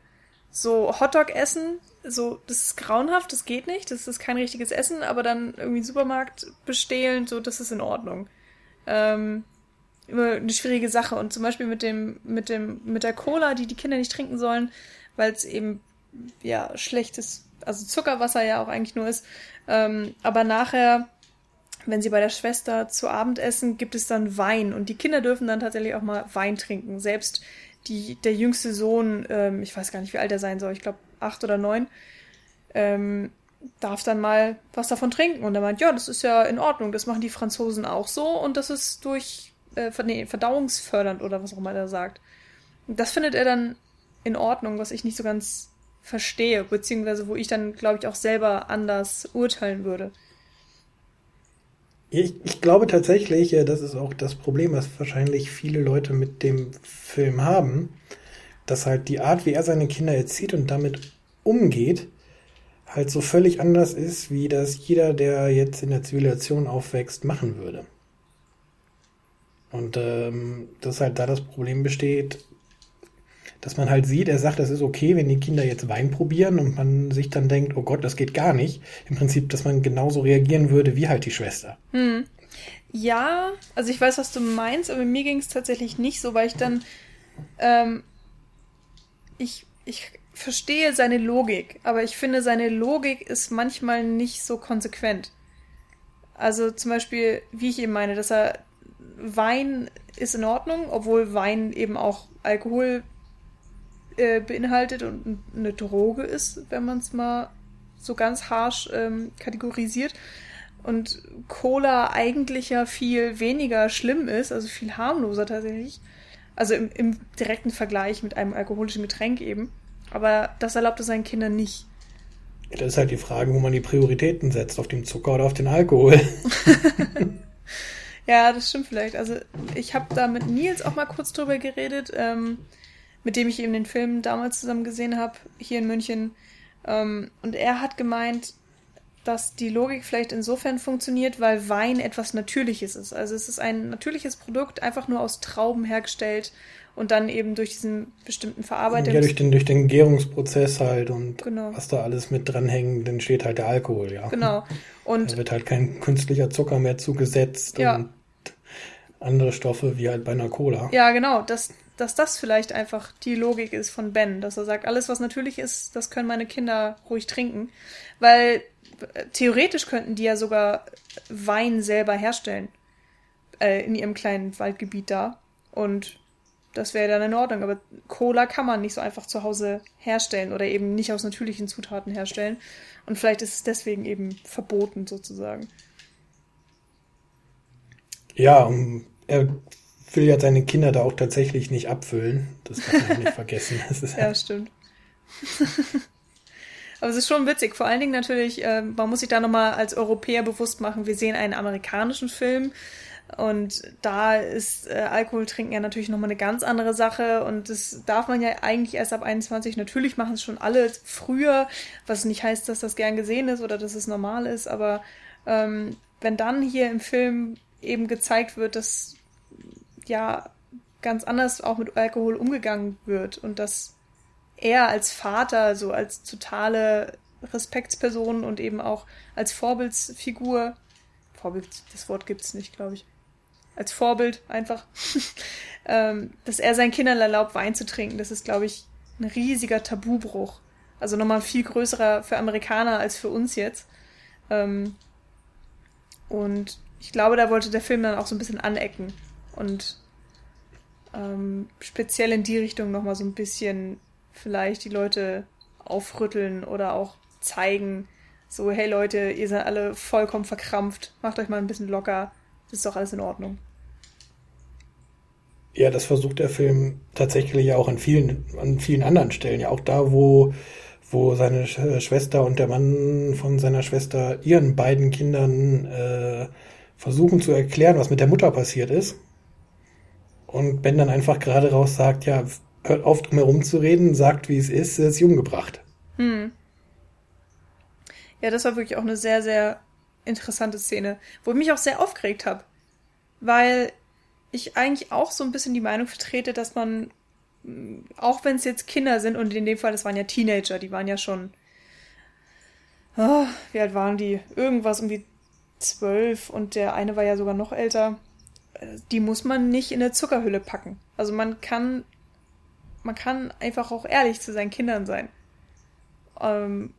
so 0.50 1.00
Hotdog 1.00 1.30
essen 1.34 1.80
so, 2.04 2.40
das 2.46 2.62
ist 2.62 2.76
grauenhaft, 2.76 3.32
das 3.32 3.44
geht 3.44 3.66
nicht, 3.66 3.90
das 3.90 4.08
ist 4.08 4.18
kein 4.18 4.36
richtiges 4.36 4.70
Essen, 4.70 5.02
aber 5.02 5.22
dann 5.22 5.54
irgendwie 5.56 5.82
Supermarkt 5.82 6.46
bestehlen, 6.66 7.26
so, 7.26 7.40
das 7.40 7.60
ist 7.60 7.72
in 7.72 7.80
Ordnung. 7.80 8.28
Ähm, 8.86 9.44
immer 10.08 10.32
eine 10.32 10.52
schwierige 10.52 10.88
Sache. 10.88 11.14
Und 11.14 11.32
zum 11.32 11.42
Beispiel 11.42 11.66
mit 11.66 11.82
dem, 11.82 12.20
mit 12.24 12.48
dem, 12.48 12.80
mit 12.84 13.04
der 13.04 13.12
Cola, 13.12 13.54
die 13.54 13.66
die 13.66 13.76
Kinder 13.76 13.96
nicht 13.96 14.12
trinken 14.12 14.38
sollen, 14.38 14.72
weil 15.16 15.32
es 15.32 15.44
eben, 15.44 15.80
ja, 16.42 16.76
schlechtes, 16.76 17.44
also 17.64 17.86
Zuckerwasser 17.86 18.42
ja 18.42 18.62
auch 18.62 18.68
eigentlich 18.68 18.96
nur 18.96 19.06
ist. 19.06 19.24
Ähm, 19.68 20.14
aber 20.22 20.42
nachher, 20.42 21.08
wenn 21.86 22.02
sie 22.02 22.10
bei 22.10 22.20
der 22.20 22.30
Schwester 22.30 22.88
zu 22.88 23.08
Abend 23.08 23.38
essen, 23.38 23.78
gibt 23.78 23.94
es 23.94 24.08
dann 24.08 24.36
Wein. 24.36 24.72
Und 24.72 24.88
die 24.88 24.96
Kinder 24.96 25.20
dürfen 25.20 25.46
dann 25.46 25.60
tatsächlich 25.60 25.94
auch 25.94 26.02
mal 26.02 26.24
Wein 26.32 26.56
trinken. 26.56 26.98
Selbst 26.98 27.42
die, 27.86 28.16
der 28.16 28.34
jüngste 28.34 28.72
Sohn, 28.72 29.26
ähm, 29.28 29.62
ich 29.62 29.76
weiß 29.76 29.92
gar 29.92 30.00
nicht, 30.00 30.12
wie 30.12 30.18
alt 30.18 30.32
er 30.32 30.38
sein 30.38 30.60
soll, 30.60 30.72
ich 30.72 30.80
glaube 30.80 30.98
acht 31.20 31.42
oder 31.44 31.58
neun, 31.58 31.88
ähm, 32.74 33.30
darf 33.80 34.02
dann 34.02 34.20
mal 34.20 34.56
was 34.72 34.88
davon 34.88 35.10
trinken. 35.10 35.44
Und 35.44 35.54
er 35.54 35.60
meint, 35.60 35.80
ja, 35.80 35.92
das 35.92 36.08
ist 36.08 36.22
ja 36.22 36.42
in 36.42 36.58
Ordnung, 36.58 36.92
das 36.92 37.06
machen 37.06 37.20
die 37.20 37.28
Franzosen 37.28 37.84
auch 37.84 38.08
so 38.08 38.26
und 38.26 38.56
das 38.56 38.70
ist 38.70 39.04
durch 39.04 39.52
äh, 39.76 39.90
nee, 40.04 40.26
verdauungsfördernd 40.26 41.22
oder 41.22 41.42
was 41.42 41.54
auch 41.54 41.58
immer 41.58 41.72
er 41.72 41.88
sagt. 41.88 42.20
Das 42.86 43.12
findet 43.12 43.34
er 43.34 43.44
dann 43.44 43.76
in 44.24 44.36
Ordnung, 44.36 44.78
was 44.78 44.90
ich 44.90 45.04
nicht 45.04 45.16
so 45.16 45.22
ganz 45.22 45.70
verstehe, 46.02 46.64
beziehungsweise 46.64 47.28
wo 47.28 47.36
ich 47.36 47.46
dann, 47.46 47.74
glaube 47.74 47.98
ich, 48.00 48.06
auch 48.06 48.14
selber 48.14 48.70
anders 48.70 49.28
urteilen 49.32 49.84
würde. 49.84 50.12
Ich, 52.14 52.34
ich 52.44 52.60
glaube 52.60 52.86
tatsächlich, 52.86 53.56
das 53.64 53.80
ist 53.80 53.94
auch 53.94 54.12
das 54.12 54.34
Problem, 54.34 54.72
was 54.72 54.86
wahrscheinlich 54.98 55.50
viele 55.50 55.80
Leute 55.80 56.12
mit 56.12 56.42
dem 56.42 56.70
Film 56.82 57.40
haben, 57.40 57.88
dass 58.66 58.84
halt 58.84 59.08
die 59.08 59.20
Art, 59.20 59.46
wie 59.46 59.54
er 59.54 59.62
seine 59.62 59.88
Kinder 59.88 60.14
erzieht 60.14 60.52
und 60.52 60.70
damit 60.70 61.12
umgeht, 61.42 62.08
halt 62.86 63.10
so 63.10 63.22
völlig 63.22 63.62
anders 63.62 63.94
ist, 63.94 64.30
wie 64.30 64.48
das 64.48 64.86
jeder, 64.86 65.14
der 65.14 65.48
jetzt 65.48 65.82
in 65.82 65.88
der 65.88 66.02
Zivilisation 66.02 66.66
aufwächst, 66.66 67.24
machen 67.24 67.56
würde. 67.56 67.86
Und 69.70 69.96
ähm, 69.96 70.68
dass 70.82 71.00
halt 71.00 71.18
da 71.18 71.26
das 71.26 71.40
Problem 71.40 71.82
besteht, 71.82 72.44
dass 73.62 73.76
man 73.76 73.88
halt 73.88 74.06
sieht, 74.06 74.28
er 74.28 74.38
sagt, 74.38 74.58
das 74.58 74.70
ist 74.70 74.82
okay, 74.82 75.16
wenn 75.16 75.28
die 75.28 75.38
Kinder 75.38 75.64
jetzt 75.64 75.88
Wein 75.88 76.10
probieren 76.10 76.58
und 76.58 76.76
man 76.76 77.12
sich 77.12 77.30
dann 77.30 77.48
denkt, 77.48 77.76
oh 77.76 77.82
Gott, 77.82 78.02
das 78.02 78.16
geht 78.16 78.34
gar 78.34 78.52
nicht. 78.52 78.82
Im 79.08 79.16
Prinzip, 79.16 79.48
dass 79.50 79.64
man 79.64 79.82
genauso 79.82 80.20
reagieren 80.20 80.70
würde 80.70 80.96
wie 80.96 81.08
halt 81.08 81.24
die 81.24 81.30
Schwester. 81.30 81.78
Hm. 81.92 82.24
Ja, 82.90 83.52
also 83.76 83.90
ich 83.90 84.00
weiß, 84.00 84.18
was 84.18 84.32
du 84.32 84.40
meinst, 84.40 84.90
aber 84.90 85.04
mir 85.04 85.22
ging 85.22 85.38
es 85.38 85.46
tatsächlich 85.46 85.96
nicht 85.96 86.20
so, 86.20 86.34
weil 86.34 86.48
ich 86.48 86.56
dann, 86.56 86.82
ähm, 87.58 88.02
ich, 89.38 89.64
ich 89.84 90.10
verstehe 90.34 90.92
seine 90.92 91.18
Logik, 91.18 91.78
aber 91.84 92.02
ich 92.02 92.16
finde, 92.16 92.42
seine 92.42 92.68
Logik 92.68 93.22
ist 93.22 93.52
manchmal 93.52 94.02
nicht 94.02 94.42
so 94.42 94.58
konsequent. 94.58 95.30
Also 96.34 96.72
zum 96.72 96.90
Beispiel, 96.90 97.42
wie 97.52 97.70
ich 97.70 97.78
eben 97.78 97.92
meine, 97.92 98.16
dass 98.16 98.32
er 98.32 98.58
Wein 99.16 99.88
ist 100.16 100.34
in 100.34 100.42
Ordnung, 100.42 100.90
obwohl 100.90 101.32
Wein 101.32 101.72
eben 101.72 101.96
auch 101.96 102.26
Alkohol 102.42 103.04
äh, 104.16 104.40
beinhaltet 104.40 105.02
und 105.02 105.38
eine 105.54 105.72
Droge 105.72 106.22
ist, 106.22 106.62
wenn 106.70 106.84
man 106.84 106.98
es 106.98 107.12
mal 107.12 107.50
so 107.98 108.14
ganz 108.14 108.50
harsch 108.50 108.88
ähm, 108.92 109.32
kategorisiert. 109.38 110.14
Und 110.82 111.22
Cola 111.46 112.10
eigentlich 112.10 112.70
ja 112.70 112.86
viel 112.86 113.38
weniger 113.38 113.88
schlimm 113.88 114.28
ist, 114.28 114.52
also 114.52 114.66
viel 114.66 114.96
harmloser 114.96 115.46
tatsächlich. 115.46 116.00
Also 116.56 116.74
im, 116.74 116.90
im 116.94 117.18
direkten 117.38 117.70
Vergleich 117.70 118.22
mit 118.22 118.36
einem 118.36 118.52
alkoholischen 118.52 119.02
Getränk 119.02 119.40
eben. 119.40 119.70
Aber 120.10 120.50
das 120.58 120.74
erlaubt 120.74 121.00
es 121.00 121.06
seinen 121.06 121.24
Kindern 121.24 121.54
nicht. 121.54 121.86
Ja, 122.70 122.78
das 122.78 122.88
ist 122.88 122.98
halt 122.98 123.10
die 123.10 123.16
Frage, 123.16 123.54
wo 123.54 123.60
man 123.60 123.72
die 123.72 123.80
Prioritäten 123.80 124.50
setzt, 124.50 124.78
auf 124.78 124.88
den 124.88 125.04
Zucker 125.04 125.34
oder 125.34 125.44
auf 125.44 125.54
den 125.54 125.68
Alkohol. 125.68 126.20
Ja, 128.26 128.52
das 128.52 128.68
stimmt 128.68 128.86
vielleicht. 128.86 129.16
Also 129.16 129.36
ich 129.74 129.94
habe 129.94 130.14
da 130.14 130.28
mit 130.28 130.46
Nils 130.46 130.82
auch 130.82 130.94
mal 130.94 131.06
kurz 131.06 131.32
drüber 131.32 131.58
geredet, 131.58 132.12
ähm, 132.14 132.58
mit 133.24 133.36
dem 133.36 133.48
ich 133.48 133.60
eben 133.60 133.72
den 133.72 133.86
Film 133.86 134.22
damals 134.22 134.60
zusammen 134.60 134.84
gesehen 134.84 135.18
habe, 135.18 135.34
hier 135.58 135.78
in 135.78 135.86
München. 135.86 136.32
Ähm, 136.86 137.30
und 137.42 137.54
er 137.54 137.80
hat 137.80 137.96
gemeint, 137.96 138.54
dass 139.24 139.54
die 139.54 139.68
Logik 139.68 140.04
vielleicht 140.04 140.32
insofern 140.32 140.78
funktioniert, 140.78 141.38
weil 141.38 141.68
Wein 141.68 142.00
etwas 142.00 142.34
Natürliches 142.34 142.96
ist. 142.96 143.12
Also 143.12 143.34
es 143.34 143.48
ist 143.48 143.60
ein 143.60 143.90
natürliches 143.90 144.36
Produkt, 144.36 144.82
einfach 144.82 145.06
nur 145.06 145.20
aus 145.20 145.40
Trauben 145.40 145.84
hergestellt 145.84 146.52
und 146.96 147.10
dann 147.10 147.28
eben 147.28 147.54
durch 147.54 147.70
diesen 147.70 148.12
bestimmten 148.24 148.64
Verarbeitung. 148.64 149.14
Ja, 149.14 149.20
durch 149.20 149.34
den, 149.34 149.50
durch 149.50 149.64
den 149.64 149.86
Gärungsprozess 149.86 150.80
halt 150.80 151.10
und 151.10 151.42
genau. 151.42 151.70
was 151.74 151.88
da 151.88 152.02
alles 152.02 152.30
mit 152.30 152.48
dranhängt, 152.48 153.06
dann 153.06 153.20
steht 153.20 153.44
halt 153.44 153.58
der 153.58 153.68
Alkohol, 153.68 154.12
ja. 154.12 154.28
Genau. 154.28 154.64
Und 155.04 155.32
da 155.32 155.36
wird 155.36 155.52
halt 155.52 155.66
kein 155.66 156.00
künstlicher 156.00 156.50
Zucker 156.50 156.78
mehr 156.78 156.98
zugesetzt 156.98 157.78
ja. 157.78 157.96
und 157.96 158.10
andere 159.20 159.52
Stoffe 159.52 159.96
wie 159.98 160.08
halt 160.08 160.24
bei 160.24 160.32
einer 160.32 160.48
Cola. 160.48 160.90
Ja, 160.92 161.12
genau, 161.12 161.42
dass, 161.42 161.72
dass 161.96 162.14
das 162.14 162.38
vielleicht 162.38 162.72
einfach 162.72 163.12
die 163.24 163.34
Logik 163.34 163.72
ist 163.72 163.90
von 163.90 164.12
Ben, 164.12 164.40
dass 164.40 164.56
er 164.56 164.64
sagt, 164.64 164.86
alles 164.86 165.08
was 165.08 165.20
natürlich 165.20 165.58
ist, 165.58 165.94
das 165.94 166.10
können 166.10 166.28
meine 166.28 166.46
Kinder 166.46 166.96
ruhig 167.08 167.26
trinken, 167.26 167.70
weil 168.18 168.62
äh, 169.14 169.26
theoretisch 169.32 169.86
könnten 169.86 170.14
die 170.14 170.24
ja 170.24 170.36
sogar 170.36 170.86
Wein 171.28 171.82
selber 171.82 172.14
herstellen 172.14 172.68
äh, 173.60 173.84
in 173.84 173.94
ihrem 173.94 174.14
kleinen 174.14 174.58
Waldgebiet 174.58 175.10
da 175.10 175.38
und 175.70 176.18
das 176.74 176.94
wäre 176.94 177.08
dann 177.08 177.22
in 177.22 177.34
Ordnung, 177.34 177.62
aber 177.62 177.80
Cola 178.08 178.46
kann 178.46 178.66
man 178.66 178.80
nicht 178.80 178.94
so 178.94 179.00
einfach 179.00 179.26
zu 179.26 179.42
Hause 179.42 179.82
herstellen 179.98 180.52
oder 180.52 180.64
eben 180.64 180.94
nicht 180.94 181.12
aus 181.12 181.22
natürlichen 181.22 181.68
Zutaten 181.68 182.12
herstellen. 182.12 182.56
Und 183.04 183.18
vielleicht 183.18 183.42
ist 183.42 183.54
es 183.54 183.62
deswegen 183.62 184.04
eben 184.04 184.32
verboten 184.44 185.06
sozusagen. 185.06 185.68
Ja, 188.34 188.62
um, 188.62 189.06
er 189.26 189.48
will 190.16 190.24
ja 190.24 190.38
seine 190.38 190.64
Kinder 190.64 190.92
da 190.92 191.02
auch 191.02 191.14
tatsächlich 191.14 191.70
nicht 191.70 191.88
abfüllen. 191.88 192.48
Das 192.64 192.78
darf 192.78 193.08
man 193.08 193.18
nicht 193.20 193.32
vergessen. 193.34 193.80
ja, 194.16 194.34
stimmt. 194.34 194.70
Aber 197.00 197.10
es 197.10 197.16
ist 197.16 197.26
schon 197.26 197.46
witzig. 197.46 197.74
Vor 197.74 197.86
allen 197.86 198.00
Dingen 198.00 198.12
natürlich, 198.12 198.64
äh, 198.64 198.82
man 198.82 199.10
muss 199.10 199.20
sich 199.20 199.28
da 199.28 199.40
nochmal 199.40 199.72
als 199.72 199.96
Europäer 199.96 200.42
bewusst 200.42 200.80
machen, 200.80 201.06
wir 201.06 201.16
sehen 201.16 201.34
einen 201.34 201.54
amerikanischen 201.54 202.28
Film. 202.28 202.72
Und 203.36 203.82
da 204.02 204.36
ist 204.36 204.88
äh, 204.88 205.08
Alkohol 205.10 205.46
trinken 205.46 205.72
ja 205.72 205.80
natürlich 205.80 206.08
nochmal 206.08 206.28
eine 206.28 206.36
ganz 206.36 206.62
andere 206.62 206.94
Sache. 206.94 207.44
Und 207.44 207.70
das 207.70 208.02
darf 208.06 208.28
man 208.28 208.42
ja 208.42 208.50
eigentlich 208.62 208.94
erst 208.94 209.12
ab 209.12 209.22
21. 209.22 209.76
Natürlich 209.76 210.16
machen 210.16 210.34
es 210.34 210.42
schon 210.42 210.58
alle 210.58 210.90
früher, 211.04 211.66
was 212.06 212.24
nicht 212.24 212.42
heißt, 212.42 212.68
dass 212.68 212.80
das 212.80 212.94
gern 212.94 213.16
gesehen 213.16 213.48
ist 213.48 213.62
oder 213.62 213.78
dass 213.78 213.94
es 213.94 214.06
normal 214.06 214.46
ist. 214.46 214.68
Aber 214.68 215.02
ähm, 215.46 215.96
wenn 216.20 216.36
dann 216.36 216.62
hier 216.62 216.90
im 216.90 217.00
Film 217.00 217.56
eben 217.80 218.06
gezeigt 218.06 218.56
wird, 218.56 218.76
dass 218.76 219.16
ja 220.08 220.50
ganz 221.02 221.24
anders 221.24 221.60
auch 221.60 221.78
mit 221.78 221.96
Alkohol 221.96 222.36
umgegangen 222.36 222.96
wird 223.04 223.38
und 223.38 223.58
dass 223.58 223.96
er 224.56 224.88
als 224.88 225.12
Vater, 225.12 225.74
so 225.76 225.92
als 225.92 226.22
totale 226.22 227.18
Respektsperson 227.52 228.44
und 228.44 228.60
eben 228.60 228.80
auch 228.80 229.06
als 229.34 229.52
Vorbildsfigur, 229.52 230.76
Vorbild, 231.34 231.68
das 231.92 232.08
Wort 232.08 232.26
gibt's 232.26 232.54
nicht, 232.54 232.76
glaube 232.76 232.94
ich, 232.94 233.04
als 233.74 233.92
Vorbild 233.92 234.42
einfach, 234.48 234.84
ähm, 235.86 236.32
dass 236.44 236.60
er 236.60 236.74
seinen 236.74 236.92
Kindern 236.92 237.18
erlaubt, 237.18 237.54
Wein 237.54 237.74
zu 237.74 237.84
trinken, 237.84 238.18
das 238.18 238.30
ist, 238.30 238.44
glaube 238.44 238.66
ich, 238.66 238.84
ein 239.18 239.24
riesiger 239.24 239.82
Tabubruch. 239.82 240.60
Also 241.00 241.16
nochmal 241.16 241.40
viel 241.40 241.64
größerer 241.64 242.22
für 242.22 242.38
Amerikaner 242.38 243.00
als 243.00 243.16
für 243.16 243.28
uns 243.28 243.56
jetzt. 243.56 243.88
Ähm, 244.50 244.94
und 246.28 246.78
ich 247.00 247.10
glaube, 247.10 247.36
da 247.36 247.50
wollte 247.50 247.70
der 247.70 247.80
Film 247.80 248.04
dann 248.04 248.16
auch 248.16 248.26
so 248.26 248.36
ein 248.36 248.38
bisschen 248.38 248.60
anecken 248.60 249.12
und 249.56 249.98
ähm, 251.14 251.68
speziell 251.80 252.32
in 252.32 252.42
die 252.42 252.58
Richtung 252.58 252.90
nochmal 252.90 253.16
so 253.16 253.24
ein 253.24 253.34
bisschen 253.34 253.98
vielleicht 254.32 254.84
die 254.84 254.88
Leute 254.88 255.46
aufrütteln 255.84 256.64
oder 256.64 256.94
auch 256.94 257.16
zeigen, 257.40 258.08
so, 258.48 258.70
hey 258.70 258.88
Leute, 258.88 259.30
ihr 259.30 259.48
seid 259.48 259.66
alle 259.66 259.94
vollkommen 259.94 260.44
verkrampft, 260.44 261.14
macht 261.22 261.38
euch 261.38 261.48
mal 261.48 261.58
ein 261.58 261.66
bisschen 261.66 261.88
locker, 261.88 262.32
das 262.70 262.80
ist 262.80 262.86
doch 262.86 262.96
alles 262.96 263.12
in 263.12 263.20
Ordnung. 263.20 263.58
Ja, 265.74 265.90
das 265.90 266.04
versucht 266.04 266.38
der 266.38 266.50
Film 266.50 267.00
tatsächlich 267.14 267.64
ja 267.64 267.76
auch 267.76 267.88
an 267.88 267.96
vielen, 267.96 268.44
an 268.60 268.78
vielen 268.78 269.02
anderen 269.02 269.32
Stellen. 269.32 269.58
Ja, 269.60 269.70
auch 269.70 269.80
da, 269.80 270.12
wo, 270.12 270.52
wo 271.10 271.34
seine 271.34 271.66
Schwester 271.66 272.44
und 272.44 272.58
der 272.58 272.68
Mann 272.68 273.34
von 273.34 273.58
seiner 273.58 273.82
Schwester 273.82 274.38
ihren 274.42 274.76
beiden 274.76 275.10
Kindern 275.10 275.86
äh, 275.86 276.48
versuchen 276.98 277.40
zu 277.40 277.52
erklären, 277.52 277.98
was 277.98 278.10
mit 278.10 278.20
der 278.20 278.26
Mutter 278.26 278.50
passiert 278.50 278.90
ist. 278.90 279.16
Und 280.52 280.82
Ben 280.82 280.98
dann 280.98 281.08
einfach 281.08 281.38
gerade 281.38 281.70
raus 281.70 281.96
sagt, 281.96 282.26
ja, 282.26 282.44
hört 282.84 283.04
auf, 283.04 283.22
drum 283.22 283.38
herum 283.38 283.62
zu 283.62 283.78
reden, 283.78 284.14
sagt, 284.14 284.48
wie 284.48 284.58
es 284.58 284.68
ist, 284.68 284.98
er 284.98 285.08
ist 285.08 285.16
sie 285.16 285.24
umgebracht. 285.24 285.80
Hm. 286.16 286.52
Ja, 288.40 288.50
das 288.50 288.64
war 288.64 288.76
wirklich 288.76 288.96
auch 288.96 289.02
eine 289.02 289.16
sehr, 289.16 289.42
sehr 289.42 289.80
interessante 290.24 290.78
Szene, 290.78 291.18
wo 291.44 291.52
ich 291.52 291.56
mich 291.56 291.72
auch 291.72 291.78
sehr 291.78 292.00
aufgeregt 292.00 292.44
habe. 292.46 292.64
Weil 293.40 293.92
ich 294.50 294.76
eigentlich 294.76 295.10
auch 295.10 295.30
so 295.30 295.42
ein 295.42 295.52
bisschen 295.52 295.74
die 295.74 295.80
Meinung 295.80 296.06
vertrete, 296.06 296.52
dass 296.52 296.74
man, 296.74 297.10
auch 298.16 298.44
wenn 298.44 298.56
es 298.56 298.64
jetzt 298.64 298.86
Kinder 298.86 299.20
sind, 299.20 299.36
und 299.36 299.54
in 299.54 299.64
dem 299.64 299.78
Fall, 299.78 299.92
das 299.92 300.04
waren 300.04 300.16
ja 300.16 300.24
Teenager, 300.24 300.78
die 300.78 300.90
waren 300.90 301.08
ja 301.08 301.16
schon 301.16 301.52
oh, 303.16 303.46
wie 303.72 303.80
alt 303.80 303.94
waren 303.94 304.16
die? 304.16 304.40
Irgendwas 304.56 305.00
um 305.00 305.08
die 305.08 305.24
zwölf 305.78 306.50
und 306.50 306.74
der 306.74 306.94
eine 306.94 307.16
war 307.16 307.24
ja 307.24 307.36
sogar 307.36 307.54
noch 307.54 307.72
älter. 307.72 308.18
Die 309.10 309.20
muss 309.20 309.44
man 309.44 309.68
nicht 309.68 309.92
in 309.92 310.02
eine 310.02 310.12
Zuckerhülle 310.12 310.60
packen. 310.60 310.98
Also 311.16 311.32
man 311.32 311.60
kann, 311.60 312.04
man 313.02 313.14
kann 313.14 313.52
einfach 313.60 313.92
auch 313.92 314.04
ehrlich 314.04 314.40
zu 314.40 314.52
seinen 314.52 314.70
Kindern 314.70 315.06
sein. 315.06 315.28
Ähm, 316.40 316.92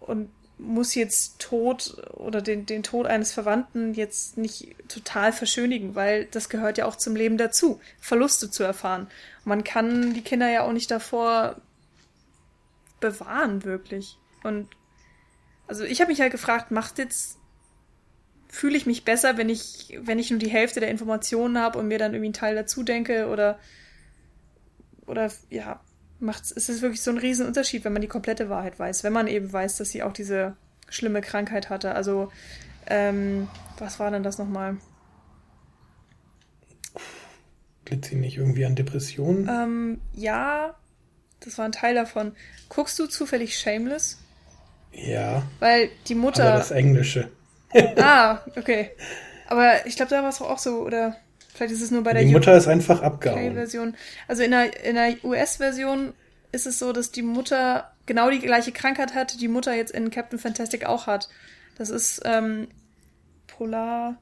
und 0.00 0.30
muss 0.58 0.94
jetzt 0.94 1.38
Tod 1.38 1.96
oder 2.14 2.40
den, 2.40 2.64
den 2.64 2.82
Tod 2.82 3.06
eines 3.06 3.32
Verwandten 3.32 3.92
jetzt 3.94 4.38
nicht 4.38 4.74
total 4.88 5.32
verschönigen, 5.32 5.94
weil 5.94 6.24
das 6.26 6.48
gehört 6.48 6.78
ja 6.78 6.86
auch 6.86 6.96
zum 6.96 7.14
Leben 7.14 7.36
dazu, 7.36 7.80
Verluste 8.00 8.50
zu 8.50 8.62
erfahren. 8.62 9.08
Man 9.44 9.64
kann 9.64 10.14
die 10.14 10.22
Kinder 10.22 10.48
ja 10.48 10.62
auch 10.62 10.72
nicht 10.72 10.90
davor 10.90 11.56
bewahren, 13.00 13.64
wirklich. 13.64 14.18
Und 14.42 14.68
also 15.66 15.84
ich 15.84 16.00
habe 16.00 16.10
mich 16.10 16.20
halt 16.20 16.32
gefragt, 16.32 16.70
macht 16.70 16.98
jetzt 16.98 17.38
fühle 18.56 18.78
ich 18.78 18.86
mich 18.86 19.04
besser, 19.04 19.36
wenn 19.36 19.50
ich 19.50 19.98
wenn 20.00 20.18
ich 20.18 20.30
nur 20.30 20.38
die 20.38 20.48
Hälfte 20.48 20.80
der 20.80 20.88
Informationen 20.88 21.58
habe 21.58 21.78
und 21.78 21.88
mir 21.88 21.98
dann 21.98 22.12
irgendwie 22.12 22.28
einen 22.28 22.32
Teil 22.32 22.54
dazu 22.54 22.82
denke 22.82 23.28
oder 23.28 23.58
oder 25.06 25.30
ja, 25.50 25.80
macht 26.20 26.44
es 26.44 26.68
ist 26.70 26.80
wirklich 26.80 27.02
so 27.02 27.10
ein 27.10 27.18
Riesenunterschied, 27.18 27.84
wenn 27.84 27.92
man 27.92 28.00
die 28.00 28.08
komplette 28.08 28.48
Wahrheit 28.48 28.78
weiß, 28.78 29.04
wenn 29.04 29.12
man 29.12 29.26
eben 29.26 29.52
weiß, 29.52 29.76
dass 29.76 29.90
sie 29.90 30.02
auch 30.02 30.14
diese 30.14 30.56
schlimme 30.88 31.20
Krankheit 31.20 31.68
hatte. 31.68 31.94
Also 31.94 32.32
ähm, 32.86 33.48
was 33.78 34.00
war 34.00 34.10
denn 34.10 34.22
das 34.22 34.38
nochmal? 34.38 34.78
Litt 37.90 38.06
sie 38.06 38.16
nicht 38.16 38.38
irgendwie 38.38 38.64
an 38.64 38.74
Depressionen? 38.74 39.48
Ähm, 39.48 40.00
ja, 40.14 40.74
das 41.40 41.58
war 41.58 41.66
ein 41.66 41.72
Teil 41.72 41.94
davon. 41.94 42.32
Guckst 42.70 42.98
du 42.98 43.06
zufällig 43.06 43.58
Shameless? 43.58 44.18
Ja. 44.92 45.42
Weil 45.60 45.90
die 46.08 46.14
Mutter. 46.14 46.48
Aber 46.48 46.58
das 46.58 46.70
Englische. 46.70 47.28
ah, 47.96 48.40
okay. 48.56 48.90
Aber 49.48 49.86
ich 49.86 49.96
glaube, 49.96 50.10
da 50.10 50.22
war 50.22 50.28
es 50.28 50.40
auch 50.40 50.58
so, 50.58 50.80
oder 50.80 51.16
vielleicht 51.54 51.72
ist 51.72 51.82
es 51.82 51.90
nur 51.90 52.02
bei 52.02 52.12
der 52.12 52.22
Die 52.22 52.32
Mutter 52.32 52.56
ist 52.56 52.68
einfach 52.68 53.02
abgehauen. 53.02 53.54
Version. 53.54 53.94
Also 54.28 54.42
in 54.42 54.50
der, 54.50 54.84
in 54.84 54.94
der 54.94 55.24
US-Version 55.24 56.14
ist 56.52 56.66
es 56.66 56.78
so, 56.78 56.92
dass 56.92 57.12
die 57.12 57.22
Mutter 57.22 57.92
genau 58.06 58.30
die 58.30 58.40
gleiche 58.40 58.72
Krankheit 58.72 59.14
hat, 59.14 59.34
die 59.34 59.38
die 59.38 59.48
Mutter 59.48 59.74
jetzt 59.74 59.92
in 59.92 60.10
Captain 60.10 60.38
Fantastic 60.38 60.86
auch 60.86 61.06
hat. 61.06 61.28
Das 61.76 61.90
ist 61.90 62.22
ähm, 62.24 62.68
Polar 63.46 64.16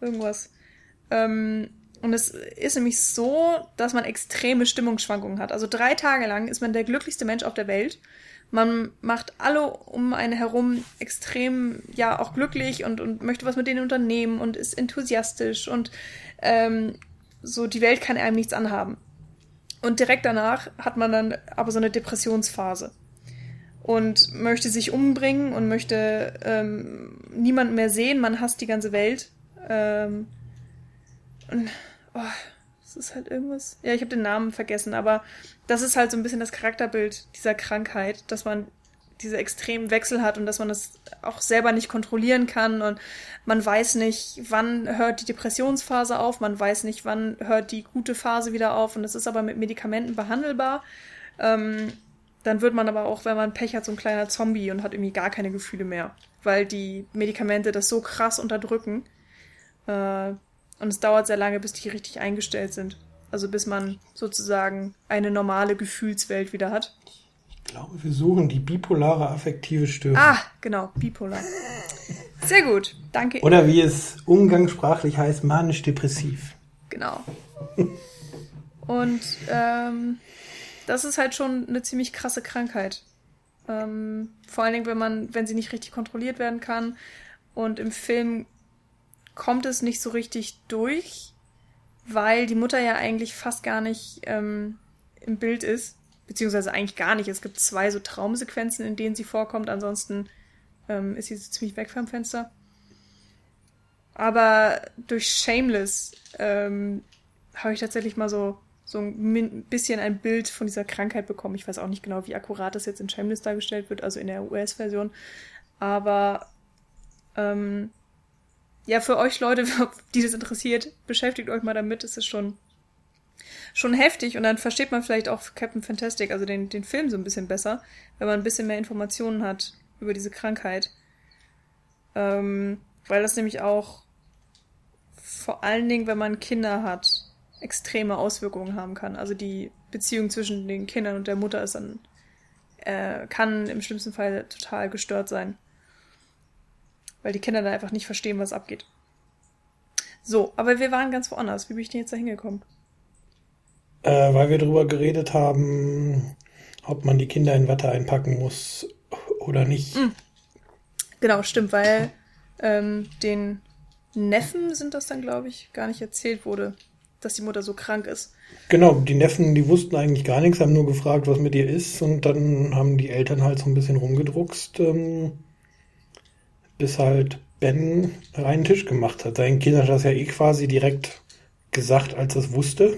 irgendwas. 0.00 0.50
Ähm, 1.10 1.70
und 2.00 2.12
es 2.12 2.28
ist 2.28 2.76
nämlich 2.76 3.02
so, 3.02 3.68
dass 3.76 3.92
man 3.92 4.04
extreme 4.04 4.66
Stimmungsschwankungen 4.66 5.40
hat. 5.40 5.52
Also 5.52 5.66
drei 5.66 5.94
Tage 5.94 6.26
lang 6.26 6.48
ist 6.48 6.60
man 6.60 6.72
der 6.72 6.84
glücklichste 6.84 7.24
Mensch 7.24 7.42
auf 7.42 7.54
der 7.54 7.66
Welt. 7.66 7.98
Man 8.50 8.90
macht 9.02 9.34
alle 9.38 9.70
um 9.70 10.14
einen 10.14 10.32
herum 10.32 10.84
extrem, 10.98 11.82
ja, 11.94 12.18
auch 12.18 12.34
glücklich 12.34 12.84
und, 12.84 13.00
und 13.00 13.22
möchte 13.22 13.44
was 13.44 13.56
mit 13.56 13.66
denen 13.66 13.82
unternehmen 13.82 14.40
und 14.40 14.56
ist 14.56 14.76
enthusiastisch 14.76 15.68
und 15.68 15.90
ähm, 16.40 16.94
so, 17.42 17.66
die 17.66 17.80
Welt 17.80 18.00
kann 18.00 18.16
einem 18.16 18.36
nichts 18.36 18.52
anhaben. 18.52 18.96
Und 19.82 20.00
direkt 20.00 20.24
danach 20.24 20.70
hat 20.78 20.96
man 20.96 21.12
dann 21.12 21.36
aber 21.54 21.70
so 21.70 21.78
eine 21.78 21.90
Depressionsphase 21.90 22.90
und 23.82 24.34
möchte 24.34 24.70
sich 24.70 24.92
umbringen 24.92 25.52
und 25.52 25.68
möchte 25.68 26.34
ähm, 26.42 27.20
niemanden 27.32 27.74
mehr 27.74 27.90
sehen. 27.90 28.20
Man 28.20 28.40
hasst 28.40 28.60
die 28.60 28.66
ganze 28.66 28.92
Welt. 28.92 29.30
Ähm, 29.68 30.26
und 31.50 31.70
oh, 32.14 32.20
das 32.82 32.96
ist 32.96 33.14
halt 33.14 33.28
irgendwas. 33.28 33.78
Ja, 33.82 33.94
ich 33.94 34.00
habe 34.00 34.10
den 34.10 34.22
Namen 34.22 34.52
vergessen, 34.52 34.94
aber 34.94 35.22
das 35.68 35.82
ist 35.82 35.96
halt 35.96 36.10
so 36.10 36.16
ein 36.16 36.22
bisschen 36.22 36.40
das 36.40 36.50
Charakterbild 36.50 37.26
dieser 37.36 37.54
Krankheit, 37.54 38.24
dass 38.26 38.44
man 38.44 38.66
diese 39.20 39.36
extremen 39.36 39.90
Wechsel 39.90 40.22
hat 40.22 40.38
und 40.38 40.46
dass 40.46 40.58
man 40.58 40.68
das 40.68 40.92
auch 41.22 41.40
selber 41.40 41.72
nicht 41.72 41.88
kontrollieren 41.88 42.46
kann 42.46 42.82
und 42.82 42.98
man 43.46 43.64
weiß 43.64 43.96
nicht, 43.96 44.40
wann 44.48 44.96
hört 44.96 45.20
die 45.20 45.24
Depressionsphase 45.24 46.18
auf, 46.18 46.40
man 46.40 46.58
weiß 46.58 46.84
nicht, 46.84 47.04
wann 47.04 47.36
hört 47.40 47.72
die 47.72 47.82
gute 47.82 48.14
Phase 48.14 48.52
wieder 48.52 48.74
auf 48.74 48.96
und 48.96 49.02
das 49.02 49.14
ist 49.14 49.26
aber 49.26 49.42
mit 49.42 49.56
Medikamenten 49.56 50.14
behandelbar. 50.14 50.82
Ähm, 51.38 51.92
dann 52.44 52.60
wird 52.60 52.74
man 52.74 52.88
aber 52.88 53.04
auch, 53.04 53.24
wenn 53.24 53.36
man 53.36 53.52
Pech 53.52 53.74
hat, 53.74 53.84
so 53.84 53.92
ein 53.92 53.96
kleiner 53.96 54.28
Zombie 54.28 54.70
und 54.70 54.82
hat 54.82 54.94
irgendwie 54.94 55.12
gar 55.12 55.30
keine 55.30 55.50
Gefühle 55.50 55.84
mehr, 55.84 56.14
weil 56.44 56.64
die 56.64 57.04
Medikamente 57.12 57.72
das 57.72 57.88
so 57.88 58.00
krass 58.00 58.38
unterdrücken. 58.38 59.04
Äh, 59.86 60.30
und 60.80 60.88
es 60.88 61.00
dauert 61.00 61.26
sehr 61.26 61.36
lange, 61.36 61.58
bis 61.58 61.72
die 61.72 61.88
richtig 61.88 62.20
eingestellt 62.20 62.72
sind. 62.72 62.96
Also 63.30 63.48
bis 63.48 63.66
man 63.66 63.98
sozusagen 64.14 64.94
eine 65.08 65.30
normale 65.30 65.76
Gefühlswelt 65.76 66.52
wieder 66.52 66.70
hat. 66.70 66.94
Ich 67.50 67.72
glaube, 67.72 68.02
wir 68.02 68.12
suchen 68.12 68.48
die 68.48 68.60
bipolare 68.60 69.28
affektive 69.28 69.86
Störung. 69.86 70.18
Ah, 70.18 70.38
genau, 70.60 70.90
bipolar. 70.94 71.40
Sehr 72.46 72.62
gut, 72.62 72.96
danke. 73.12 73.40
Oder 73.42 73.66
wie 73.66 73.82
es 73.82 74.16
umgangssprachlich 74.24 75.18
heißt, 75.18 75.44
manisch-depressiv. 75.44 76.54
Genau. 76.88 77.20
Und 78.86 79.20
ähm, 79.50 80.18
das 80.86 81.04
ist 81.04 81.18
halt 81.18 81.34
schon 81.34 81.68
eine 81.68 81.82
ziemlich 81.82 82.14
krasse 82.14 82.40
Krankheit. 82.40 83.02
Ähm, 83.68 84.30
vor 84.48 84.64
allen 84.64 84.72
Dingen, 84.72 84.86
wenn 84.86 84.96
man, 84.96 85.34
wenn 85.34 85.46
sie 85.46 85.54
nicht 85.54 85.72
richtig 85.72 85.92
kontrolliert 85.92 86.38
werden 86.38 86.60
kann. 86.60 86.96
Und 87.54 87.78
im 87.78 87.90
Film 87.90 88.46
kommt 89.34 89.66
es 89.66 89.82
nicht 89.82 90.00
so 90.00 90.10
richtig 90.10 90.58
durch, 90.68 91.34
weil 92.08 92.46
die 92.46 92.54
Mutter 92.54 92.80
ja 92.80 92.94
eigentlich 92.94 93.34
fast 93.34 93.62
gar 93.62 93.80
nicht 93.80 94.20
ähm, 94.24 94.78
im 95.20 95.36
Bild 95.36 95.62
ist. 95.62 95.96
Beziehungsweise 96.26 96.72
eigentlich 96.72 96.96
gar 96.96 97.14
nicht. 97.14 97.28
Es 97.28 97.40
gibt 97.40 97.58
zwei 97.58 97.90
so 97.90 98.00
Traumsequenzen, 98.00 98.84
in 98.84 98.96
denen 98.96 99.14
sie 99.14 99.24
vorkommt. 99.24 99.70
Ansonsten 99.70 100.28
ähm, 100.88 101.16
ist 101.16 101.26
sie 101.26 101.36
so 101.36 101.50
ziemlich 101.50 101.76
weg 101.76 101.90
vom 101.90 102.06
Fenster. 102.06 102.50
Aber 104.14 104.82
durch 104.96 105.28
Shameless 105.28 106.12
ähm, 106.38 107.04
habe 107.54 107.74
ich 107.74 107.80
tatsächlich 107.80 108.16
mal 108.16 108.28
so, 108.28 108.58
so 108.84 108.98
ein 108.98 109.64
bisschen 109.64 110.00
ein 110.00 110.18
Bild 110.18 110.48
von 110.48 110.66
dieser 110.66 110.84
Krankheit 110.84 111.26
bekommen. 111.26 111.54
Ich 111.54 111.68
weiß 111.68 111.78
auch 111.78 111.86
nicht 111.86 112.02
genau, 112.02 112.26
wie 112.26 112.34
akkurat 112.34 112.74
das 112.74 112.86
jetzt 112.86 113.00
in 113.00 113.08
Shameless 113.08 113.42
dargestellt 113.42 113.90
wird, 113.90 114.02
also 114.02 114.18
in 114.18 114.26
der 114.26 114.50
US-Version. 114.50 115.12
Aber 115.78 116.48
ähm, 117.36 117.90
ja, 118.88 119.02
für 119.02 119.18
euch 119.18 119.38
Leute, 119.38 119.66
die 120.14 120.22
das 120.22 120.32
interessiert, 120.32 120.90
beschäftigt 121.06 121.50
euch 121.50 121.62
mal 121.62 121.74
damit. 121.74 122.04
Es 122.04 122.16
ist 122.16 122.24
schon, 122.24 122.56
schon 123.74 123.92
heftig 123.92 124.38
und 124.38 124.44
dann 124.44 124.56
versteht 124.56 124.90
man 124.90 125.02
vielleicht 125.02 125.28
auch 125.28 125.54
Captain 125.54 125.82
Fantastic, 125.82 126.30
also 126.30 126.46
den, 126.46 126.70
den 126.70 126.84
Film 126.84 127.10
so 127.10 127.18
ein 127.18 127.22
bisschen 127.22 127.48
besser, 127.48 127.82
wenn 128.18 128.26
man 128.26 128.40
ein 128.40 128.44
bisschen 128.44 128.66
mehr 128.66 128.78
Informationen 128.78 129.42
hat 129.42 129.74
über 130.00 130.14
diese 130.14 130.30
Krankheit. 130.30 130.90
Ähm, 132.14 132.80
weil 133.06 133.20
das 133.20 133.36
nämlich 133.36 133.60
auch 133.60 134.04
vor 135.16 135.62
allen 135.62 135.88
Dingen, 135.90 136.06
wenn 136.06 136.18
man 136.18 136.40
Kinder 136.40 136.82
hat, 136.82 137.10
extreme 137.60 138.16
Auswirkungen 138.16 138.74
haben 138.74 138.94
kann. 138.94 139.16
Also 139.16 139.34
die 139.34 139.70
Beziehung 139.90 140.30
zwischen 140.30 140.66
den 140.66 140.86
Kindern 140.86 141.16
und 141.16 141.28
der 141.28 141.36
Mutter 141.36 141.62
ist 141.62 141.74
dann, 141.74 141.98
äh, 142.78 143.26
kann 143.26 143.66
im 143.66 143.82
schlimmsten 143.82 144.14
Fall 144.14 144.46
total 144.48 144.88
gestört 144.88 145.28
sein 145.28 145.58
weil 147.22 147.32
die 147.32 147.40
Kinder 147.40 147.62
dann 147.62 147.72
einfach 147.72 147.92
nicht 147.92 148.06
verstehen, 148.06 148.38
was 148.38 148.52
abgeht. 148.52 148.86
So, 150.22 150.52
aber 150.56 150.78
wir 150.78 150.90
waren 150.92 151.10
ganz 151.10 151.30
woanders. 151.30 151.68
Wie 151.68 151.74
bin 151.74 151.82
ich 151.82 151.88
denn 151.88 152.00
jetzt 152.00 152.12
da 152.12 152.16
hingekommen? 152.16 152.62
Äh, 154.02 154.34
weil 154.34 154.50
wir 154.50 154.58
darüber 154.58 154.86
geredet 154.86 155.32
haben, 155.34 156.36
ob 156.84 157.04
man 157.04 157.18
die 157.18 157.28
Kinder 157.28 157.54
in 157.54 157.68
Watte 157.68 157.90
einpacken 157.90 158.38
muss 158.38 158.86
oder 159.40 159.64
nicht. 159.64 159.96
Mhm. 159.96 160.12
Genau, 161.20 161.42
stimmt, 161.42 161.72
weil 161.72 162.10
ähm, 162.60 163.08
den 163.22 163.60
Neffen 164.14 164.74
sind 164.74 164.94
das 164.94 165.06
dann, 165.06 165.22
glaube 165.22 165.48
ich, 165.48 165.70
gar 165.72 165.88
nicht 165.88 166.00
erzählt 166.00 166.46
wurde, 166.46 166.74
dass 167.20 167.34
die 167.34 167.42
Mutter 167.42 167.62
so 167.62 167.74
krank 167.74 168.06
ist. 168.06 168.34
Genau, 168.68 168.94
die 168.94 169.14
Neffen, 169.14 169.54
die 169.54 169.68
wussten 169.68 169.96
eigentlich 169.96 170.24
gar 170.24 170.40
nichts, 170.40 170.60
haben 170.60 170.72
nur 170.72 170.86
gefragt, 170.86 171.26
was 171.26 171.38
mit 171.38 171.54
ihr 171.54 171.68
ist 171.68 172.00
und 172.02 172.24
dann 172.24 172.74
haben 172.74 172.98
die 172.98 173.10
Eltern 173.10 173.42
halt 173.42 173.58
so 173.58 173.66
ein 173.66 173.74
bisschen 173.74 173.96
rumgedruckst. 173.96 174.80
Ähm, 174.80 175.32
bis 176.78 176.98
halt 176.98 177.38
Ben 177.60 178.14
reinen 178.34 178.64
Tisch 178.64 178.86
gemacht 178.86 179.24
hat. 179.24 179.36
Sein 179.36 179.58
Kind 179.58 179.76
hat 179.76 179.88
das 179.88 180.04
ja 180.04 180.10
eh 180.10 180.24
quasi 180.24 180.68
direkt 180.68 181.20
gesagt, 181.72 182.14
als 182.14 182.36
er 182.36 182.42
es 182.42 182.52
wusste. 182.52 182.96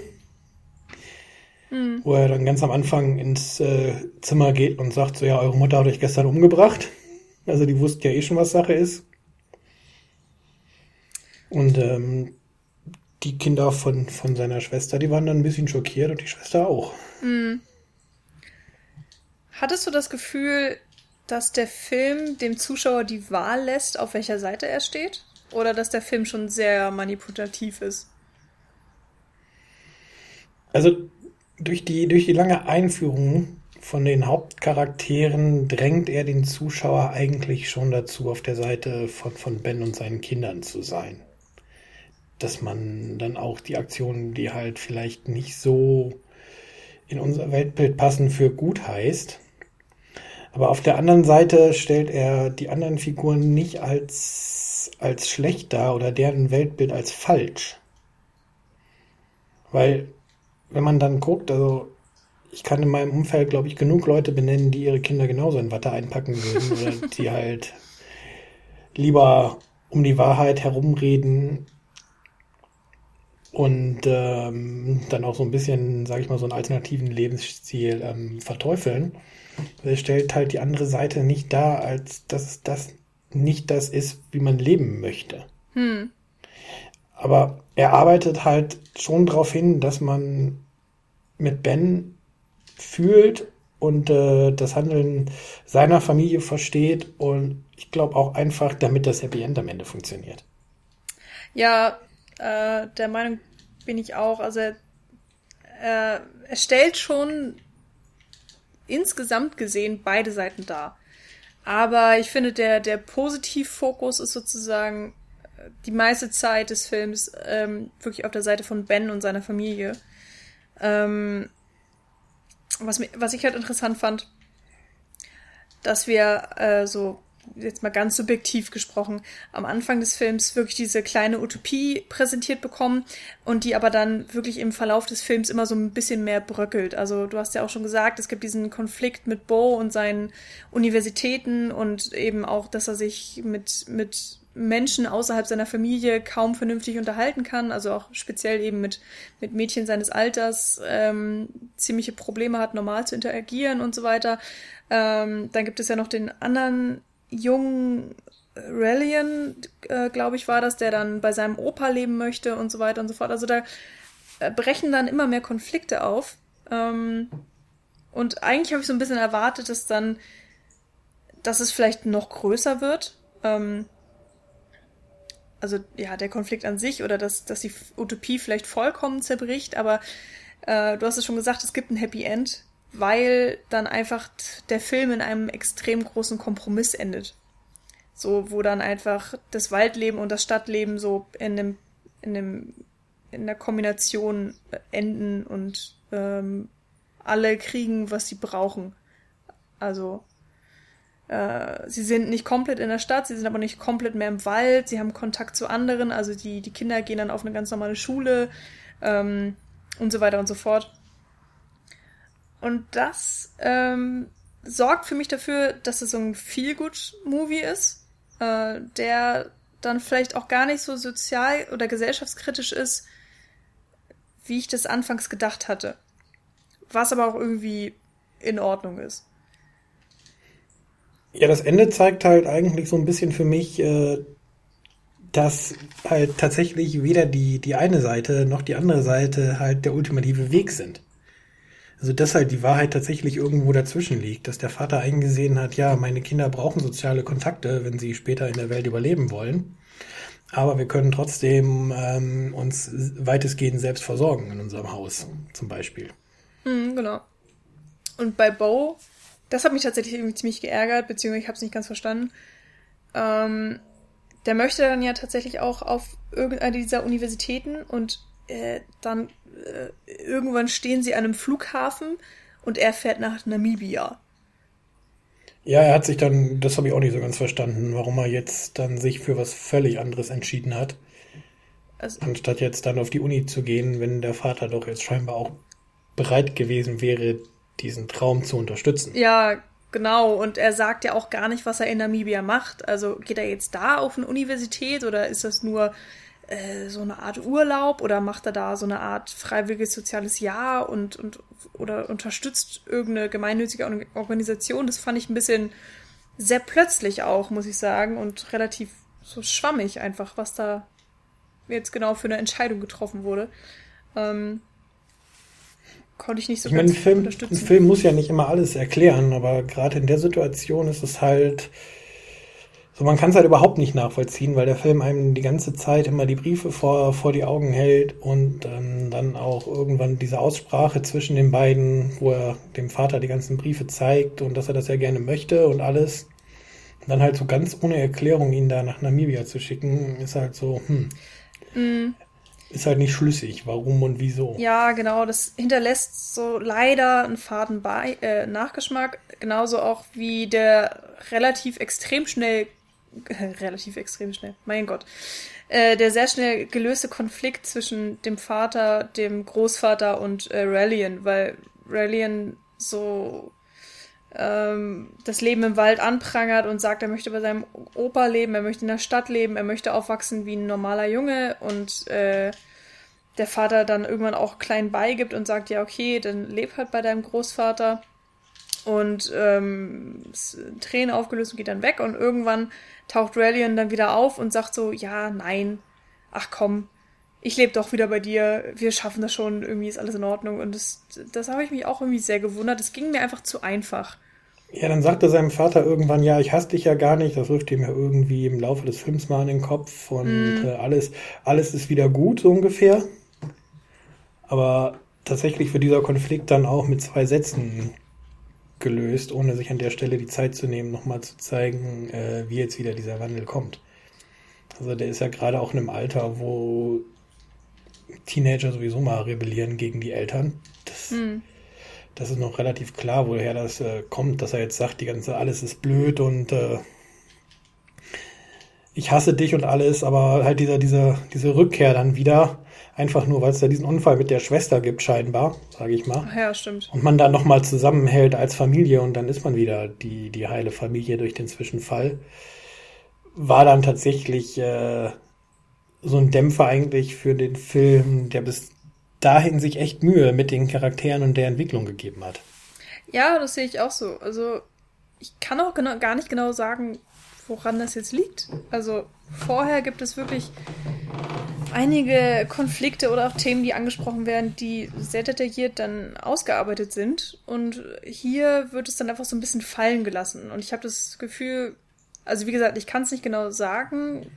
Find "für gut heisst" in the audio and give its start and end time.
48.31-49.41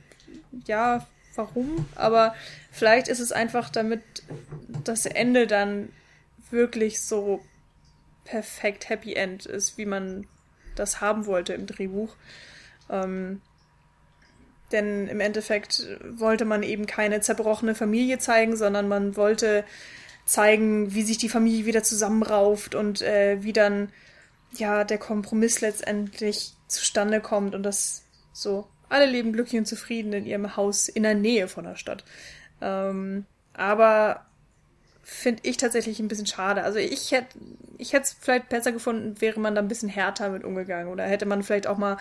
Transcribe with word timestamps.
ja, 0.66 1.06
warum, 1.34 1.86
aber 1.96 2.34
vielleicht 2.70 3.08
ist 3.08 3.20
es 3.20 3.32
einfach, 3.32 3.70
damit 3.70 4.02
das 4.84 5.06
Ende 5.06 5.46
dann 5.46 5.88
wirklich 6.50 7.02
so 7.02 7.42
perfekt 8.24 8.88
Happy 8.88 9.14
End 9.14 9.46
ist, 9.46 9.76
wie 9.76 9.86
man 9.86 10.26
das 10.76 11.00
haben 11.00 11.26
wollte 11.26 11.52
im 11.52 11.66
Drehbuch. 11.66 12.14
Ähm, 12.88 13.40
denn 14.72 15.08
im 15.08 15.20
Endeffekt 15.20 15.86
wollte 16.18 16.44
man 16.44 16.62
eben 16.62 16.86
keine 16.86 17.20
zerbrochene 17.20 17.74
Familie 17.74 18.18
zeigen, 18.18 18.56
sondern 18.56 18.88
man 18.88 19.16
wollte 19.16 19.64
zeigen, 20.24 20.94
wie 20.94 21.02
sich 21.02 21.18
die 21.18 21.28
Familie 21.28 21.66
wieder 21.66 21.82
zusammenrauft 21.82 22.74
und 22.74 23.02
äh, 23.02 23.42
wie 23.42 23.52
dann 23.52 23.90
ja 24.52 24.84
der 24.84 24.98
Kompromiss 24.98 25.60
letztendlich 25.60 26.54
zustande 26.68 27.20
kommt 27.20 27.54
und 27.54 27.62
das 27.62 28.04
so 28.32 28.66
alle 28.88 29.06
leben 29.06 29.32
glücklich 29.32 29.58
und 29.58 29.66
zufrieden 29.66 30.12
in 30.12 30.26
ihrem 30.26 30.56
Haus 30.56 30.88
in 30.88 31.02
der 31.02 31.14
Nähe 31.14 31.48
von 31.48 31.64
der 31.64 31.76
Stadt. 31.76 32.04
Ähm, 32.60 33.26
aber 33.52 34.24
finde 35.02 35.42
ich 35.44 35.56
tatsächlich 35.56 36.00
ein 36.00 36.08
bisschen 36.08 36.26
schade. 36.26 36.62
Also 36.62 36.78
ich 36.78 37.12
hätte 37.12 37.38
ich 37.76 37.92
hätte 37.92 38.04
es 38.04 38.16
vielleicht 38.18 38.48
besser 38.48 38.72
gefunden, 38.72 39.20
wäre 39.20 39.40
man 39.40 39.54
da 39.54 39.60
ein 39.60 39.68
bisschen 39.68 39.88
härter 39.88 40.30
mit 40.30 40.44
umgegangen 40.44 40.88
oder 40.88 41.04
hätte 41.04 41.26
man 41.26 41.42
vielleicht 41.42 41.66
auch 41.66 41.76
mal 41.76 41.98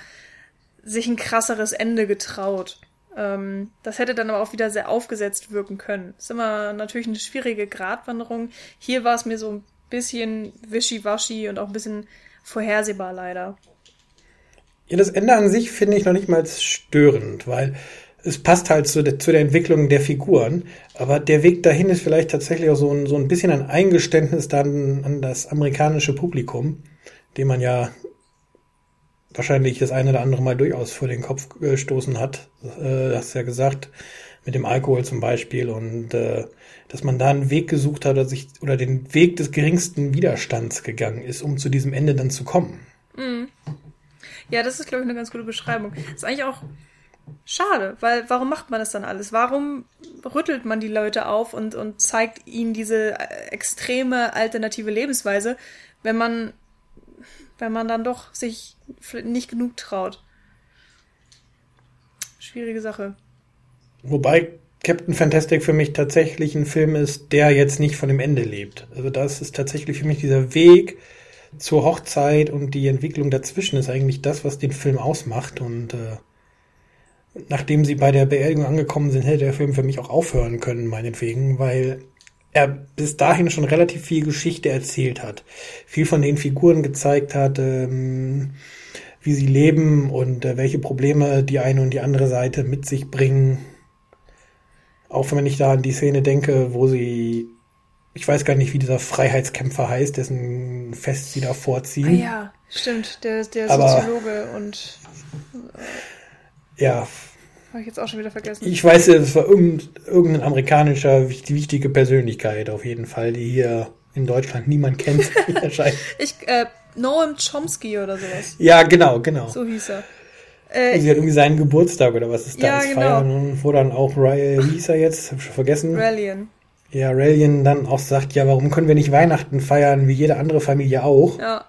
sich 0.83 1.07
ein 1.07 1.15
krasseres 1.15 1.71
Ende 1.71 2.07
getraut. 2.07 2.79
Ähm, 3.15 3.71
das 3.83 3.99
hätte 3.99 4.15
dann 4.15 4.29
aber 4.29 4.41
auch 4.41 4.53
wieder 4.53 4.69
sehr 4.69 4.89
aufgesetzt 4.89 5.51
wirken 5.51 5.77
können. 5.77 6.13
Ist 6.17 6.31
immer 6.31 6.73
natürlich 6.73 7.07
eine 7.07 7.17
schwierige 7.17 7.67
Gratwanderung. 7.67 8.49
Hier 8.79 9.03
war 9.03 9.15
es 9.15 9.25
mir 9.25 9.37
so 9.37 9.51
ein 9.51 9.63
bisschen 9.89 10.53
wischiwaschi 10.67 11.49
und 11.49 11.59
auch 11.59 11.67
ein 11.67 11.73
bisschen 11.73 12.07
vorhersehbar 12.43 13.13
leider. 13.13 13.57
Ja, 14.87 14.97
das 14.97 15.09
Ende 15.09 15.33
an 15.33 15.49
sich 15.49 15.71
finde 15.71 15.97
ich 15.97 16.05
noch 16.05 16.13
nicht 16.13 16.27
mal 16.27 16.45
störend, 16.45 17.47
weil 17.47 17.75
es 18.23 18.41
passt 18.41 18.69
halt 18.69 18.87
zu 18.87 19.01
der, 19.01 19.19
zu 19.19 19.31
der 19.31 19.41
Entwicklung 19.41 19.89
der 19.89 20.01
Figuren. 20.01 20.63
Aber 20.95 21.19
der 21.19 21.43
Weg 21.43 21.63
dahin 21.63 21.89
ist 21.89 22.01
vielleicht 22.01 22.31
tatsächlich 22.31 22.69
auch 22.69 22.75
so 22.75 22.91
ein, 22.91 23.05
so 23.05 23.15
ein 23.15 23.27
bisschen 23.27 23.51
ein 23.51 23.69
Eingeständnis 23.69 24.47
dann 24.47 25.03
an 25.03 25.21
das 25.21 25.47
amerikanische 25.47 26.13
Publikum, 26.13 26.83
dem 27.37 27.47
man 27.47 27.61
ja 27.61 27.91
wahrscheinlich 29.33 29.79
das 29.79 29.91
eine 29.91 30.11
oder 30.11 30.21
andere 30.21 30.41
Mal 30.41 30.55
durchaus 30.55 30.91
vor 30.91 31.07
den 31.07 31.21
Kopf 31.21 31.49
gestoßen 31.59 32.19
hat. 32.19 32.49
Äh, 32.81 33.15
hast 33.15 33.33
ja 33.33 33.43
gesagt, 33.43 33.89
mit 34.45 34.55
dem 34.55 34.65
Alkohol 34.65 35.05
zum 35.05 35.19
Beispiel 35.19 35.69
und 35.69 36.13
äh, 36.13 36.45
dass 36.89 37.03
man 37.03 37.17
da 37.17 37.29
einen 37.29 37.49
Weg 37.49 37.69
gesucht 37.69 38.05
hat 38.05 38.13
oder 38.13 38.25
sich 38.25 38.49
oder 38.61 38.77
den 38.77 39.13
Weg 39.13 39.37
des 39.37 39.51
geringsten 39.51 40.13
Widerstands 40.13 40.83
gegangen 40.83 41.23
ist, 41.23 41.41
um 41.41 41.57
zu 41.57 41.69
diesem 41.69 41.93
Ende 41.93 42.13
dann 42.13 42.29
zu 42.29 42.43
kommen. 42.43 42.79
Mhm. 43.15 43.47
Ja, 44.49 44.63
das 44.63 44.79
ist, 44.79 44.87
glaube 44.87 45.03
ich, 45.03 45.09
eine 45.09 45.15
ganz 45.15 45.31
gute 45.31 45.45
Beschreibung. 45.45 45.93
Ist 46.13 46.25
eigentlich 46.25 46.43
auch 46.43 46.61
schade, 47.45 47.95
weil 48.01 48.25
warum 48.29 48.49
macht 48.49 48.69
man 48.69 48.79
das 48.79 48.91
dann 48.91 49.05
alles? 49.05 49.31
Warum 49.31 49.85
rüttelt 50.25 50.65
man 50.65 50.81
die 50.81 50.89
Leute 50.89 51.27
auf 51.27 51.53
und, 51.53 51.73
und 51.73 52.01
zeigt 52.01 52.45
ihnen 52.45 52.73
diese 52.73 53.17
äh, 53.17 53.47
extreme 53.51 54.33
alternative 54.33 54.91
Lebensweise, 54.91 55.57
wenn 56.03 56.17
man 56.17 56.53
wenn 57.59 57.71
man 57.71 57.87
dann 57.87 58.03
doch 58.03 58.33
sich 58.33 58.72
nicht 59.23 59.49
genug 59.49 59.77
traut. 59.77 60.23
Schwierige 62.39 62.81
Sache. 62.81 63.15
Wobei 64.03 64.49
Captain 64.83 65.13
Fantastic 65.13 65.63
für 65.63 65.71
mich 65.71 65.93
tatsächlich 65.93 66.55
ein 66.55 66.65
Film 66.65 66.95
ist, 66.95 67.31
der 67.31 67.51
jetzt 67.51 67.79
nicht 67.79 67.95
von 67.95 68.09
dem 68.09 68.19
Ende 68.19 68.43
lebt. 68.43 68.87
Also 68.95 69.09
das 69.09 69.41
ist 69.41 69.55
tatsächlich 69.55 69.97
für 69.99 70.05
mich 70.05 70.19
dieser 70.19 70.53
Weg 70.53 70.97
zur 71.57 71.85
Hochzeit 71.85 72.49
und 72.49 72.71
die 72.71 72.87
Entwicklung 72.87 73.29
dazwischen 73.29 73.77
ist 73.77 73.89
eigentlich 73.89 74.21
das, 74.21 74.43
was 74.43 74.59
den 74.59 74.71
Film 74.71 74.97
ausmacht. 74.97 75.61
Und 75.61 75.93
äh, 75.93 76.17
nachdem 77.47 77.85
sie 77.85 77.95
bei 77.95 78.11
der 78.11 78.25
Beerdigung 78.25 78.65
angekommen 78.65 79.11
sind, 79.11 79.23
hätte 79.23 79.45
der 79.45 79.53
Film 79.53 79.73
für 79.73 79.83
mich 79.83 79.99
auch 79.99 80.09
aufhören 80.09 80.59
können, 80.59 80.87
meinetwegen, 80.87 81.59
weil 81.59 81.99
er 82.53 82.67
bis 82.67 83.17
dahin 83.17 83.49
schon 83.49 83.63
relativ 83.63 84.05
viel 84.05 84.23
Geschichte 84.23 84.69
erzählt 84.69 85.23
hat. 85.23 85.43
Viel 85.85 86.05
von 86.05 86.21
den 86.21 86.37
Figuren 86.37 86.83
gezeigt 86.83 87.35
hat, 87.35 87.59
ähm, 87.59 88.51
wie 89.21 89.33
sie 89.33 89.47
leben 89.47 90.11
und 90.11 90.45
äh, 90.45 90.57
welche 90.57 90.79
Probleme 90.79 91.43
die 91.43 91.59
eine 91.59 91.81
und 91.81 91.91
die 91.91 91.99
andere 91.99 92.27
Seite 92.27 92.63
mit 92.63 92.85
sich 92.85 93.09
bringen. 93.09 93.65
Auch 95.09 95.31
wenn 95.31 95.45
ich 95.45 95.57
da 95.57 95.73
an 95.73 95.81
die 95.81 95.91
Szene 95.91 96.21
denke, 96.21 96.73
wo 96.73 96.87
sie, 96.87 97.47
ich 98.13 98.27
weiß 98.27 98.45
gar 98.45 98.55
nicht, 98.55 98.73
wie 98.73 98.79
dieser 98.79 98.99
Freiheitskämpfer 98.99 99.89
heißt, 99.89 100.17
dessen 100.17 100.93
Fest 100.93 101.33
sie 101.33 101.41
da 101.41 101.53
vorziehen. 101.53 102.07
Ah 102.07 102.23
ja, 102.23 102.53
stimmt, 102.69 103.23
der, 103.23 103.43
der 103.45 103.69
Soziologe 103.69 104.47
Aber, 104.49 104.57
und. 104.57 104.99
Ja. 106.77 107.07
Habe 107.73 107.81
ich 107.81 107.87
jetzt 107.87 107.99
auch 107.99 108.07
schon 108.07 108.19
wieder 108.19 108.29
vergessen. 108.29 108.67
Ich 108.67 108.83
weiß, 108.83 109.07
es 109.07 109.33
war 109.33 109.47
irgendein 109.47 110.43
amerikanischer 110.43 111.27
wichtige 111.27 111.89
Persönlichkeit 111.89 112.69
auf 112.69 112.85
jeden 112.85 113.07
Fall, 113.07 113.33
die 113.33 113.49
hier 113.49 113.87
in 114.13 114.27
Deutschland 114.27 114.67
niemand 114.67 114.99
kennt. 114.99 115.23
ich, 116.19 116.35
äh, 116.45 116.65
Noam 116.95 117.35
Chomsky 117.35 117.97
oder 117.97 118.17
sowas. 118.17 118.57
Ja, 118.59 118.83
genau, 118.83 119.19
genau. 119.21 119.47
So 119.47 119.65
hieß 119.65 119.89
er. 119.89 120.03
Äh, 120.69 120.99
sie 120.99 121.09
hat 121.09 121.17
irgendwie 121.17 121.33
seinen 121.33 121.57
Geburtstag 121.57 122.13
oder 122.13 122.29
was 122.29 122.45
ist 122.45 122.61
da? 122.61 122.67
Ja, 122.67 122.75
das 122.77 122.89
genau. 122.89 123.01
Feiern 123.01 123.31
und 123.31 123.63
wo 123.63 123.71
dann 123.71 123.91
auch 123.91 124.15
Ryan, 124.15 124.69
wie 124.69 124.73
hieß 124.73 124.89
er 124.89 124.97
jetzt? 124.97 125.31
Hab 125.31 125.39
ich 125.39 125.45
schon 125.45 125.55
vergessen. 125.55 125.95
Rallian. 125.95 126.49
Ja, 126.91 127.09
Rallian 127.09 127.63
dann 127.63 127.87
auch 127.87 127.97
sagt, 127.97 128.33
ja, 128.33 128.45
warum 128.45 128.69
können 128.69 128.87
wir 128.87 128.93
nicht 128.93 129.11
Weihnachten 129.11 129.59
feiern, 129.59 130.07
wie 130.07 130.13
jede 130.13 130.37
andere 130.37 130.61
Familie 130.61 131.03
auch? 131.03 131.39
Ja. 131.39 131.65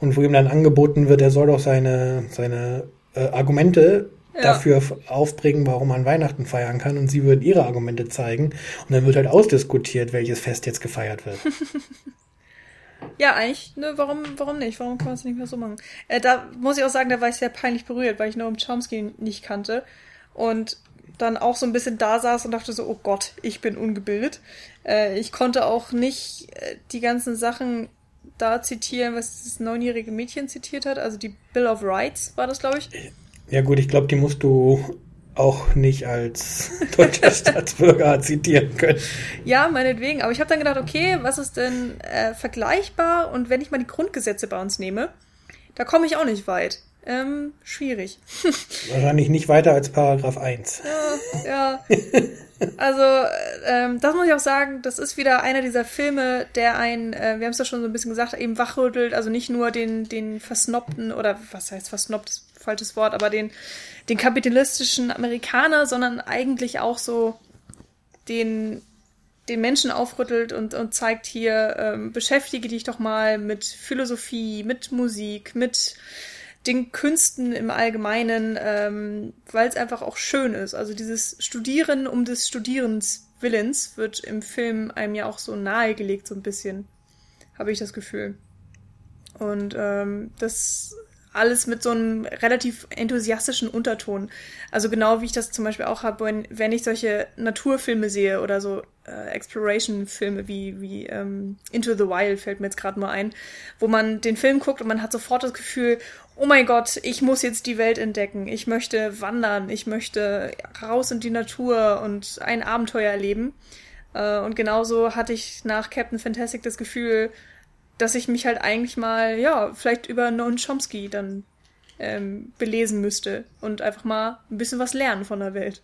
Und 0.00 0.16
wo 0.16 0.22
ihm 0.22 0.32
dann 0.32 0.48
angeboten 0.48 1.08
wird, 1.08 1.22
er 1.22 1.30
soll 1.30 1.46
doch 1.46 1.60
seine, 1.60 2.24
seine 2.30 2.88
äh, 3.14 3.28
Argumente 3.28 4.10
ja. 4.34 4.42
dafür 4.42 4.82
aufbringen, 5.08 5.66
warum 5.66 5.88
man 5.88 6.04
Weihnachten 6.04 6.46
feiern 6.46 6.78
kann. 6.78 6.98
Und 6.98 7.08
sie 7.08 7.24
würden 7.24 7.42
ihre 7.42 7.64
Argumente 7.64 8.08
zeigen. 8.08 8.46
Und 8.46 8.90
dann 8.90 9.06
wird 9.06 9.16
halt 9.16 9.26
ausdiskutiert, 9.26 10.12
welches 10.12 10.40
Fest 10.40 10.66
jetzt 10.66 10.80
gefeiert 10.80 11.26
wird. 11.26 11.38
Ja, 13.18 13.34
eigentlich, 13.34 13.76
ne, 13.76 13.92
warum, 13.96 14.24
warum 14.38 14.58
nicht? 14.58 14.80
Warum 14.80 14.98
kann 14.98 15.08
man 15.08 15.14
es 15.14 15.24
nicht 15.24 15.36
mehr 15.36 15.46
so 15.46 15.56
machen? 15.56 15.76
Äh, 16.08 16.20
da 16.20 16.48
muss 16.58 16.78
ich 16.78 16.84
auch 16.84 16.90
sagen, 16.90 17.10
da 17.10 17.20
war 17.20 17.28
ich 17.28 17.36
sehr 17.36 17.48
peinlich 17.48 17.84
berührt, 17.84 18.18
weil 18.18 18.28
ich 18.28 18.36
Noam 18.36 18.56
Chomsky 18.56 19.12
nicht 19.18 19.44
kannte. 19.44 19.84
Und 20.32 20.78
dann 21.18 21.36
auch 21.36 21.56
so 21.56 21.64
ein 21.66 21.72
bisschen 21.72 21.98
da 21.98 22.18
saß 22.18 22.44
und 22.44 22.50
dachte 22.50 22.72
so, 22.72 22.86
oh 22.86 22.98
Gott, 23.02 23.32
ich 23.42 23.60
bin 23.60 23.76
ungebildet. 23.76 24.40
Äh, 24.84 25.18
ich 25.18 25.32
konnte 25.32 25.66
auch 25.66 25.92
nicht 25.92 26.48
äh, 26.56 26.76
die 26.90 27.00
ganzen 27.00 27.36
Sachen 27.36 27.88
da 28.38 28.62
zitieren, 28.62 29.14
was 29.14 29.44
das 29.44 29.60
neunjährige 29.60 30.10
Mädchen 30.10 30.48
zitiert 30.48 30.86
hat. 30.86 30.98
Also 30.98 31.16
die 31.18 31.36
Bill 31.52 31.66
of 31.66 31.82
Rights 31.82 32.32
war 32.36 32.46
das, 32.46 32.58
glaube 32.58 32.78
ich. 32.78 32.90
Ja 33.50 33.60
gut, 33.60 33.78
ich 33.78 33.88
glaube, 33.88 34.06
die 34.06 34.16
musst 34.16 34.42
du 34.42 34.98
auch 35.34 35.74
nicht 35.74 36.06
als 36.06 36.70
deutscher 36.96 37.30
Staatsbürger 37.30 38.20
zitieren 38.20 38.76
können. 38.76 39.00
Ja, 39.44 39.68
meinetwegen. 39.68 40.22
Aber 40.22 40.32
ich 40.32 40.40
habe 40.40 40.48
dann 40.48 40.58
gedacht, 40.58 40.78
okay, 40.78 41.18
was 41.22 41.38
ist 41.38 41.56
denn 41.56 42.00
äh, 42.00 42.34
vergleichbar? 42.34 43.32
Und 43.32 43.50
wenn 43.50 43.60
ich 43.60 43.70
mal 43.70 43.78
die 43.78 43.86
Grundgesetze 43.86 44.46
bei 44.46 44.60
uns 44.60 44.78
nehme, 44.78 45.08
da 45.74 45.84
komme 45.84 46.06
ich 46.06 46.16
auch 46.16 46.24
nicht 46.24 46.46
weit. 46.46 46.80
Ähm, 47.06 47.52
schwierig. 47.62 48.18
Wahrscheinlich 48.90 49.28
nicht 49.28 49.48
weiter 49.48 49.72
als 49.72 49.90
Paragraph 49.90 50.38
1. 50.38 50.82
Ja, 51.44 51.44
ja. 51.46 51.84
Also, 52.78 53.28
ähm, 53.66 54.00
das 54.00 54.14
muss 54.14 54.26
ich 54.26 54.32
auch 54.32 54.38
sagen, 54.38 54.80
das 54.80 54.98
ist 54.98 55.18
wieder 55.18 55.42
einer 55.42 55.60
dieser 55.60 55.84
Filme, 55.84 56.46
der 56.54 56.78
einen, 56.78 57.12
äh, 57.12 57.36
wir 57.38 57.46
haben 57.46 57.52
es 57.52 57.58
ja 57.58 57.66
schon 57.66 57.80
so 57.80 57.86
ein 57.86 57.92
bisschen 57.92 58.10
gesagt, 58.10 58.32
eben 58.32 58.56
wachrüttelt, 58.56 59.12
also 59.12 59.28
nicht 59.28 59.50
nur 59.50 59.70
den, 59.70 60.08
den 60.08 60.40
versnobten, 60.40 61.12
oder 61.12 61.38
was 61.52 61.72
heißt 61.72 61.90
versnobbt, 61.90 62.40
falsches 62.64 62.96
Wort, 62.96 63.14
aber 63.14 63.30
den, 63.30 63.50
den 64.08 64.18
kapitalistischen 64.18 65.10
Amerikaner, 65.10 65.86
sondern 65.86 66.20
eigentlich 66.20 66.80
auch 66.80 66.98
so 66.98 67.38
den, 68.28 68.82
den 69.48 69.60
Menschen 69.60 69.90
aufrüttelt 69.90 70.52
und, 70.52 70.74
und 70.74 70.94
zeigt 70.94 71.26
hier, 71.26 71.76
ähm, 71.78 72.12
beschäftige 72.12 72.68
dich 72.68 72.84
doch 72.84 72.98
mal 72.98 73.38
mit 73.38 73.64
Philosophie, 73.64 74.64
mit 74.64 74.92
Musik, 74.92 75.54
mit 75.54 75.96
den 76.66 76.92
Künsten 76.92 77.52
im 77.52 77.70
Allgemeinen, 77.70 78.58
ähm, 78.60 79.34
weil 79.52 79.68
es 79.68 79.76
einfach 79.76 80.02
auch 80.02 80.16
schön 80.16 80.54
ist. 80.54 80.74
Also 80.74 80.94
dieses 80.94 81.36
Studieren 81.38 82.06
um 82.06 82.24
des 82.24 82.48
Studierens 82.48 83.28
Willens 83.40 83.96
wird 83.96 84.20
im 84.20 84.40
Film 84.40 84.90
einem 84.94 85.14
ja 85.14 85.26
auch 85.26 85.38
so 85.38 85.54
nahegelegt, 85.54 86.26
so 86.26 86.34
ein 86.34 86.42
bisschen, 86.42 86.88
habe 87.58 87.70
ich 87.70 87.78
das 87.78 87.92
Gefühl. 87.92 88.36
Und 89.38 89.74
ähm, 89.76 90.30
das 90.38 90.96
alles 91.34 91.66
mit 91.66 91.82
so 91.82 91.90
einem 91.90 92.24
relativ 92.24 92.86
enthusiastischen 92.90 93.68
Unterton. 93.68 94.30
Also 94.70 94.88
genau 94.88 95.20
wie 95.20 95.26
ich 95.26 95.32
das 95.32 95.50
zum 95.50 95.64
Beispiel 95.64 95.86
auch 95.86 96.02
habe, 96.02 96.24
wenn, 96.24 96.46
wenn 96.48 96.72
ich 96.72 96.84
solche 96.84 97.26
Naturfilme 97.36 98.08
sehe 98.08 98.40
oder 98.40 98.60
so 98.60 98.82
äh, 99.06 99.30
Exploration-Filme 99.30 100.48
wie, 100.48 100.80
wie 100.80 101.06
ähm, 101.06 101.56
Into 101.72 101.94
the 101.94 102.08
Wild 102.08 102.40
fällt 102.40 102.60
mir 102.60 102.68
jetzt 102.68 102.76
gerade 102.76 103.00
nur 103.00 103.10
ein, 103.10 103.34
wo 103.78 103.88
man 103.88 104.20
den 104.20 104.36
Film 104.36 104.60
guckt 104.60 104.80
und 104.80 104.86
man 104.86 105.02
hat 105.02 105.12
sofort 105.12 105.42
das 105.42 105.54
Gefühl, 105.54 105.98
oh 106.36 106.46
mein 106.46 106.66
Gott, 106.66 106.98
ich 107.02 107.20
muss 107.20 107.42
jetzt 107.42 107.66
die 107.66 107.78
Welt 107.78 107.98
entdecken, 107.98 108.48
ich 108.48 108.66
möchte 108.66 109.20
wandern, 109.20 109.70
ich 109.70 109.86
möchte 109.86 110.52
raus 110.82 111.10
in 111.10 111.20
die 111.20 111.30
Natur 111.30 112.00
und 112.02 112.38
ein 112.42 112.62
Abenteuer 112.62 113.10
erleben. 113.10 113.54
Äh, 114.14 114.38
und 114.38 114.56
genauso 114.56 115.14
hatte 115.14 115.32
ich 115.32 115.64
nach 115.64 115.90
Captain 115.90 116.18
Fantastic 116.18 116.62
das 116.62 116.78
Gefühl, 116.78 117.30
dass 117.98 118.14
ich 118.14 118.28
mich 118.28 118.46
halt 118.46 118.60
eigentlich 118.60 118.96
mal, 118.96 119.38
ja, 119.38 119.72
vielleicht 119.74 120.06
über 120.06 120.30
Noam 120.30 120.56
Chomsky 120.56 121.08
dann 121.08 121.44
ähm, 121.98 122.52
belesen 122.58 123.00
müsste 123.00 123.44
und 123.60 123.82
einfach 123.82 124.04
mal 124.04 124.40
ein 124.50 124.58
bisschen 124.58 124.78
was 124.78 124.94
lernen 124.94 125.24
von 125.24 125.40
der 125.40 125.54
Welt. 125.54 125.82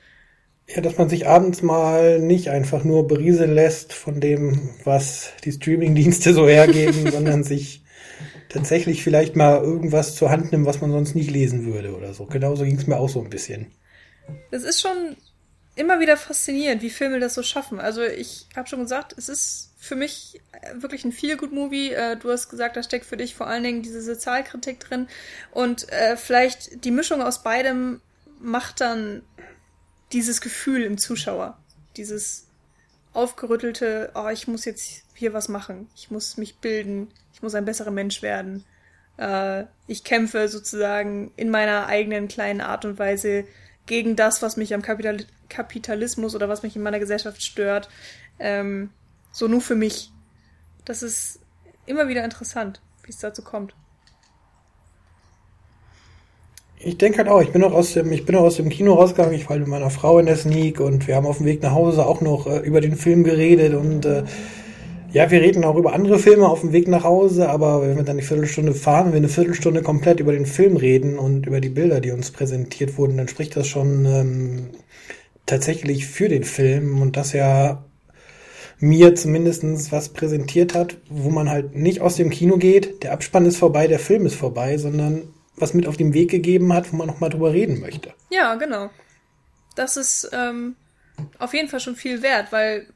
Ja, 0.67 0.81
dass 0.81 0.99
man 0.99 1.09
sich 1.09 1.27
abends 1.27 1.63
mal 1.63 2.21
nicht 2.21 2.49
einfach 2.49 2.85
nur 2.85 3.07
berieseln 3.09 3.55
lässt 3.55 3.93
von 3.93 4.21
dem, 4.21 4.71
was 4.85 5.33
die 5.45 5.53
Streamingdienste 5.53 6.33
so 6.33 6.49
hergeben, 6.49 7.11
sondern 7.11 7.43
sich 7.43 7.83
tatsächlich 8.49 9.03
vielleicht 9.03 9.37
mal 9.37 9.63
irgendwas 9.63 10.15
zur 10.15 10.31
Hand 10.31 10.53
nimmt, 10.53 10.67
was 10.67 10.81
man 10.81 10.91
sonst 10.91 11.15
nicht 11.15 11.31
lesen 11.31 11.65
würde 11.65 11.97
oder 11.97 12.15
so. 12.15 12.27
Genauso 12.27 12.65
ging 12.65 12.77
es 12.77 12.87
mir 12.87 12.99
auch 12.99 13.09
so 13.09 13.21
ein 13.21 13.31
bisschen. 13.31 13.67
Es 14.51 14.63
ist 14.63 14.81
schon 14.81 15.17
immer 15.77 16.01
wieder 16.01 16.17
faszinierend, 16.17 16.83
wie 16.83 16.91
Filme 16.91 17.21
das 17.21 17.35
so 17.35 17.43
schaffen. 17.43 17.81
Also 17.81 18.03
ich 18.03 18.47
habe 18.55 18.69
schon 18.69 18.81
gesagt, 18.81 19.15
es 19.17 19.29
ist 19.29 19.70
für 19.81 19.97
mich 19.97 20.41
äh, 20.53 20.83
wirklich 20.83 21.05
ein 21.05 21.13
Feel-Good-Movie. 21.13 21.95
Äh, 21.95 22.17
du 22.17 22.31
hast 22.31 22.51
gesagt, 22.51 22.77
da 22.77 22.83
steckt 22.83 23.07
für 23.07 23.17
dich 23.17 23.35
vor 23.35 23.47
allen 23.47 23.65
Dingen 23.65 23.83
diese 23.83 24.03
Sozialkritik 24.03 24.79
drin. 24.79 25.09
Und 25.53 25.91
äh, 25.91 26.17
vielleicht 26.17 26.85
die 26.85 26.91
Mischung 26.91 27.23
aus 27.23 27.43
beidem 27.43 28.03
macht 28.39 28.83
dann 28.83 29.23
dieses 30.13 30.43
Gefühl 30.43 30.83
im 30.83 30.99
Zuschauer. 30.99 31.59
Dieses 31.97 32.47
aufgerüttelte, 33.15 34.13
oh, 34.15 34.29
ich 34.29 34.47
muss 34.47 34.67
jetzt 34.67 35.03
hier 35.15 35.33
was 35.33 35.49
machen. 35.49 35.89
Ich 35.97 36.11
muss 36.11 36.37
mich 36.37 36.59
bilden. 36.59 37.11
Ich 37.33 37.43
muss 37.43 37.55
ein 37.55 37.65
besserer 37.65 37.91
Mensch 37.91 38.23
werden. 38.23 38.65
Ich 39.87 40.05
kämpfe 40.05 40.49
sozusagen 40.49 41.31
in 41.37 41.51
meiner 41.51 41.87
eigenen 41.87 42.29
kleinen 42.29 42.63
Art 42.63 42.87
und 42.87 42.99
Weise 42.99 43.45
gegen 43.85 44.17
das, 44.17 44.41
was 44.41 44.57
mich 44.57 44.73
am 44.73 44.81
Kapital 44.81 45.27
Kapitalismus 45.51 46.35
oder 46.35 46.49
was 46.49 46.63
mich 46.63 46.77
in 46.77 46.83
meiner 46.83 47.01
Gesellschaft 47.01 47.43
stört. 47.43 47.91
Ähm, 48.39 48.91
so 49.33 49.49
nur 49.49 49.61
für 49.61 49.75
mich. 49.75 50.13
Das 50.85 51.03
ist 51.03 51.41
immer 51.87 52.09
wieder 52.09 52.25
interessant, 52.25 52.81
wie 53.05 53.11
es 53.11 53.19
dazu 53.19 53.43
kommt. 53.43 53.75
Ich 56.83 56.97
denke 56.97 57.19
halt 57.19 57.29
auch, 57.29 57.43
ich 57.43 57.53
bin 57.53 57.63
auch 57.63 57.73
aus 57.73 57.93
dem, 57.93 58.11
ich 58.11 58.25
bin 58.25 58.37
auch 58.37 58.45
aus 58.45 58.57
dem 58.57 58.71
Kino 58.71 58.95
rausgegangen, 58.95 59.35
ich 59.35 59.45
war 59.45 59.51
halt 59.51 59.61
mit 59.61 59.69
meiner 59.69 59.91
Frau 59.91 60.19
in 60.19 60.25
der 60.25 60.37
Sneak 60.37 60.81
und 60.81 61.07
wir 61.07 61.15
haben 61.15 61.27
auf 61.27 61.37
dem 61.37 61.47
Weg 61.47 61.63
nach 61.63 61.73
Hause 61.73 62.07
auch 62.07 62.23
noch 62.23 62.47
äh, 62.47 62.61
über 62.61 62.81
den 62.81 62.97
Film 62.97 63.23
geredet 63.23 63.75
und 63.75 64.07
äh, 64.07 64.25
ja, 65.13 65.31
wir 65.31 65.43
reden 65.43 65.65
auch 65.65 65.77
über 65.77 65.93
andere 65.93 66.19
Filme 66.19 66.49
auf 66.49 66.61
dem 66.61 66.73
Weg 66.73 66.89
nach 66.89 67.05
Hause, 67.05 67.51
aber 67.51 67.83
wenn 67.83 67.97
wir 67.97 68.05
dann 68.05 68.17
eine 68.17 68.23
Viertelstunde 68.23 68.73
fahren, 68.75 69.07
wenn 69.07 69.13
wir 69.13 69.19
eine 69.19 69.29
Viertelstunde 69.29 69.83
komplett 69.83 70.21
über 70.21 70.33
den 70.33 70.47
Film 70.47 70.77
reden 70.77 71.19
und 71.19 71.47
über 71.47 71.61
die 71.61 71.69
Bilder, 71.69 72.01
die 72.01 72.13
uns 72.13 72.31
präsentiert 72.31 72.97
wurden, 72.97 73.17
dann 73.19 73.29
spricht 73.29 73.57
das 73.57 73.67
schon 73.67 74.07
ähm, 74.07 74.71
tatsächlich 75.45 76.07
für 76.07 76.29
den 76.29 76.45
Film 76.45 77.03
und 77.03 77.17
das 77.17 77.33
ja 77.33 77.85
mir 78.81 79.15
zumindestens 79.15 79.93
was 79.93 80.09
präsentiert 80.09 80.75
hat, 80.75 80.97
wo 81.09 81.31
man 81.31 81.51
halt 81.51 81.77
nicht 81.77 82.01
aus 82.01 82.17
dem 82.17 82.31
Kino 82.31 82.57
geht, 82.57 83.03
der 83.03 83.13
Abspann 83.13 83.47
ist 83.47 83.59
vorbei, 83.59 83.87
der 83.87 83.99
Film 83.99 84.27
ist 84.27 84.35
vorbei, 84.35 84.79
sondern 84.79 85.35
was 85.57 85.75
mit 85.75 85.87
auf 85.87 85.99
den 85.99 86.15
Weg 86.15 86.31
gegeben 86.31 86.73
hat, 86.73 86.91
wo 86.93 86.97
man 86.97 87.07
nochmal 87.07 87.31
drüber 87.31 87.53
reden 87.53 87.81
möchte. 87.81 88.15
Ja, 88.31 88.55
genau. 88.55 88.91
Das 89.77 89.99
ist 89.99 90.31
ähm, 90.33 90.77
auf 91.39 91.53
jeden 91.53 91.69
Fall 91.69 91.81
schon 91.81 91.97
viel 91.97 92.23
wert, 92.23 92.53
weil 92.53 92.87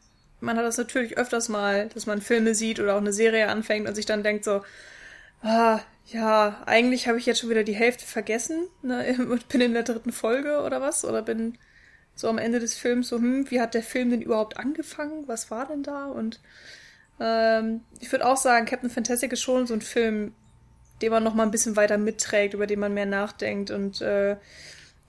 man 0.41 0.57
hat 0.57 0.64
das 0.64 0.78
natürlich 0.78 1.18
öfters 1.18 1.49
mal, 1.49 1.89
dass 1.93 2.07
man 2.07 2.22
Filme 2.22 2.55
sieht 2.55 2.80
oder 2.80 2.95
auch 2.95 3.01
eine 3.01 3.12
Serie 3.12 3.49
anfängt 3.49 3.87
und 3.87 3.95
sich 3.95 4.07
dann 4.07 4.22
denkt 4.22 4.45
so, 4.45 4.62
ah, 5.43 5.80
ja, 6.07 6.62
eigentlich 6.66 7.09
habe 7.09 7.18
ich 7.18 7.26
jetzt 7.26 7.41
schon 7.41 7.51
wieder 7.51 7.64
die 7.64 7.74
Hälfte 7.74 8.07
vergessen 8.07 8.68
ne, 8.82 9.16
bin 9.49 9.61
in 9.61 9.74
der 9.74 9.82
dritten 9.82 10.12
Folge 10.12 10.61
oder 10.61 10.80
was 10.80 11.05
oder 11.05 11.22
bin 11.22 11.59
so 12.14 12.28
am 12.28 12.38
Ende 12.38 12.60
des 12.60 12.76
Films 12.76 13.08
so, 13.08 13.16
hm, 13.16 13.50
wie 13.50 13.60
hat 13.60 13.74
der 13.74 13.82
Film 13.82 14.10
denn 14.10 14.22
überhaupt 14.22 14.56
angefangen? 14.56 15.24
Was 15.26 15.50
war 15.50 15.66
denn 15.66 15.82
da? 15.82 16.06
Und 16.06 16.40
ähm, 17.20 17.80
ich 18.00 18.10
würde 18.12 18.26
auch 18.26 18.36
sagen, 18.36 18.66
Captain 18.66 18.90
Fantastic 18.90 19.32
ist 19.32 19.42
schon 19.42 19.66
so 19.66 19.74
ein 19.74 19.80
Film, 19.80 20.32
den 21.02 21.10
man 21.10 21.24
noch 21.24 21.34
mal 21.34 21.42
ein 21.42 21.50
bisschen 21.50 21.76
weiter 21.76 21.98
mitträgt, 21.98 22.54
über 22.54 22.66
den 22.66 22.80
man 22.80 22.94
mehr 22.94 23.06
nachdenkt 23.06 23.70
und 23.70 24.00
äh, 24.00 24.36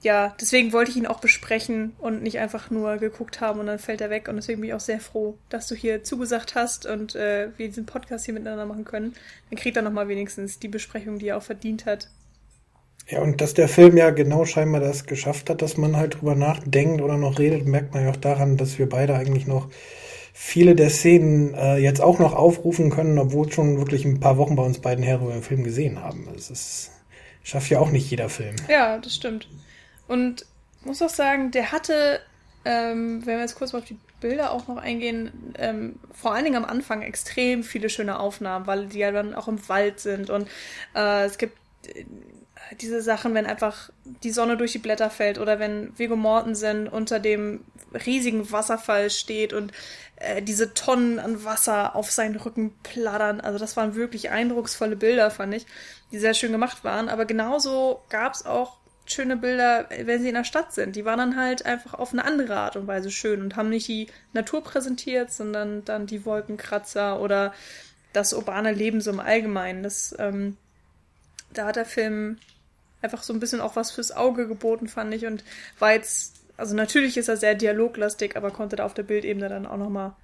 ja, 0.02 0.36
deswegen 0.40 0.72
wollte 0.72 0.90
ich 0.90 0.96
ihn 0.96 1.06
auch 1.06 1.20
besprechen 1.20 1.94
und 1.98 2.22
nicht 2.22 2.38
einfach 2.38 2.70
nur 2.70 2.98
geguckt 2.98 3.40
haben 3.40 3.58
und 3.60 3.66
dann 3.66 3.78
fällt 3.78 4.00
er 4.00 4.10
weg. 4.10 4.28
Und 4.28 4.36
deswegen 4.36 4.60
bin 4.60 4.68
ich 4.68 4.74
auch 4.74 4.80
sehr 4.80 5.00
froh, 5.00 5.38
dass 5.48 5.68
du 5.68 5.74
hier 5.74 6.04
zugesagt 6.04 6.54
hast 6.54 6.86
und 6.86 7.14
äh, 7.14 7.48
wir 7.56 7.66
diesen 7.66 7.86
Podcast 7.86 8.24
hier 8.24 8.34
miteinander 8.34 8.66
machen 8.66 8.84
können. 8.84 9.14
Dann 9.50 9.58
kriegt 9.58 9.76
er 9.76 9.82
nochmal 9.82 10.08
wenigstens 10.08 10.58
die 10.58 10.68
Besprechung, 10.68 11.18
die 11.18 11.28
er 11.28 11.38
auch 11.38 11.42
verdient 11.42 11.86
hat. 11.86 12.08
Ja, 13.08 13.20
und 13.20 13.40
dass 13.40 13.54
der 13.54 13.68
Film 13.68 13.96
ja 13.96 14.10
genau 14.10 14.44
scheinbar 14.44 14.80
das 14.80 15.06
geschafft 15.06 15.48
hat, 15.48 15.62
dass 15.62 15.76
man 15.76 15.96
halt 15.96 16.20
drüber 16.20 16.34
nachdenkt 16.34 17.00
oder 17.00 17.16
noch 17.16 17.38
redet, 17.38 17.66
merkt 17.66 17.94
man 17.94 18.04
ja 18.04 18.10
auch 18.10 18.16
daran, 18.16 18.56
dass 18.56 18.78
wir 18.78 18.88
beide 18.88 19.14
eigentlich 19.14 19.46
noch 19.46 19.68
viele 20.32 20.74
der 20.74 20.90
Szenen 20.90 21.54
äh, 21.54 21.76
jetzt 21.76 22.00
auch 22.00 22.18
noch 22.18 22.34
aufrufen 22.34 22.90
können, 22.90 23.18
obwohl 23.18 23.50
schon 23.50 23.78
wirklich 23.78 24.04
ein 24.04 24.20
paar 24.20 24.36
Wochen 24.36 24.56
bei 24.56 24.62
uns 24.64 24.80
beiden 24.80 25.04
her 25.04 25.20
über 25.20 25.32
den 25.32 25.42
Film 25.42 25.62
gesehen 25.62 26.02
haben. 26.02 26.28
Das 26.34 26.50
ist, 26.50 26.90
schafft 27.42 27.70
ja 27.70 27.78
auch 27.78 27.90
nicht 27.90 28.10
jeder 28.10 28.28
Film. 28.28 28.56
Ja, 28.68 28.98
das 28.98 29.14
stimmt. 29.14 29.48
Und 30.08 30.44
muss 30.84 31.00
auch 31.00 31.08
sagen, 31.08 31.52
der 31.52 31.72
hatte, 31.72 32.20
ähm, 32.64 33.24
wenn 33.24 33.36
wir 33.36 33.40
jetzt 33.40 33.54
kurz 33.54 33.72
mal 33.72 33.78
auf 33.78 33.86
die 33.86 33.98
Bilder 34.20 34.50
auch 34.50 34.66
noch 34.66 34.78
eingehen, 34.78 35.54
ähm, 35.58 35.96
vor 36.12 36.34
allen 36.34 36.44
Dingen 36.44 36.56
am 36.56 36.64
Anfang 36.64 37.02
extrem 37.02 37.62
viele 37.62 37.88
schöne 37.88 38.18
Aufnahmen, 38.18 38.66
weil 38.66 38.86
die 38.86 38.98
ja 38.98 39.12
dann 39.12 39.34
auch 39.34 39.48
im 39.48 39.68
Wald 39.68 40.00
sind 40.00 40.28
und 40.28 40.48
äh, 40.94 41.24
es 41.24 41.38
gibt 41.38 41.56
äh, 41.94 42.04
diese 42.80 43.02
Sachen, 43.02 43.34
wenn 43.34 43.46
einfach 43.46 43.90
die 44.22 44.30
Sonne 44.30 44.56
durch 44.56 44.72
die 44.72 44.78
Blätter 44.78 45.10
fällt 45.10 45.38
oder 45.38 45.58
wenn 45.58 45.96
Viggo 45.98 46.16
Mortensen 46.16 46.88
unter 46.88 47.20
dem 47.20 47.64
riesigen 48.06 48.50
Wasserfall 48.50 49.10
steht 49.10 49.52
und 49.52 49.72
äh, 50.16 50.42
diese 50.42 50.74
Tonnen 50.74 51.18
an 51.18 51.44
Wasser 51.44 51.94
auf 51.94 52.10
seinen 52.10 52.36
Rücken 52.36 52.72
plattern. 52.82 53.40
Also 53.40 53.58
das 53.58 53.76
waren 53.76 53.94
wirklich 53.94 54.30
eindrucksvolle 54.30 54.96
Bilder, 54.96 55.30
fand 55.30 55.54
ich, 55.54 55.66
die 56.10 56.18
sehr 56.18 56.34
schön 56.34 56.52
gemacht 56.52 56.84
waren. 56.84 57.08
Aber 57.08 57.24
genauso 57.24 58.02
gab 58.08 58.34
es 58.34 58.44
auch 58.44 58.78
schöne 59.06 59.36
Bilder, 59.36 59.88
wenn 60.04 60.20
sie 60.20 60.28
in 60.28 60.34
der 60.34 60.44
Stadt 60.44 60.72
sind. 60.72 60.96
Die 60.96 61.04
waren 61.04 61.18
dann 61.18 61.36
halt 61.36 61.64
einfach 61.64 61.94
auf 61.94 62.12
eine 62.12 62.24
andere 62.24 62.56
Art 62.56 62.76
und 62.76 62.86
Weise 62.86 63.10
schön 63.10 63.40
und 63.40 63.56
haben 63.56 63.68
nicht 63.68 63.88
die 63.88 64.08
Natur 64.32 64.64
präsentiert, 64.64 65.32
sondern 65.32 65.84
dann 65.84 66.06
die 66.06 66.24
Wolkenkratzer 66.24 67.20
oder 67.20 67.54
das 68.12 68.32
urbane 68.32 68.72
Leben 68.72 69.00
so 69.00 69.10
im 69.10 69.20
Allgemeinen. 69.20 69.82
Das, 69.82 70.14
ähm, 70.18 70.56
da 71.52 71.66
hat 71.66 71.76
der 71.76 71.84
Film 71.84 72.38
einfach 73.06 73.22
so 73.22 73.32
ein 73.32 73.40
bisschen 73.40 73.60
auch 73.60 73.76
was 73.76 73.90
fürs 73.90 74.12
Auge 74.12 74.46
geboten, 74.46 74.88
fand 74.88 75.14
ich. 75.14 75.26
Und 75.26 75.44
war 75.78 75.92
jetzt, 75.92 76.34
also 76.56 76.74
natürlich 76.74 77.16
ist 77.16 77.28
er 77.28 77.36
sehr 77.36 77.54
dialoglastig, 77.54 78.36
aber 78.36 78.50
konnte 78.50 78.76
da 78.76 78.84
auf 78.84 78.94
der 78.94 79.04
Bildebene 79.04 79.48
dann 79.48 79.66
auch 79.66 79.76
nochmal 79.76 80.14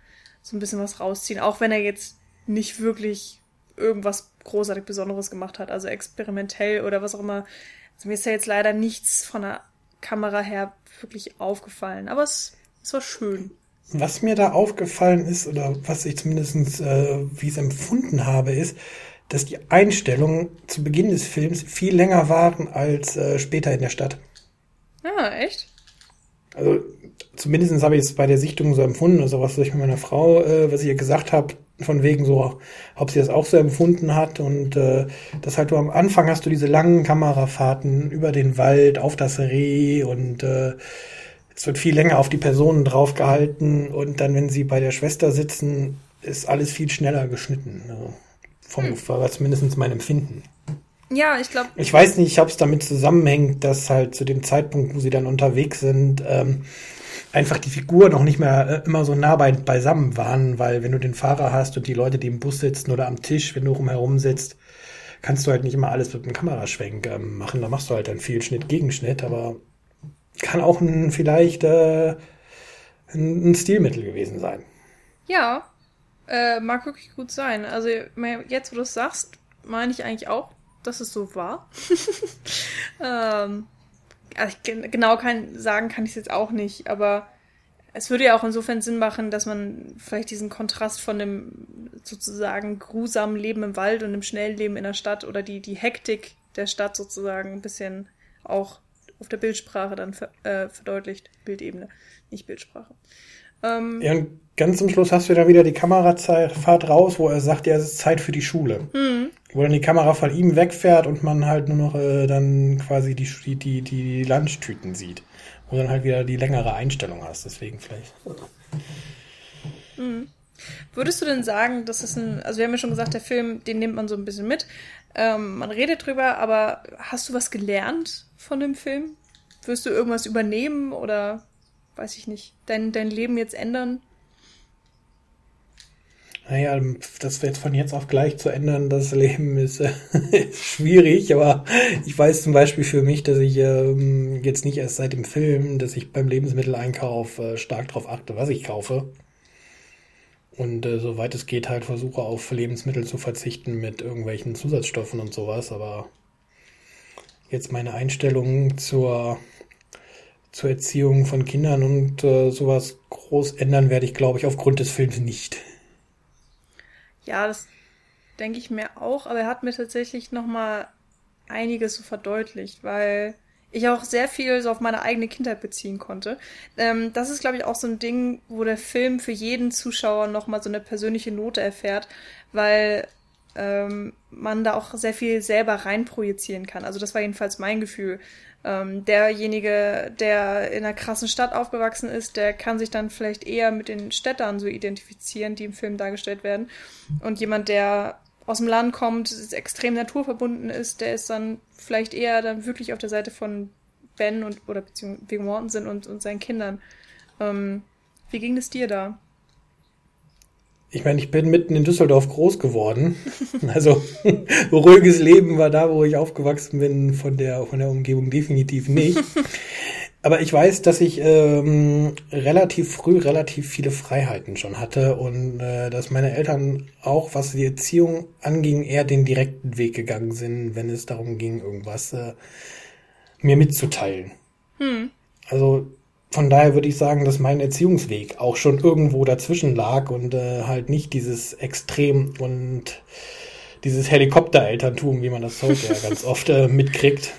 so 0.43 0.57
ein 0.57 0.61
bisschen 0.61 0.81
was 0.81 1.01
rausziehen. 1.01 1.41
Auch 1.41 1.61
wenn 1.61 1.73
er 1.73 1.81
jetzt 1.81 2.17
nicht 2.47 2.81
wirklich 2.81 3.41
irgendwas 3.77 4.31
großartig 4.45 4.85
Besonderes 4.85 5.31
gemacht 5.31 5.59
hat, 5.59 5.71
also 5.71 5.89
experimentell 5.89 6.85
oder 6.85 7.01
was 7.01 7.15
auch 7.15 7.21
immer. 7.21 7.47
Also 7.97 8.09
mir 8.09 8.15
ist 8.15 8.27
ja 8.27 8.33
jetzt 8.33 8.47
leider 8.47 8.73
nichts 8.73 9.25
von 9.25 9.43
der 9.43 9.61
Kamera 10.01 10.41
her 10.41 10.73
wirklich 11.01 11.41
aufgefallen, 11.41 12.09
aber 12.09 12.25
es, 12.25 12.57
es 12.83 12.93
war 12.93 13.01
schön. 13.01 13.53
Was 13.93 14.23
mir 14.23 14.35
da 14.35 14.53
aufgefallen 14.53 15.27
ist, 15.27 15.47
oder 15.47 15.77
was 15.87 16.07
ich 16.07 16.17
zumindest, 16.17 16.81
äh, 16.81 17.27
wie 17.33 17.49
es 17.49 17.59
empfunden 17.59 18.27
habe, 18.27 18.53
ist, 18.53 18.77
dass 19.33 19.47
die 19.47 19.59
Einstellungen 19.71 20.51
zu 20.67 20.85
Beginn 20.85 21.09
des 21.09 21.27
Films 21.27 21.63
viel 21.63 21.97
länger 21.97 22.29
waren 22.29 22.69
als 22.69 23.17
äh, 23.17 23.39
später 23.39 23.73
in 23.73 23.81
der 23.81 23.89
Stadt. 23.89 24.19
Ah, 25.05 25.31
echt? 25.39 25.69
Also 26.55 26.81
zumindest 27.35 27.83
habe 27.83 27.97
ich 27.97 28.03
es 28.03 28.15
bei 28.15 28.27
der 28.27 28.37
Sichtung 28.37 28.75
so 28.75 28.83
empfunden, 28.83 29.23
also 29.23 29.41
was 29.41 29.57
ich 29.57 29.73
mit 29.73 29.81
meiner 29.81 29.97
Frau, 29.97 30.43
äh, 30.43 30.71
was 30.71 30.83
ich 30.83 30.89
ihr 30.89 30.97
gesagt 30.97 31.33
habe, 31.33 31.55
von 31.81 32.03
wegen 32.03 32.27
so, 32.27 32.61
ob 32.95 33.11
sie 33.11 33.21
das 33.21 33.31
auch 33.31 33.47
so 33.47 33.57
empfunden 33.57 34.15
hat 34.15 34.39
und 34.39 34.77
äh, 34.77 35.07
das 35.41 35.57
halt 35.57 35.71
du 35.71 35.79
am 35.79 35.89
Anfang 35.89 36.29
hast 36.29 36.45
du 36.45 36.51
diese 36.51 36.67
langen 36.67 37.03
Kamerafahrten 37.03 38.11
über 38.11 38.33
den 38.33 38.59
Wald, 38.59 38.99
auf 38.99 39.17
das 39.17 39.39
Reh 39.39 40.03
und 40.05 40.43
äh, 40.43 40.75
es 41.57 41.67
wird 41.67 41.79
viel 41.79 41.95
länger 41.95 42.19
auf 42.19 42.29
die 42.29 42.37
Personen 42.37 42.85
draufgehalten 42.85 43.89
und 43.89 44.21
dann, 44.21 44.35
wenn 44.35 44.51
sie 44.51 44.65
bei 44.65 44.79
der 44.79 44.91
Schwester 44.91 45.33
sitzen, 45.33 46.01
ist 46.21 46.51
alles 46.51 46.71
viel 46.71 46.91
schneller 46.91 47.29
geschnitten. 47.29 47.83
Also 47.89 48.13
vom, 48.73 48.85
hm. 48.85 49.09
war 49.09 49.31
zumindest 49.31 49.77
mein 49.77 49.93
Empfinden. 49.93 50.43
Ja, 51.11 51.39
ich 51.39 51.51
glaube. 51.51 51.69
Ich 51.77 51.93
weiß 51.93 52.17
nicht, 52.17 52.39
ob 52.41 52.49
es 52.49 52.57
damit 52.57 52.83
zusammenhängt, 52.83 53.65
dass 53.65 53.91
halt 53.91 54.15
zu 54.15 54.25
dem 54.25 54.43
Zeitpunkt, 54.43 54.95
wo 54.95 54.99
sie 54.99 55.11
dann 55.11 55.27
unterwegs 55.27 55.81
sind, 55.81 56.23
ähm, 56.27 56.65
einfach 57.33 57.59
die 57.59 57.69
Figuren 57.69 58.13
noch 58.13 58.23
nicht 58.23 58.39
mehr 58.39 58.83
äh, 58.83 58.87
immer 58.87 59.05
so 59.05 59.15
nah 59.15 59.37
bei, 59.37 59.53
beisammen 59.53 60.17
waren, 60.17 60.59
weil 60.59 60.83
wenn 60.83 60.93
du 60.93 60.99
den 60.99 61.13
Fahrer 61.13 61.53
hast 61.53 61.77
und 61.77 61.87
die 61.87 61.93
Leute, 61.93 62.19
die 62.19 62.29
im 62.29 62.41
Bus 62.41 62.61
sitzen 62.61 62.93
oder 62.93 63.09
am 63.09 63.21
Tisch, 63.21 63.55
wenn 63.55 63.67
du 63.67 63.73
rumherum 63.73 64.19
sitzt, 64.19 64.57
kannst 65.21 65.47
du 65.47 65.51
halt 65.51 65.65
nicht 65.65 65.75
immer 65.75 65.91
alles 65.91 66.15
mit 66.15 66.25
einem 66.25 66.33
Kameraschwenk 66.33 67.07
ähm, 67.07 67.37
machen. 67.37 67.61
Da 67.61 67.69
machst 67.69 67.91
du 67.91 67.95
halt 67.95 68.09
dann 68.09 68.19
viel 68.19 68.41
Schnitt, 68.41 68.71
Gegenschnitt, 68.71 69.23
aber 69.23 69.57
kann 70.41 70.63
auch 70.63 70.81
ein, 70.81 71.13
vielleicht 71.13 71.63
äh, 71.63 72.17
ein, 73.13 73.51
ein 73.51 73.55
Stilmittel 73.55 74.03
gewesen 74.03 74.41
sein. 74.41 74.63
Ja, 75.29 75.63
äh, 76.29 76.61
mag 76.61 76.87
wirklich 76.87 77.15
gut 77.15 77.31
sein. 77.31 77.65
Also 77.65 77.89
jetzt, 77.89 78.73
wo 78.73 78.77
du 78.77 78.83
es 78.83 78.95
sagst, 78.95 79.33
meine 79.65 79.93
ich 79.93 80.05
eigentlich 80.05 80.29
auch, 80.29 80.53
dass 80.83 81.01
es 81.01 81.13
so 81.13 81.35
war. 81.35 81.69
ähm, 83.01 83.67
also 84.37 84.57
ich, 84.63 84.91
genau 84.91 85.17
kann, 85.17 85.59
sagen 85.59 85.89
kann 85.89 86.05
ich 86.05 86.13
es 86.13 86.17
jetzt 86.17 86.31
auch 86.31 86.51
nicht, 86.51 86.89
aber 86.89 87.29
es 87.95 88.11
würde 88.11 88.25
ja 88.25 88.37
auch 88.37 88.45
insofern 88.45 88.81
Sinn 88.81 88.99
machen, 88.99 89.31
dass 89.31 89.47
man 89.47 89.95
vielleicht 89.99 90.31
diesen 90.31 90.49
Kontrast 90.49 91.01
von 91.01 91.19
dem 91.19 91.91
sozusagen 92.03 92.79
grusamen 92.79 93.37
Leben 93.37 93.63
im 93.63 93.77
Wald 93.77 94.03
und 94.03 94.13
dem 94.13 94.23
schnellen 94.23 94.57
Leben 94.57 94.77
in 94.77 94.85
der 94.85 94.95
Stadt 94.95 95.25
oder 95.25 95.43
die, 95.43 95.61
die 95.61 95.75
Hektik 95.75 96.35
der 96.57 96.67
Stadt 96.67 96.97
sozusagen 96.97 97.53
ein 97.53 97.63
bisschen 97.63 98.09
auch 98.45 98.81
auf 99.19 99.29
der 99.29 99.37
Bildsprache 99.37 99.95
dann 99.95 100.15
ver, 100.15 100.31
äh, 100.43 100.69
verdeutlicht. 100.69 101.31
Bildebene, 101.45 101.89
nicht 102.31 102.47
Bildsprache. 102.47 102.95
Ähm, 103.63 104.01
ja, 104.03 104.13
und 104.13 104.41
ganz 104.57 104.79
zum 104.79 104.89
Schluss 104.89 105.13
hast 105.13 105.29
du 105.29 105.35
dann 105.35 105.49
wieder 105.49 105.63
die 105.63 105.73
Kamerafahrt 105.73 106.89
raus, 106.89 107.19
wo 107.19 107.29
er 107.29 107.41
sagt, 107.41 107.67
ja, 107.67 107.77
es 107.77 107.85
ist 107.85 107.99
Zeit 107.99 108.21
für 108.21 108.33
die 108.33 108.43
Schule. 108.43 108.81
Mhm. 108.93 109.31
Wo 109.53 109.63
dann 109.63 109.73
die 109.73 109.81
Kamera 109.81 110.15
von 110.15 110.35
ihm 110.35 110.57
wegfährt 110.57 111.07
und 111.07 111.23
man 111.23 111.47
halt 111.47 111.69
nur 111.69 111.77
noch 111.77 111.95
äh, 111.95 112.27
dann 112.27 112.79
quasi 112.79 113.15
die, 113.15 113.29
die, 113.45 113.57
die, 113.57 113.83
die 113.83 114.25
Lunchtüten 114.25 114.95
sieht. 114.95 115.23
Wo 115.71 115.77
dann 115.77 115.89
halt 115.89 116.05
wieder 116.05 116.25
die 116.25 116.37
längere 116.37 116.75
Einstellung 116.75 117.23
hast, 117.25 117.45
deswegen 117.45 117.79
vielleicht. 117.79 118.15
Mhm. 119.97 120.29
Würdest 120.95 121.21
du 121.21 121.27
denn 121.27 121.43
sagen, 121.43 121.85
dass 121.85 122.03
es 122.03 122.17
ein, 122.17 122.43
also 122.43 122.59
wir 122.59 122.67
haben 122.67 122.73
ja 122.73 122.79
schon 122.79 122.91
gesagt, 122.91 123.15
der 123.15 123.21
Film, 123.21 123.65
den 123.65 123.79
nimmt 123.79 123.95
man 123.95 124.09
so 124.09 124.15
ein 124.15 124.25
bisschen 124.25 124.47
mit. 124.47 124.67
Ähm, 125.15 125.59
man 125.59 125.71
redet 125.71 126.07
drüber, 126.07 126.39
aber 126.39 126.83
hast 126.99 127.29
du 127.29 127.35
was 127.35 127.51
gelernt 127.51 128.27
von 128.37 128.61
dem 128.61 128.75
Film? 128.75 129.17
Wirst 129.65 129.87
du 129.87 129.91
irgendwas 129.91 130.27
übernehmen 130.27 130.93
oder 130.93 131.43
weiß 131.97 132.17
ich 132.17 132.27
nicht, 132.27 132.55
dein, 132.67 132.93
dein 132.93 133.11
Leben 133.11 133.39
jetzt 133.39 133.55
ändern? 133.55 134.01
Naja, 136.49 136.79
das 137.21 137.41
jetzt 137.43 137.59
von 137.59 137.73
jetzt 137.73 137.95
auf 137.95 138.09
gleich 138.09 138.37
zu 138.37 138.49
ändern, 138.49 138.91
das 138.91 139.13
Leben 139.13 139.57
ist, 139.57 139.81
äh, 139.81 139.93
schwierig, 140.53 141.33
aber 141.33 141.65
ich 142.05 142.19
weiß 142.19 142.43
zum 142.43 142.53
Beispiel 142.53 142.85
für 142.85 143.03
mich, 143.03 143.23
dass 143.23 143.39
ich 143.39 143.57
ähm, 143.59 144.43
jetzt 144.43 144.65
nicht 144.65 144.79
erst 144.79 144.97
seit 144.97 145.13
dem 145.13 145.25
Film, 145.25 145.79
dass 145.79 145.97
ich 145.97 146.13
beim 146.13 146.27
Lebensmitteleinkauf 146.27 147.39
äh, 147.39 147.57
stark 147.57 147.89
darauf 147.89 148.09
achte, 148.09 148.37
was 148.37 148.49
ich 148.49 148.65
kaufe. 148.65 149.13
Und 150.57 150.85
äh, 150.85 150.99
soweit 150.99 151.35
es 151.35 151.47
geht, 151.47 151.69
halt 151.69 151.85
versuche 151.85 152.21
auf 152.21 152.51
Lebensmittel 152.51 153.07
zu 153.07 153.19
verzichten 153.19 153.77
mit 153.77 154.03
irgendwelchen 154.03 154.55
Zusatzstoffen 154.55 155.21
und 155.21 155.33
sowas, 155.33 155.73
aber 155.73 156.09
jetzt 157.51 157.73
meine 157.73 157.95
Einstellung 157.95 158.77
zur 158.79 159.39
zur 160.53 160.71
Erziehung 160.71 161.27
von 161.27 161.45
Kindern 161.45 161.83
und 161.83 162.25
äh, 162.25 162.51
sowas 162.51 162.99
groß 163.11 163.53
ändern 163.53 163.91
werde 163.91 164.07
ich, 164.07 164.15
glaube 164.15 164.39
ich, 164.39 164.47
aufgrund 164.47 164.81
des 164.81 164.91
Films 164.91 165.19
nicht. 165.19 165.57
Ja, 167.25 167.47
das 167.47 167.69
denke 168.39 168.59
ich 168.59 168.71
mir 168.71 168.91
auch, 168.97 169.27
aber 169.27 169.41
er 169.41 169.47
hat 169.47 169.63
mir 169.63 169.73
tatsächlich 169.73 170.33
nochmal 170.33 170.89
einiges 171.49 171.95
so 171.97 172.03
verdeutlicht, 172.03 172.85
weil 172.85 173.35
ich 173.71 173.89
auch 173.89 174.05
sehr 174.05 174.29
viel 174.29 174.61
so 174.63 174.71
auf 174.71 174.81
meine 174.81 175.03
eigene 175.03 175.29
Kindheit 175.29 175.61
beziehen 175.61 175.99
konnte. 175.99 176.39
Ähm, 176.77 177.13
das 177.13 177.31
ist, 177.31 177.41
glaube 177.41 177.57
ich, 177.57 177.65
auch 177.65 177.75
so 177.75 177.87
ein 177.87 177.99
Ding, 177.99 178.43
wo 178.49 178.65
der 178.65 178.77
Film 178.77 179.19
für 179.21 179.33
jeden 179.33 179.71
Zuschauer 179.71 180.27
nochmal 180.29 180.63
so 180.63 180.69
eine 180.69 180.81
persönliche 180.81 181.33
Note 181.33 181.61
erfährt, 181.63 182.09
weil 182.53 183.09
ähm, 183.55 184.13
man 184.31 184.65
da 184.65 184.75
auch 184.75 184.95
sehr 184.95 185.15
viel 185.15 185.43
selber 185.43 185.75
reinprojizieren 185.75 186.67
kann. 186.67 186.85
Also 186.85 186.99
das 186.99 187.15
war 187.15 187.23
jedenfalls 187.23 187.59
mein 187.59 187.81
Gefühl. 187.81 188.21
Ähm, 188.65 189.05
derjenige, 189.05 190.13
der 190.21 190.71
in 190.71 190.85
einer 190.85 190.95
krassen 190.95 191.27
Stadt 191.27 191.53
aufgewachsen 191.53 192.09
ist, 192.09 192.37
der 192.37 192.53
kann 192.53 192.79
sich 192.79 192.91
dann 192.91 193.11
vielleicht 193.11 193.45
eher 193.45 193.73
mit 193.73 193.89
den 193.89 194.13
Städtern 194.13 194.61
so 194.61 194.67
identifizieren, 194.67 195.57
die 195.57 195.65
im 195.65 195.73
Film 195.73 195.97
dargestellt 195.97 196.45
werden. 196.45 196.71
Und 197.21 197.41
jemand, 197.41 197.69
der 197.69 198.21
aus 198.47 198.59
dem 198.59 198.69
Land 198.69 198.93
kommt, 198.93 199.35
extrem 199.53 199.95
naturverbunden 199.95 200.71
ist, 200.71 201.01
der 201.01 201.15
ist 201.15 201.29
dann 201.29 201.61
vielleicht 201.77 202.15
eher 202.15 202.43
dann 202.43 202.65
wirklich 202.65 202.93
auf 202.93 202.99
der 202.99 203.09
Seite 203.09 203.31
von 203.31 203.71
Ben 204.17 204.45
und 204.45 204.61
oder 204.69 204.83
beziehungsweise 204.83 205.43
Mortensen 205.43 205.87
und, 205.89 206.07
und 206.07 206.23
seinen 206.23 206.39
Kindern. 206.39 206.81
Ähm, 207.41 207.83
wie 208.31 208.39
ging 208.39 208.57
es 208.57 208.71
dir 208.71 208.87
da? 208.87 209.19
Ich 210.95 211.07
meine, 211.07 211.19
ich 211.19 211.31
bin 211.31 211.49
mitten 211.49 211.75
in 211.75 211.85
Düsseldorf 211.85 212.29
groß 212.29 212.59
geworden. 212.59 213.17
Also 213.75 214.03
ruhiges 214.73 215.21
Leben 215.21 215.57
war 215.57 215.71
da, 215.71 215.91
wo 215.91 216.05
ich 216.05 216.17
aufgewachsen 216.17 216.81
bin, 216.81 217.15
von 217.15 217.37
der, 217.37 217.65
von 217.65 217.79
der 217.79 217.89
Umgebung 217.89 218.29
definitiv 218.29 218.89
nicht. 218.89 219.23
Aber 220.23 220.41
ich 220.41 220.53
weiß, 220.53 220.83
dass 220.83 221.01
ich 221.01 221.21
ähm, 221.21 222.15
relativ 222.31 222.95
früh 222.95 223.19
relativ 223.19 223.69
viele 223.69 223.91
Freiheiten 223.91 224.57
schon 224.57 224.79
hatte 224.79 225.17
und 225.17 225.61
äh, 225.61 225.91
dass 225.91 226.11
meine 226.11 226.37
Eltern 226.37 226.89
auch, 227.03 227.35
was 227.35 227.53
die 227.53 227.65
Erziehung 227.65 228.27
anging, 228.41 228.83
eher 228.83 229.05
den 229.05 229.25
direkten 229.25 229.79
Weg 229.79 229.95
gegangen 229.95 230.33
sind, 230.33 230.75
wenn 230.75 230.91
es 230.91 231.07
darum 231.07 231.39
ging, 231.39 231.61
irgendwas 231.61 232.13
äh, 232.13 232.35
mir 233.41 233.57
mitzuteilen. 233.57 234.33
Hm. 234.79 235.11
Also 235.49 235.87
von 236.33 236.49
daher 236.49 236.75
würde 236.75 236.89
ich 236.89 236.97
sagen, 236.97 237.25
dass 237.25 237.39
mein 237.39 237.61
Erziehungsweg 237.61 238.39
auch 238.39 238.57
schon 238.57 238.79
irgendwo 238.79 239.25
dazwischen 239.25 239.77
lag 239.77 240.11
und 240.11 240.35
äh, 240.35 240.63
halt 240.63 240.89
nicht 240.89 241.13
dieses 241.13 241.53
Extrem 241.53 242.33
und 242.39 243.03
dieses 243.85 244.11
Helikopterelterntum, 244.11 245.23
wie 245.23 245.31
man 245.31 245.43
das 245.43 245.63
heute 245.63 245.89
ja 245.89 245.95
ganz 246.09 246.25
oft 246.25 246.49
äh, 246.49 246.69
mitkriegt. 246.69 247.33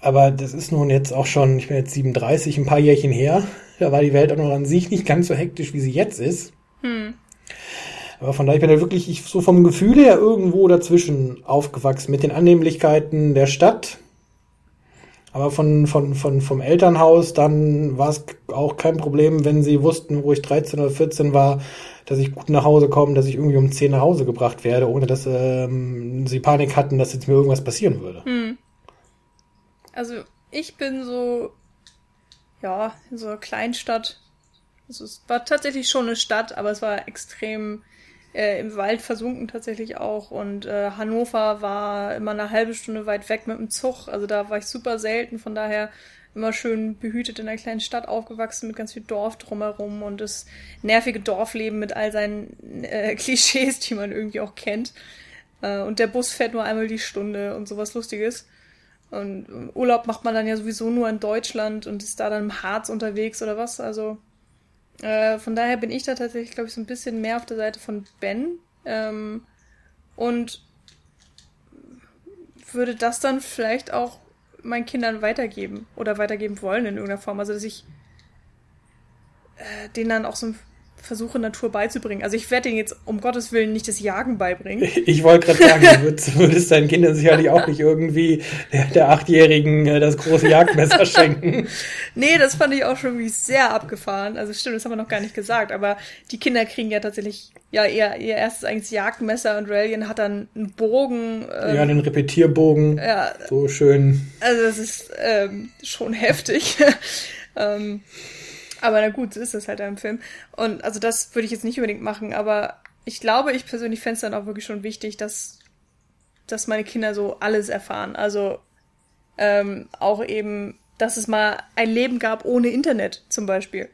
Aber 0.00 0.30
das 0.30 0.52
ist 0.52 0.70
nun 0.70 0.90
jetzt 0.90 1.12
auch 1.12 1.24
schon, 1.24 1.58
ich 1.58 1.68
bin 1.68 1.78
jetzt 1.78 1.94
37, 1.94 2.58
ein 2.58 2.66
paar 2.66 2.78
Jährchen 2.78 3.10
her. 3.10 3.42
Da 3.78 3.90
war 3.90 4.02
die 4.02 4.12
Welt 4.12 4.30
auch 4.30 4.36
noch 4.36 4.50
an 4.50 4.66
sich 4.66 4.90
nicht 4.90 5.06
ganz 5.06 5.28
so 5.28 5.34
hektisch, 5.34 5.72
wie 5.72 5.80
sie 5.80 5.90
jetzt 5.90 6.20
ist. 6.20 6.52
Hm. 6.82 7.14
Aber 8.20 8.34
von 8.34 8.46
daher, 8.46 8.56
ich 8.56 8.60
bin 8.60 8.70
da 8.70 8.80
wirklich 8.80 9.08
ich, 9.08 9.22
so 9.22 9.40
vom 9.40 9.64
Gefühl 9.64 9.96
her 9.96 10.16
irgendwo 10.16 10.68
dazwischen 10.68 11.42
aufgewachsen 11.44 12.10
mit 12.10 12.22
den 12.22 12.30
Annehmlichkeiten 12.30 13.34
der 13.34 13.46
Stadt. 13.46 13.98
Aber 15.34 15.50
von, 15.50 15.88
von, 15.88 16.14
von, 16.14 16.40
vom 16.40 16.60
Elternhaus, 16.60 17.34
dann 17.34 17.98
war 17.98 18.10
es 18.10 18.24
auch 18.46 18.76
kein 18.76 18.98
Problem, 18.98 19.44
wenn 19.44 19.64
sie 19.64 19.82
wussten, 19.82 20.22
wo 20.22 20.32
ich 20.32 20.42
13 20.42 20.78
oder 20.78 20.90
14 20.90 21.34
war, 21.34 21.60
dass 22.06 22.20
ich 22.20 22.32
gut 22.32 22.50
nach 22.50 22.62
Hause 22.62 22.88
komme, 22.88 23.14
dass 23.14 23.26
ich 23.26 23.34
irgendwie 23.34 23.56
um 23.56 23.72
10 23.72 23.90
nach 23.90 24.00
Hause 24.00 24.26
gebracht 24.26 24.62
werde, 24.62 24.88
ohne 24.88 25.06
dass 25.06 25.26
ähm, 25.26 26.28
sie 26.28 26.38
Panik 26.38 26.76
hatten, 26.76 26.98
dass 26.98 27.14
jetzt 27.14 27.26
mir 27.26 27.34
irgendwas 27.34 27.64
passieren 27.64 28.00
würde. 28.00 28.24
Hm. 28.24 28.58
Also 29.92 30.22
ich 30.52 30.76
bin 30.76 31.04
so, 31.04 31.50
ja, 32.62 32.94
in 33.10 33.18
so 33.18 33.26
einer 33.26 33.36
Kleinstadt. 33.36 34.20
Also 34.86 35.02
es 35.02 35.24
war 35.26 35.44
tatsächlich 35.44 35.88
schon 35.88 36.06
eine 36.06 36.14
Stadt, 36.14 36.56
aber 36.56 36.70
es 36.70 36.80
war 36.80 37.08
extrem 37.08 37.82
äh, 38.34 38.60
im 38.60 38.76
Wald 38.76 39.00
versunken 39.00 39.48
tatsächlich 39.48 39.96
auch. 39.96 40.30
Und 40.30 40.66
äh, 40.66 40.90
Hannover 40.90 41.62
war 41.62 42.14
immer 42.14 42.32
eine 42.32 42.50
halbe 42.50 42.74
Stunde 42.74 43.06
weit 43.06 43.28
weg 43.28 43.46
mit 43.46 43.58
dem 43.58 43.70
Zug. 43.70 44.08
Also 44.08 44.26
da 44.26 44.50
war 44.50 44.58
ich 44.58 44.66
super 44.66 44.98
selten. 44.98 45.38
Von 45.38 45.54
daher 45.54 45.90
immer 46.34 46.52
schön 46.52 46.98
behütet 46.98 47.38
in 47.38 47.48
einer 47.48 47.56
kleinen 47.56 47.80
Stadt 47.80 48.08
aufgewachsen 48.08 48.66
mit 48.66 48.76
ganz 48.76 48.92
viel 48.92 49.02
Dorf 49.02 49.38
drumherum 49.38 50.02
und 50.02 50.20
das 50.20 50.46
nervige 50.82 51.20
Dorfleben 51.20 51.78
mit 51.78 51.94
all 51.94 52.10
seinen 52.10 52.82
äh, 52.82 53.14
Klischees, 53.18 53.78
die 53.78 53.94
man 53.94 54.10
irgendwie 54.12 54.40
auch 54.40 54.54
kennt. 54.56 54.92
Äh, 55.62 55.80
und 55.80 55.98
der 56.00 56.08
Bus 56.08 56.32
fährt 56.32 56.52
nur 56.52 56.64
einmal 56.64 56.88
die 56.88 56.98
Stunde 56.98 57.56
und 57.56 57.68
sowas 57.68 57.94
Lustiges. 57.94 58.46
Und 59.10 59.46
Urlaub 59.74 60.08
macht 60.08 60.24
man 60.24 60.34
dann 60.34 60.48
ja 60.48 60.56
sowieso 60.56 60.90
nur 60.90 61.08
in 61.08 61.20
Deutschland 61.20 61.86
und 61.86 62.02
ist 62.02 62.18
da 62.18 62.30
dann 62.30 62.44
im 62.44 62.62
Harz 62.64 62.88
unterwegs 62.88 63.42
oder 63.42 63.56
was. 63.56 63.78
Also 63.78 64.18
äh, 65.02 65.38
von 65.38 65.56
daher 65.56 65.76
bin 65.76 65.90
ich 65.90 66.04
da 66.04 66.14
tatsächlich, 66.14 66.52
glaube 66.52 66.68
ich, 66.68 66.74
so 66.74 66.80
ein 66.80 66.86
bisschen 66.86 67.20
mehr 67.20 67.36
auf 67.36 67.46
der 67.46 67.56
Seite 67.56 67.80
von 67.80 68.06
Ben. 68.20 68.58
Ähm, 68.84 69.46
und 70.16 70.62
würde 72.72 72.94
das 72.94 73.20
dann 73.20 73.40
vielleicht 73.40 73.92
auch 73.92 74.18
meinen 74.62 74.86
Kindern 74.86 75.22
weitergeben 75.22 75.86
oder 75.96 76.18
weitergeben 76.18 76.60
wollen 76.62 76.86
in 76.86 76.96
irgendeiner 76.96 77.20
Form. 77.20 77.38
Also 77.38 77.52
dass 77.52 77.64
ich 77.64 77.84
äh, 79.56 79.88
denen 79.90 80.10
dann 80.10 80.26
auch 80.26 80.36
so 80.36 80.46
ein 80.46 80.58
versuche, 81.04 81.38
Natur 81.38 81.70
beizubringen. 81.70 82.22
Also 82.22 82.36
ich 82.36 82.50
werde 82.50 82.68
denen 82.68 82.78
jetzt 82.78 82.96
um 83.04 83.20
Gottes 83.20 83.52
Willen 83.52 83.72
nicht 83.72 83.88
das 83.88 84.00
Jagen 84.00 84.38
beibringen. 84.38 84.88
Ich 85.06 85.22
wollte 85.22 85.46
gerade 85.46 85.58
sagen, 85.58 85.82
du 85.82 86.02
würdest, 86.04 86.38
würdest, 86.38 86.70
deinen 86.70 86.88
Kindern 86.88 87.14
sicherlich 87.14 87.50
auch 87.50 87.66
nicht 87.66 87.78
irgendwie 87.78 88.42
der, 88.72 88.86
der 88.86 89.10
Achtjährigen 89.10 89.86
äh, 89.86 90.00
das 90.00 90.16
große 90.16 90.48
Jagdmesser 90.48 91.04
schenken. 91.04 91.68
Nee, 92.16 92.38
das 92.38 92.54
fand 92.54 92.72
ich 92.72 92.84
auch 92.84 92.96
schon 92.96 93.10
irgendwie 93.10 93.28
sehr 93.28 93.72
abgefahren. 93.72 94.36
Also 94.36 94.52
stimmt, 94.52 94.76
das 94.76 94.84
haben 94.84 94.92
wir 94.92 94.96
noch 94.96 95.08
gar 95.08 95.20
nicht 95.20 95.34
gesagt, 95.34 95.72
aber 95.72 95.96
die 96.30 96.38
Kinder 96.38 96.64
kriegen 96.64 96.90
ja 96.90 97.00
tatsächlich 97.00 97.50
ja 97.70 97.86
ihr, 97.86 98.16
ihr 98.16 98.36
erstes 98.36 98.64
eigentlich 98.64 98.90
Jagdmesser 98.90 99.58
und 99.58 99.68
Raelian 99.68 100.08
hat 100.08 100.20
dann 100.20 100.48
einen 100.54 100.70
Bogen. 100.72 101.44
Ähm, 101.60 101.74
ja, 101.74 101.82
einen 101.82 102.00
Repetierbogen. 102.00 102.98
Ja. 102.98 103.34
So 103.48 103.68
schön. 103.68 104.20
Also 104.40 104.62
das 104.62 104.78
ist 104.78 105.10
ähm, 105.18 105.70
schon 105.82 106.12
heftig. 106.14 106.76
ähm, 107.56 108.00
aber 108.84 109.00
na 109.00 109.08
gut, 109.08 109.32
so 109.32 109.40
ist 109.40 109.54
es 109.54 109.66
halt 109.66 109.80
im 109.80 109.96
Film. 109.96 110.20
Und 110.52 110.84
also 110.84 111.00
das 111.00 111.34
würde 111.34 111.46
ich 111.46 111.50
jetzt 111.50 111.64
nicht 111.64 111.78
unbedingt 111.78 112.02
machen, 112.02 112.34
aber 112.34 112.82
ich 113.06 113.18
glaube, 113.18 113.52
ich 113.52 113.66
persönlich 113.66 114.00
fände 114.00 114.14
es 114.14 114.20
dann 114.20 114.34
auch 114.34 114.44
wirklich 114.44 114.66
schon 114.66 114.82
wichtig, 114.82 115.16
dass, 115.16 115.58
dass 116.46 116.66
meine 116.66 116.84
Kinder 116.84 117.14
so 117.14 117.40
alles 117.40 117.70
erfahren. 117.70 118.14
Also 118.14 118.58
ähm, 119.38 119.88
auch 119.98 120.22
eben, 120.22 120.78
dass 120.98 121.16
es 121.16 121.28
mal 121.28 121.62
ein 121.76 121.88
Leben 121.88 122.18
gab 122.18 122.44
ohne 122.44 122.68
Internet 122.68 123.24
zum 123.30 123.46
Beispiel. 123.46 123.88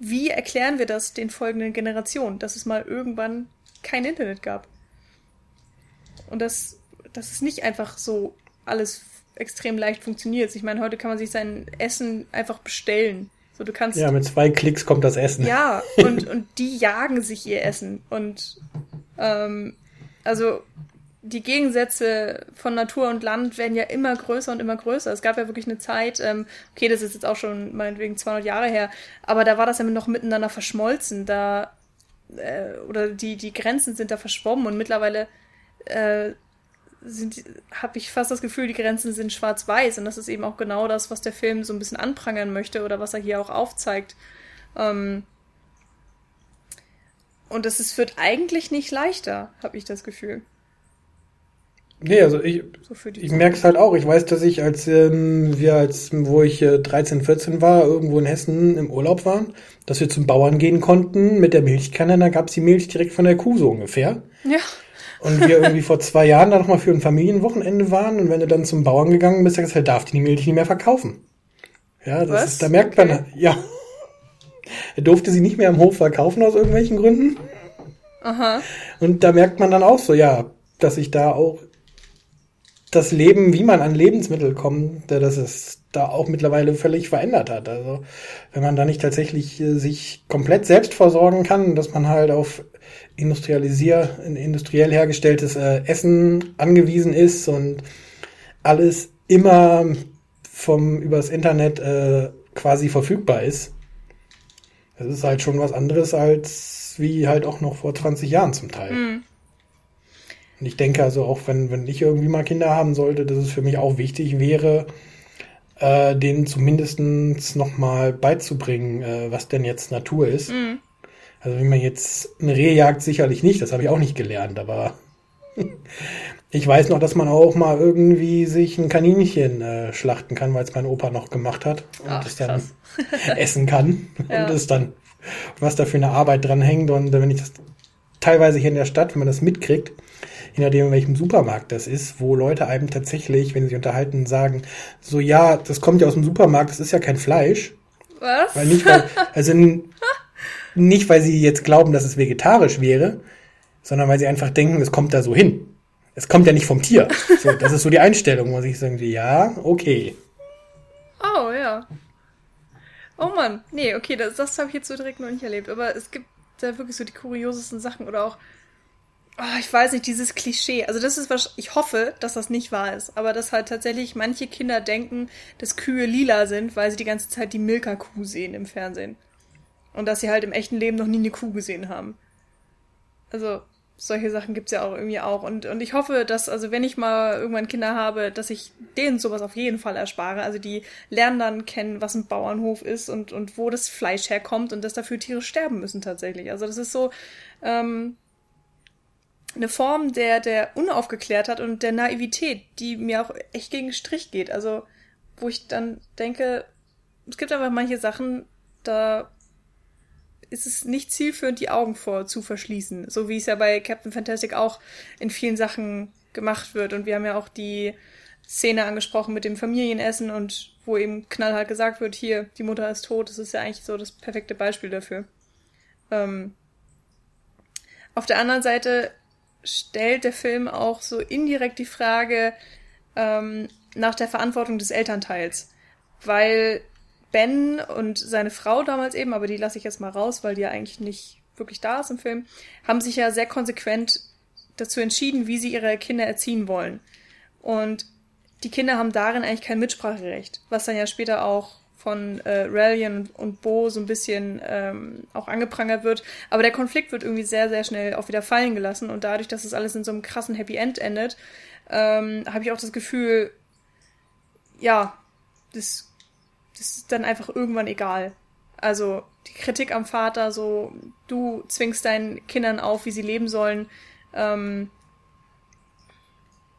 Wie 0.00 0.30
erklären 0.30 0.80
wir 0.80 0.86
das 0.86 1.14
den 1.14 1.30
folgenden 1.30 1.72
Generationen, 1.72 2.40
dass 2.40 2.56
es 2.56 2.66
mal 2.66 2.82
irgendwann 2.82 3.48
kein 3.84 4.04
Internet 4.04 4.42
gab? 4.42 4.66
Und 6.28 6.40
dass, 6.40 6.80
dass 7.12 7.30
es 7.30 7.42
nicht 7.42 7.62
einfach 7.62 7.96
so 7.96 8.34
alles 8.64 9.04
extrem 9.36 9.78
leicht 9.78 10.02
funktioniert. 10.02 10.54
Ich 10.56 10.64
meine, 10.64 10.80
heute 10.80 10.96
kann 10.96 11.10
man 11.10 11.18
sich 11.18 11.30
sein 11.30 11.66
Essen 11.78 12.26
einfach 12.32 12.58
bestellen. 12.58 13.30
So, 13.56 13.64
du 13.64 13.72
kannst. 13.72 13.98
Ja, 13.98 14.10
mit 14.10 14.24
zwei 14.24 14.50
Klicks 14.50 14.86
kommt 14.86 15.04
das 15.04 15.16
Essen. 15.16 15.46
Ja, 15.46 15.82
und, 15.96 16.28
und 16.28 16.46
die 16.58 16.76
jagen 16.76 17.22
sich 17.22 17.46
ihr 17.46 17.64
Essen. 17.64 18.02
Und 18.10 18.60
ähm, 19.18 19.76
also 20.24 20.62
die 21.22 21.42
Gegensätze 21.42 22.46
von 22.54 22.74
Natur 22.74 23.08
und 23.08 23.22
Land 23.22 23.56
werden 23.56 23.76
ja 23.76 23.84
immer 23.84 24.14
größer 24.14 24.50
und 24.50 24.60
immer 24.60 24.76
größer. 24.76 25.12
Es 25.12 25.22
gab 25.22 25.38
ja 25.38 25.46
wirklich 25.46 25.66
eine 25.66 25.78
Zeit, 25.78 26.18
ähm, 26.20 26.46
okay, 26.74 26.88
das 26.88 27.00
ist 27.00 27.14
jetzt 27.14 27.24
auch 27.24 27.36
schon 27.36 27.76
meinetwegen 27.76 28.16
200 28.16 28.44
Jahre 28.44 28.66
her, 28.66 28.90
aber 29.22 29.44
da 29.44 29.56
war 29.56 29.66
das 29.66 29.78
ja 29.78 29.84
noch 29.84 30.08
miteinander 30.08 30.48
verschmolzen. 30.48 31.24
Da 31.24 31.72
äh, 32.36 32.78
oder 32.88 33.08
die 33.08 33.36
die 33.36 33.52
Grenzen 33.52 33.94
sind 33.94 34.10
da 34.10 34.16
verschwommen 34.16 34.66
und 34.66 34.76
mittlerweile 34.76 35.28
äh, 35.84 36.32
habe 37.72 37.98
ich 37.98 38.10
fast 38.10 38.30
das 38.30 38.40
Gefühl, 38.40 38.68
die 38.68 38.74
Grenzen 38.74 39.12
sind 39.12 39.32
schwarz-weiß 39.32 39.98
und 39.98 40.04
das 40.04 40.18
ist 40.18 40.28
eben 40.28 40.44
auch 40.44 40.56
genau 40.56 40.88
das, 40.88 41.10
was 41.10 41.20
der 41.20 41.32
Film 41.32 41.64
so 41.64 41.72
ein 41.72 41.78
bisschen 41.78 41.96
anprangern 41.96 42.52
möchte 42.52 42.84
oder 42.84 43.00
was 43.00 43.14
er 43.14 43.20
hier 43.20 43.40
auch 43.40 43.50
aufzeigt. 43.50 44.16
Ähm 44.76 45.24
und 47.48 47.66
das 47.66 47.80
ist, 47.80 47.98
wird 47.98 48.14
eigentlich 48.16 48.70
nicht 48.70 48.90
leichter, 48.90 49.52
habe 49.62 49.76
ich 49.76 49.84
das 49.84 50.04
Gefühl. 50.04 50.42
Nee, 52.04 52.20
also 52.22 52.42
ich, 52.42 52.64
so 52.82 52.94
ich 53.14 53.30
merke 53.30 53.56
es 53.56 53.62
halt 53.62 53.76
auch. 53.76 53.94
Ich 53.94 54.04
weiß, 54.04 54.24
dass 54.24 54.42
ich, 54.42 54.62
als 54.62 54.88
ähm, 54.88 55.60
wir, 55.60 55.74
als 55.74 56.10
wo 56.12 56.42
ich 56.42 56.60
äh, 56.60 56.78
13, 56.78 57.22
14 57.22 57.60
war, 57.60 57.84
irgendwo 57.84 58.18
in 58.18 58.26
Hessen 58.26 58.76
im 58.76 58.90
Urlaub 58.90 59.24
waren, 59.24 59.54
dass 59.86 60.00
wir 60.00 60.08
zum 60.08 60.26
Bauern 60.26 60.58
gehen 60.58 60.80
konnten 60.80 61.38
mit 61.38 61.54
der 61.54 61.62
Milchkanne, 61.62 62.18
da 62.18 62.28
gab's 62.28 62.54
die 62.54 62.60
Milch 62.60 62.88
direkt 62.88 63.12
von 63.12 63.24
der 63.24 63.36
Kuh 63.36 63.56
so 63.56 63.70
ungefähr. 63.70 64.22
Ja 64.44 64.58
und 65.22 65.40
wir 65.40 65.62
irgendwie 65.62 65.82
vor 65.82 66.00
zwei 66.00 66.26
Jahren 66.26 66.50
da 66.50 66.58
nochmal 66.58 66.78
für 66.78 66.90
ein 66.90 67.00
Familienwochenende 67.00 67.90
waren 67.90 68.18
und 68.18 68.30
wenn 68.30 68.40
du 68.40 68.46
dann 68.46 68.64
zum 68.64 68.84
Bauern 68.84 69.10
gegangen 69.10 69.44
bist, 69.44 69.56
sagst 69.56 69.72
du, 69.72 69.76
halt, 69.76 69.88
darf 69.88 70.04
die 70.04 70.20
Milch 70.20 70.46
nicht 70.46 70.54
mehr 70.54 70.66
verkaufen. 70.66 71.24
Ja, 72.04 72.20
das 72.20 72.30
Was? 72.30 72.44
ist, 72.52 72.62
da 72.62 72.68
merkt 72.68 72.98
okay. 72.98 73.08
man, 73.08 73.26
ja. 73.34 73.56
Er 74.96 75.02
durfte 75.02 75.30
sie 75.30 75.40
nicht 75.40 75.58
mehr 75.58 75.68
am 75.68 75.78
Hof 75.78 75.96
verkaufen 75.96 76.42
aus 76.42 76.54
irgendwelchen 76.54 76.96
Gründen. 76.96 77.36
Aha. 78.22 78.60
Und 79.00 79.24
da 79.24 79.32
merkt 79.32 79.60
man 79.60 79.70
dann 79.70 79.82
auch 79.82 79.98
so, 79.98 80.14
ja, 80.14 80.50
dass 80.78 80.96
sich 80.96 81.10
da 81.10 81.32
auch 81.32 81.58
das 82.92 83.10
Leben, 83.10 83.52
wie 83.54 83.64
man 83.64 83.80
an 83.80 83.94
Lebensmittel 83.94 84.54
kommt, 84.54 85.10
dass 85.10 85.38
es 85.38 85.80
da 85.92 86.06
auch 86.08 86.28
mittlerweile 86.28 86.74
völlig 86.74 87.08
verändert 87.08 87.50
hat. 87.50 87.68
Also 87.68 88.04
wenn 88.52 88.62
man 88.62 88.76
da 88.76 88.84
nicht 88.84 89.00
tatsächlich 89.00 89.60
äh, 89.60 89.78
sich 89.78 90.24
komplett 90.28 90.66
selbst 90.66 90.94
versorgen 90.94 91.42
kann, 91.42 91.74
dass 91.74 91.92
man 91.92 92.06
halt 92.06 92.30
auf 92.30 92.64
industrialisier, 93.16 94.18
industriell 94.24 94.92
hergestelltes 94.92 95.56
äh, 95.56 95.82
Essen 95.86 96.54
angewiesen 96.58 97.14
ist 97.14 97.48
und 97.48 97.78
alles 98.62 99.10
immer 99.26 99.86
vom 100.50 100.98
übers 101.00 101.30
Internet 101.30 101.78
äh, 101.80 102.30
quasi 102.54 102.90
verfügbar 102.90 103.42
ist. 103.42 103.72
Das 104.98 105.06
ist 105.06 105.24
halt 105.24 105.40
schon 105.40 105.58
was 105.58 105.72
anderes 105.72 106.12
als 106.12 106.94
wie 106.98 107.26
halt 107.26 107.46
auch 107.46 107.62
noch 107.62 107.76
vor 107.76 107.94
20 107.94 108.30
Jahren 108.30 108.52
zum 108.52 108.70
Teil. 108.70 108.92
Mhm. 108.92 109.22
Und 110.62 110.66
ich 110.66 110.76
denke 110.76 111.02
also 111.02 111.24
auch, 111.24 111.40
wenn, 111.46 111.72
wenn 111.72 111.88
ich 111.88 112.02
irgendwie 112.02 112.28
mal 112.28 112.44
Kinder 112.44 112.70
haben 112.70 112.94
sollte, 112.94 113.26
dass 113.26 113.36
es 113.36 113.50
für 113.50 113.62
mich 113.62 113.78
auch 113.78 113.98
wichtig 113.98 114.38
wäre, 114.38 114.86
äh, 115.80 116.14
denen 116.14 116.46
zumindestens 116.46 117.56
nochmal 117.56 118.12
beizubringen, 118.12 119.02
äh, 119.02 119.32
was 119.32 119.48
denn 119.48 119.64
jetzt 119.64 119.90
Natur 119.90 120.28
ist. 120.28 120.50
Mhm. 120.50 120.78
Also 121.40 121.58
wenn 121.58 121.68
man 121.68 121.80
jetzt 121.80 122.40
eine 122.40 122.54
Rehjagd 122.54 123.02
sicherlich 123.02 123.42
nicht, 123.42 123.60
das 123.60 123.72
habe 123.72 123.82
ich 123.82 123.88
auch 123.88 123.98
nicht 123.98 124.14
gelernt, 124.14 124.60
aber 124.60 124.94
ich 126.52 126.64
weiß 126.64 126.90
noch, 126.90 127.00
dass 127.00 127.16
man 127.16 127.26
auch 127.26 127.56
mal 127.56 127.78
irgendwie 127.78 128.46
sich 128.46 128.78
ein 128.78 128.88
Kaninchen 128.88 129.62
äh, 129.62 129.92
schlachten 129.92 130.36
kann, 130.36 130.54
weil 130.54 130.62
es 130.62 130.76
mein 130.76 130.86
Opa 130.86 131.10
noch 131.10 131.28
gemacht 131.28 131.66
hat 131.66 131.82
und 132.04 132.08
Ach, 132.08 132.24
es 132.24 132.36
dann 132.36 132.62
essen 133.36 133.66
kann 133.66 134.06
ja. 134.30 134.46
und 134.46 134.54
es 134.54 134.68
dann 134.68 134.92
was 135.58 135.74
da 135.74 135.86
für 135.86 135.96
eine 135.96 136.10
Arbeit 136.10 136.44
dran 136.44 136.62
hängt 136.62 136.92
und 136.92 137.12
wenn 137.12 137.30
ich 137.32 137.40
das 137.40 137.52
teilweise 138.20 138.60
hier 138.60 138.68
in 138.68 138.76
der 138.76 138.84
Stadt, 138.84 139.16
wenn 139.16 139.18
man 139.18 139.26
das 139.26 139.42
mitkriegt, 139.42 139.90
je 140.54 140.64
nachdem, 140.64 140.86
in 140.86 140.92
welchem 140.92 141.16
Supermarkt 141.16 141.72
das 141.72 141.86
ist, 141.86 142.20
wo 142.20 142.34
Leute 142.34 142.66
einem 142.66 142.90
tatsächlich, 142.90 143.54
wenn 143.54 143.62
sie 143.62 143.68
sich 143.68 143.76
unterhalten, 143.76 144.26
sagen, 144.26 144.62
so 145.00 145.20
ja, 145.20 145.56
das 145.56 145.80
kommt 145.80 146.00
ja 146.00 146.06
aus 146.06 146.14
dem 146.14 146.24
Supermarkt, 146.24 146.70
das 146.70 146.80
ist 146.80 146.92
ja 146.92 146.98
kein 146.98 147.16
Fleisch. 147.16 147.74
Was? 148.20 148.54
Weil 148.54 148.66
nicht, 148.66 148.84
weil, 148.86 149.04
also 149.34 149.52
nicht, 150.74 151.08
weil 151.08 151.22
sie 151.22 151.40
jetzt 151.40 151.64
glauben, 151.64 151.92
dass 151.92 152.04
es 152.04 152.16
vegetarisch 152.16 152.80
wäre, 152.80 153.20
sondern 153.82 154.08
weil 154.08 154.18
sie 154.18 154.26
einfach 154.26 154.50
denken, 154.50 154.80
es 154.80 154.92
kommt 154.92 155.14
da 155.14 155.22
so 155.22 155.34
hin. 155.34 155.68
Es 156.14 156.28
kommt 156.28 156.46
ja 156.46 156.52
nicht 156.52 156.66
vom 156.66 156.82
Tier. 156.82 157.08
So, 157.42 157.52
das 157.58 157.72
ist 157.72 157.82
so 157.82 157.90
die 157.90 157.98
Einstellung, 157.98 158.52
wo 158.52 158.60
ich 158.60 158.78
sagen, 158.78 158.98
ja, 158.98 159.54
okay. 159.62 160.14
Oh, 161.22 161.50
ja. 161.50 161.86
Oh 163.16 163.28
Mann, 163.34 163.62
nee, 163.70 163.94
okay, 163.94 164.16
das, 164.16 164.36
das 164.36 164.58
habe 164.58 164.68
ich 164.68 164.74
jetzt 164.74 164.88
so 164.88 164.96
direkt 164.96 165.20
noch 165.20 165.30
nicht 165.30 165.42
erlebt. 165.42 165.68
Aber 165.68 165.94
es 165.94 166.10
gibt 166.10 166.26
da 166.60 166.76
wirklich 166.78 166.96
so 166.96 167.04
die 167.04 167.12
kuriosesten 167.12 167.80
Sachen 167.80 168.08
oder 168.08 168.24
auch 168.24 168.36
oh, 169.38 169.58
ich 169.58 169.72
weiß 169.72 169.92
nicht, 169.92 170.06
dieses 170.06 170.34
Klischee. 170.34 170.84
Also 170.84 171.00
das 171.00 171.18
ist 171.18 171.30
was, 171.30 171.52
ich 171.56 171.74
hoffe, 171.74 172.14
dass 172.20 172.34
das 172.34 172.50
nicht 172.50 172.72
wahr 172.72 172.94
ist, 172.94 173.16
aber 173.16 173.32
dass 173.32 173.52
halt 173.52 173.68
tatsächlich 173.68 174.14
manche 174.14 174.46
Kinder 174.46 174.80
denken, 174.80 175.28
dass 175.58 175.76
Kühe 175.76 176.06
lila 176.06 176.46
sind, 176.46 176.76
weil 176.76 176.90
sie 176.90 176.96
die 176.96 177.04
ganze 177.04 177.28
Zeit 177.28 177.52
die 177.52 177.58
Milka-Kuh 177.58 178.24
sehen 178.24 178.54
im 178.54 178.66
Fernsehen. 178.66 179.16
Und 179.94 180.06
dass 180.06 180.20
sie 180.20 180.30
halt 180.30 180.44
im 180.44 180.52
echten 180.52 180.78
Leben 180.78 180.96
noch 180.96 181.06
nie 181.06 181.18
eine 181.18 181.30
Kuh 181.30 181.52
gesehen 181.52 181.88
haben. 181.88 182.16
Also, 183.30 183.62
solche 183.96 184.30
Sachen 184.30 184.54
gibt's 184.54 184.72
ja 184.72 184.82
auch 184.82 184.94
irgendwie 184.94 185.20
auch. 185.20 185.42
Und, 185.42 185.64
und 185.66 185.80
ich 185.80 185.92
hoffe, 185.92 186.24
dass, 186.24 186.48
also 186.48 186.70
wenn 186.70 186.82
ich 186.82 186.96
mal 186.96 187.34
irgendwann 187.34 187.68
Kinder 187.68 187.94
habe, 187.94 188.32
dass 188.32 188.50
ich 188.50 188.72
denen 188.96 189.18
sowas 189.18 189.42
auf 189.42 189.54
jeden 189.54 189.78
Fall 189.78 189.96
erspare. 189.96 190.42
Also 190.42 190.58
die 190.58 190.82
lernen 191.08 191.38
dann 191.38 191.66
kennen, 191.66 192.00
was 192.00 192.14
ein 192.14 192.26
Bauernhof 192.26 192.82
ist 192.82 193.08
und, 193.08 193.32
und 193.32 193.58
wo 193.58 193.70
das 193.70 193.88
Fleisch 193.88 194.28
herkommt 194.28 194.72
und 194.72 194.82
dass 194.82 194.94
dafür 194.94 195.20
Tiere 195.20 195.40
sterben 195.40 195.78
müssen 195.78 196.00
tatsächlich. 196.00 196.50
Also 196.50 196.66
das 196.66 196.78
ist 196.78 196.90
so 196.90 197.10
ähm, 197.62 198.16
eine 199.54 199.68
Form 199.68 200.12
der, 200.12 200.40
der 200.40 200.76
Unaufgeklärtheit 200.76 201.60
und 201.60 201.82
der 201.82 201.92
Naivität, 201.92 202.62
die 202.78 202.96
mir 202.96 203.22
auch 203.22 203.34
echt 203.52 203.70
gegen 203.70 203.92
Strich 203.92 204.30
geht. 204.30 204.50
Also 204.50 204.84
wo 205.36 205.48
ich 205.48 205.68
dann 205.68 206.00
denke, 206.18 206.64
es 207.28 207.36
gibt 207.36 207.52
einfach 207.52 207.70
manche 207.70 207.98
Sachen, 207.98 208.46
da 208.82 209.30
ist 210.50 210.66
es 210.66 210.84
nicht 210.84 211.10
zielführend, 211.10 211.60
die 211.60 211.70
Augen 211.70 211.94
vor 211.94 212.26
zu 212.26 212.42
verschließen. 212.42 213.08
So 213.08 213.28
wie 213.28 213.38
es 213.38 213.46
ja 213.46 213.54
bei 213.54 213.80
Captain 213.80 214.12
Fantastic 214.12 214.54
auch 214.54 214.80
in 215.18 215.30
vielen 215.30 215.56
Sachen 215.56 216.12
gemacht 216.32 216.74
wird. 216.74 216.92
Und 216.92 217.06
wir 217.06 217.14
haben 217.14 217.24
ja 217.24 217.36
auch 217.36 217.48
die 217.48 217.94
Szene 218.46 218.84
angesprochen 218.84 219.34
mit 219.34 219.44
dem 219.44 219.56
Familienessen 219.56 220.30
und 220.30 220.74
wo 220.84 220.96
eben 220.96 221.28
knallhart 221.28 221.68
gesagt 221.68 222.00
wird, 222.00 222.14
hier, 222.14 222.50
die 222.58 222.64
Mutter 222.64 222.90
ist 222.90 223.06
tot. 223.06 223.28
Das 223.28 223.38
ist 223.38 223.52
ja 223.52 223.60
eigentlich 223.60 223.84
so 223.84 223.96
das 223.96 224.12
perfekte 224.12 224.54
Beispiel 224.54 224.90
dafür. 224.90 225.24
Ähm 226.10 226.54
auf 228.14 228.26
der 228.26 228.38
anderen 228.38 228.62
Seite 228.62 229.12
stellt 229.64 230.24
der 230.24 230.32
Film 230.32 230.68
auch 230.68 231.02
so 231.02 231.20
indirekt 231.20 231.78
die 231.78 231.84
Frage 231.84 232.52
ähm, 233.16 233.68
nach 233.94 234.14
der 234.14 234.28
Verantwortung 234.28 234.78
des 234.78 234.90
Elternteils. 234.90 235.70
Weil 236.24 236.82
Ben 237.32 237.80
und 237.80 238.18
seine 238.18 238.50
Frau 238.50 238.82
damals 238.82 239.14
eben, 239.14 239.34
aber 239.34 239.46
die 239.46 239.56
lasse 239.56 239.78
ich 239.78 239.84
jetzt 239.84 240.00
mal 240.00 240.10
raus, 240.10 240.44
weil 240.44 240.54
die 240.54 240.62
ja 240.62 240.70
eigentlich 240.70 241.00
nicht 241.00 241.38
wirklich 241.56 241.80
da 241.80 242.00
ist 242.00 242.10
im 242.10 242.18
Film, 242.18 242.46
haben 242.86 243.00
sich 243.00 243.16
ja 243.16 243.30
sehr 243.30 243.46
konsequent 243.46 244.20
dazu 244.76 245.00
entschieden, 245.00 245.46
wie 245.46 245.58
sie 245.58 245.72
ihre 245.72 245.98
Kinder 245.98 246.24
erziehen 246.24 246.68
wollen. 246.68 247.00
Und 247.60 248.06
die 248.64 248.70
Kinder 248.70 248.96
haben 248.96 249.12
darin 249.12 249.42
eigentlich 249.42 249.62
kein 249.62 249.78
Mitspracherecht, 249.78 250.60
was 250.68 250.84
dann 250.84 250.96
ja 250.96 251.06
später 251.06 251.44
auch 251.44 251.81
von 252.02 252.40
äh, 252.40 252.66
Rallian 252.68 253.30
und 253.34 253.60
Bo 253.60 253.88
so 253.88 254.00
ein 254.00 254.06
bisschen 254.06 254.60
ähm, 254.64 255.24
auch 255.32 255.48
angeprangert 255.48 256.02
wird. 256.02 256.22
Aber 256.50 256.62
der 256.62 256.72
Konflikt 256.72 257.12
wird 257.12 257.22
irgendwie 257.22 257.44
sehr, 257.44 257.68
sehr 257.68 257.84
schnell 257.84 258.14
auch 258.14 258.28
wieder 258.28 258.42
fallen 258.42 258.74
gelassen 258.74 259.10
und 259.10 259.24
dadurch, 259.24 259.48
dass 259.48 259.64
es 259.64 259.74
alles 259.74 259.94
in 259.94 260.04
so 260.04 260.10
einem 260.10 260.22
krassen 260.22 260.54
Happy 260.54 260.76
End 260.76 260.98
endet, 260.98 261.36
ähm, 261.90 262.44
habe 262.46 262.64
ich 262.64 262.72
auch 262.72 262.78
das 262.78 262.92
Gefühl, 262.92 263.52
ja, 264.80 265.16
das 265.72 266.12
das 266.76 266.96
ist 266.96 267.12
dann 267.12 267.24
einfach 267.24 267.48
irgendwann 267.48 267.86
egal. 267.86 268.32
Also 268.76 269.22
die 269.46 269.52
Kritik 269.52 269.94
am 269.94 270.04
Vater, 270.04 270.50
so 270.50 270.92
du 271.28 271.62
zwingst 271.68 272.04
deinen 272.04 272.44
Kindern 272.46 272.80
auf, 272.80 273.06
wie 273.06 273.10
sie 273.12 273.22
leben 273.22 273.48
sollen. 273.48 273.88
Ähm, 274.32 274.90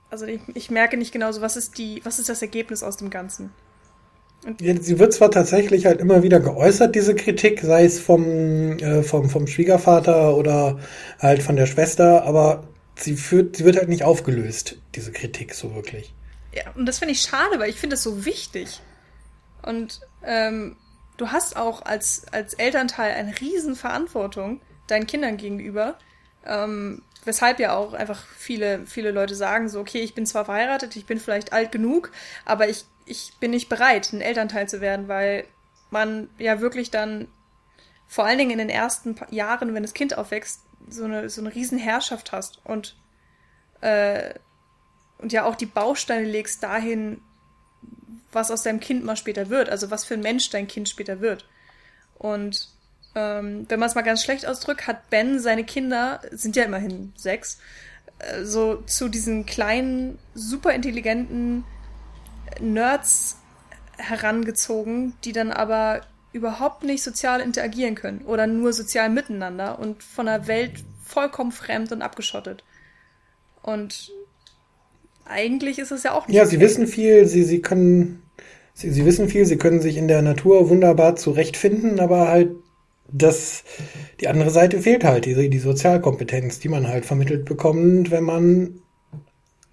also 0.10 0.26
ich, 0.26 0.42
ich 0.54 0.70
merke 0.70 0.98
nicht 0.98 1.12
genau 1.12 1.32
so, 1.32 1.42
was 1.42 1.56
ist 1.56 1.78
die, 1.78 2.02
was 2.04 2.20
ist 2.20 2.30
das 2.30 2.42
Ergebnis 2.42 2.84
aus 2.84 2.98
dem 2.98 3.10
Ganzen? 3.10 3.52
Sie 4.60 5.00
wird 5.00 5.14
zwar 5.14 5.32
tatsächlich 5.32 5.86
halt 5.86 6.02
immer 6.02 6.22
wieder 6.22 6.40
geäußert, 6.40 6.96
diese 6.96 7.16
Kritik, 7.16 7.62
sei 7.62 7.86
es 7.86 8.00
vom, 8.00 8.78
äh, 8.80 9.02
vom, 9.02 9.30
vom 9.30 9.48
Schwiegervater 9.48 10.36
oder 10.36 10.80
halt 11.20 11.42
von 11.42 11.56
der 11.56 11.66
Schwester, 11.66 12.24
aber 12.26 12.68
sie, 12.96 13.16
führt, 13.16 13.56
sie 13.56 13.64
wird 13.64 13.78
halt 13.78 13.88
nicht 13.88 14.04
aufgelöst, 14.04 14.78
diese 14.96 15.12
Kritik 15.12 15.54
so 15.54 15.74
wirklich. 15.76 16.14
Ja, 16.54 16.64
und 16.76 16.86
das 16.86 17.00
finde 17.00 17.14
ich 17.14 17.22
schade, 17.22 17.58
weil 17.58 17.70
ich 17.70 17.80
finde 17.80 17.96
das 17.96 18.04
so 18.04 18.26
wichtig. 18.26 18.82
Und 19.66 20.02
ähm, 20.26 20.76
du 21.18 21.30
hast 21.30 21.56
auch 21.56 21.84
als, 21.84 22.26
als 22.32 22.54
Elternteil 22.54 23.14
eine 23.14 23.40
riesen 23.40 23.76
Verantwortung 23.76 24.60
deinen 24.88 25.08
Kindern 25.08 25.38
gegenüber. 25.38 25.98
Ähm, 26.46 27.02
weshalb 27.26 27.60
ja 27.60 27.76
auch 27.76 27.94
einfach 27.94 28.26
viele, 28.38 28.86
viele 28.86 29.12
Leute 29.12 29.36
sagen 29.36 29.70
so, 29.70 29.80
okay, 29.80 30.00
ich 30.00 30.14
bin 30.14 30.26
zwar 30.26 30.46
verheiratet, 30.46 30.96
ich 30.98 31.06
bin 31.06 31.20
vielleicht 31.20 31.54
alt 31.54 31.72
genug, 31.72 32.12
aber 32.46 32.68
ich, 32.68 32.86
ich 33.06 33.34
bin 33.40 33.52
nicht 33.52 33.70
bereit, 33.70 34.12
ein 34.14 34.22
Elternteil 34.22 34.68
zu 34.68 34.82
werden, 34.82 35.08
weil 35.08 35.46
man 35.90 36.30
ja 36.38 36.60
wirklich 36.60 36.92
dann 36.92 37.28
vor 38.08 38.26
allen 38.26 38.38
Dingen 38.38 38.52
in 38.52 38.58
den 38.58 38.70
ersten 38.70 39.16
Jahren, 39.32 39.74
wenn 39.74 39.84
das 39.84 39.94
Kind 39.94 40.18
aufwächst, 40.18 40.62
so 40.90 41.06
eine, 41.06 41.30
so 41.30 41.42
eine 41.42 41.54
riesen 41.54 41.78
Herrschaft 41.78 42.32
hast 42.32 42.60
und, 42.66 42.96
äh, 43.82 44.34
und 45.20 45.32
ja 45.32 45.46
auch 45.46 45.56
die 45.56 45.66
Bausteine 45.66 46.26
legst 46.26 46.62
dahin, 46.62 47.22
was 48.32 48.52
aus 48.52 48.64
deinem 48.64 48.80
Kind 48.80 49.04
mal 49.04 49.16
später 49.16 49.50
wird, 49.50 49.70
also 49.70 49.92
was 49.92 50.06
für 50.06 50.16
ein 50.16 50.22
Mensch 50.22 50.50
dein 50.50 50.68
Kind 50.68 50.90
später 50.90 51.22
wird. 51.22 51.48
Und 52.16 52.70
ähm, 53.16 53.66
wenn 53.70 53.80
man 53.80 53.90
es 53.90 53.96
mal 53.96 54.02
ganz 54.02 54.24
schlecht 54.24 54.46
ausdrückt, 54.46 54.88
hat 54.88 55.10
Ben 55.10 55.40
seine 55.40 55.64
Kinder, 55.64 56.22
sind 56.32 56.56
ja 56.56 56.64
immerhin 56.64 57.14
sechs, 57.16 57.60
äh, 58.20 58.44
so 58.44 58.78
zu 58.82 59.08
diesen 59.10 59.46
kleinen, 59.46 60.18
super 60.34 60.74
intelligenten 60.74 61.64
Nerds 62.60 63.38
herangezogen, 63.98 65.14
die 65.24 65.32
dann 65.32 65.52
aber 65.52 66.02
überhaupt 66.32 66.84
nicht 66.84 67.04
sozial 67.04 67.42
interagieren 67.42 67.96
können 67.96 68.26
oder 68.26 68.48
nur 68.48 68.74
sozial 68.74 69.10
miteinander 69.10 69.78
und 69.80 70.04
von 70.04 70.26
der 70.26 70.48
Welt 70.48 70.84
vollkommen 71.04 71.52
fremd 71.52 71.92
und 71.92 72.02
abgeschottet. 72.02 72.64
Und 73.62 74.12
eigentlich 75.26 75.78
ist 75.80 75.92
es 75.92 76.04
ja 76.04 76.14
auch 76.14 76.28
nicht. 76.28 76.36
Ja, 76.36 76.44
okay. 76.44 76.52
sie 76.52 76.60
wissen 76.60 76.88
viel, 76.88 77.28
sie, 77.28 77.44
sie 77.44 77.62
können 77.62 78.24
Sie, 78.76 78.90
sie 78.90 79.06
wissen 79.06 79.30
viel, 79.30 79.46
sie 79.46 79.58
können 79.58 79.82
sich 79.82 79.98
in 79.98 80.08
der 80.08 80.22
Natur 80.22 80.70
wunderbar 80.70 81.16
zurechtfinden, 81.16 82.00
aber 82.00 82.28
halt 82.28 82.52
das, 83.12 83.64
die 84.20 84.28
andere 84.28 84.50
Seite 84.50 84.82
fehlt 84.82 85.04
halt, 85.04 85.26
die, 85.26 85.50
die 85.50 85.60
Sozialkompetenz, 85.60 86.60
die 86.60 86.70
man 86.70 86.88
halt 86.88 87.06
vermittelt 87.06 87.46
bekommt, 87.46 88.10
wenn 88.10 88.24
man 88.24 88.80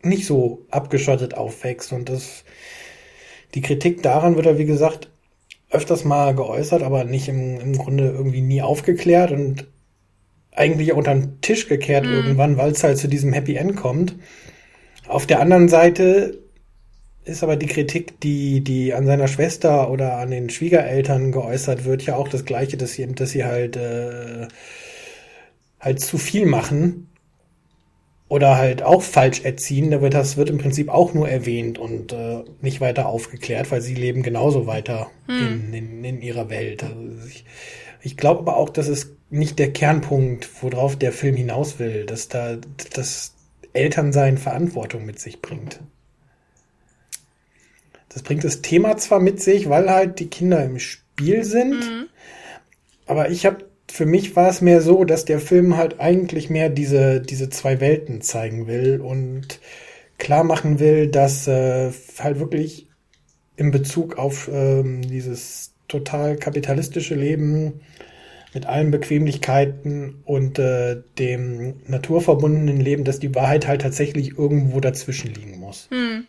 nicht 0.02 0.26
so 0.26 0.66
abgeschottet 0.70 1.34
aufwächst. 1.34 1.92
Und 1.92 2.08
das, 2.08 2.44
die 3.54 3.60
Kritik 3.60 4.02
daran 4.02 4.36
wird 4.36 4.46
ja, 4.46 4.58
wie 4.58 4.64
gesagt, 4.64 5.10
öfters 5.70 6.04
mal 6.04 6.34
geäußert, 6.34 6.82
aber 6.82 7.04
nicht 7.04 7.28
im, 7.28 7.60
im 7.60 7.78
Grunde 7.78 8.08
irgendwie 8.08 8.40
nie 8.40 8.62
aufgeklärt 8.62 9.30
und 9.30 9.66
eigentlich 10.52 10.92
unter 10.92 11.14
den 11.14 11.40
Tisch 11.40 11.68
gekehrt 11.68 12.04
mhm. 12.04 12.12
irgendwann, 12.12 12.56
weil 12.56 12.72
es 12.72 12.82
halt 12.82 12.98
zu 12.98 13.08
diesem 13.08 13.32
Happy 13.32 13.54
End 13.54 13.76
kommt. 13.76 14.16
Auf 15.06 15.26
der 15.26 15.40
anderen 15.40 15.68
Seite 15.68 16.38
ist 17.24 17.42
aber 17.42 17.56
die 17.56 17.66
Kritik, 17.66 18.20
die, 18.20 18.62
die 18.62 18.94
an 18.94 19.06
seiner 19.06 19.28
Schwester 19.28 19.90
oder 19.90 20.16
an 20.16 20.30
den 20.30 20.50
Schwiegereltern 20.50 21.32
geäußert 21.32 21.84
wird, 21.84 22.02
ja 22.02 22.16
auch 22.16 22.28
das 22.28 22.44
Gleiche, 22.44 22.76
dass 22.76 22.92
sie, 22.92 23.06
dass 23.06 23.30
sie 23.30 23.44
halt, 23.44 23.76
äh, 23.76 24.48
halt 25.78 26.00
zu 26.00 26.18
viel 26.18 26.46
machen 26.46 27.09
oder 28.30 28.56
halt 28.56 28.82
auch 28.82 29.02
falsch 29.02 29.44
erziehen. 29.44 29.90
Da 29.90 30.00
wird 30.00 30.14
das 30.14 30.36
wird 30.36 30.50
im 30.50 30.58
Prinzip 30.58 30.88
auch 30.88 31.12
nur 31.12 31.28
erwähnt 31.28 31.78
und 31.78 32.12
äh, 32.12 32.44
nicht 32.62 32.80
weiter 32.80 33.06
aufgeklärt, 33.06 33.70
weil 33.72 33.80
sie 33.80 33.94
leben 33.94 34.22
genauso 34.22 34.68
weiter 34.68 35.10
hm. 35.26 35.72
in, 35.72 35.74
in, 35.74 36.04
in 36.04 36.22
ihrer 36.22 36.48
Welt. 36.48 36.84
Also 36.84 37.26
ich, 37.26 37.44
ich 38.00 38.16
glaube 38.16 38.40
aber 38.40 38.56
auch, 38.56 38.70
dass 38.70 38.86
es 38.86 39.16
nicht 39.30 39.58
der 39.58 39.72
Kernpunkt, 39.72 40.48
worauf 40.62 40.96
der 40.96 41.12
Film 41.12 41.34
hinaus 41.34 41.80
will, 41.80 42.06
dass 42.06 42.28
da 42.28 42.56
das 42.94 43.34
Elternsein 43.72 44.38
Verantwortung 44.38 45.04
mit 45.04 45.18
sich 45.18 45.42
bringt. 45.42 45.80
Das 48.10 48.22
bringt 48.22 48.44
das 48.44 48.62
Thema 48.62 48.96
zwar 48.96 49.18
mit 49.18 49.42
sich, 49.42 49.68
weil 49.68 49.90
halt 49.90 50.20
die 50.20 50.28
Kinder 50.28 50.64
im 50.64 50.78
Spiel 50.78 51.42
sind, 51.42 51.80
mhm. 51.80 52.06
aber 53.06 53.30
ich 53.30 53.44
habe 53.44 53.69
für 53.90 54.06
mich 54.06 54.36
war 54.36 54.48
es 54.48 54.60
mehr 54.60 54.80
so, 54.80 55.04
dass 55.04 55.24
der 55.24 55.40
Film 55.40 55.76
halt 55.76 56.00
eigentlich 56.00 56.50
mehr 56.50 56.68
diese, 56.70 57.20
diese 57.20 57.50
zwei 57.50 57.80
Welten 57.80 58.20
zeigen 58.22 58.66
will 58.66 59.00
und 59.00 59.60
klar 60.18 60.44
machen 60.44 60.78
will, 60.78 61.08
dass 61.08 61.46
äh, 61.48 61.90
halt 62.18 62.38
wirklich 62.38 62.88
in 63.56 63.70
Bezug 63.70 64.16
auf 64.16 64.48
ähm, 64.52 65.02
dieses 65.02 65.74
total 65.88 66.36
kapitalistische 66.36 67.14
Leben 67.14 67.80
mit 68.54 68.66
allen 68.66 68.90
Bequemlichkeiten 68.90 70.22
und 70.24 70.58
äh, 70.58 71.02
dem 71.18 71.80
naturverbundenen 71.86 72.80
Leben, 72.80 73.04
dass 73.04 73.20
die 73.20 73.34
Wahrheit 73.34 73.66
halt 73.66 73.82
tatsächlich 73.82 74.38
irgendwo 74.38 74.80
dazwischen 74.80 75.32
liegen 75.32 75.58
muss. 75.58 75.88
Hm. 75.90 76.26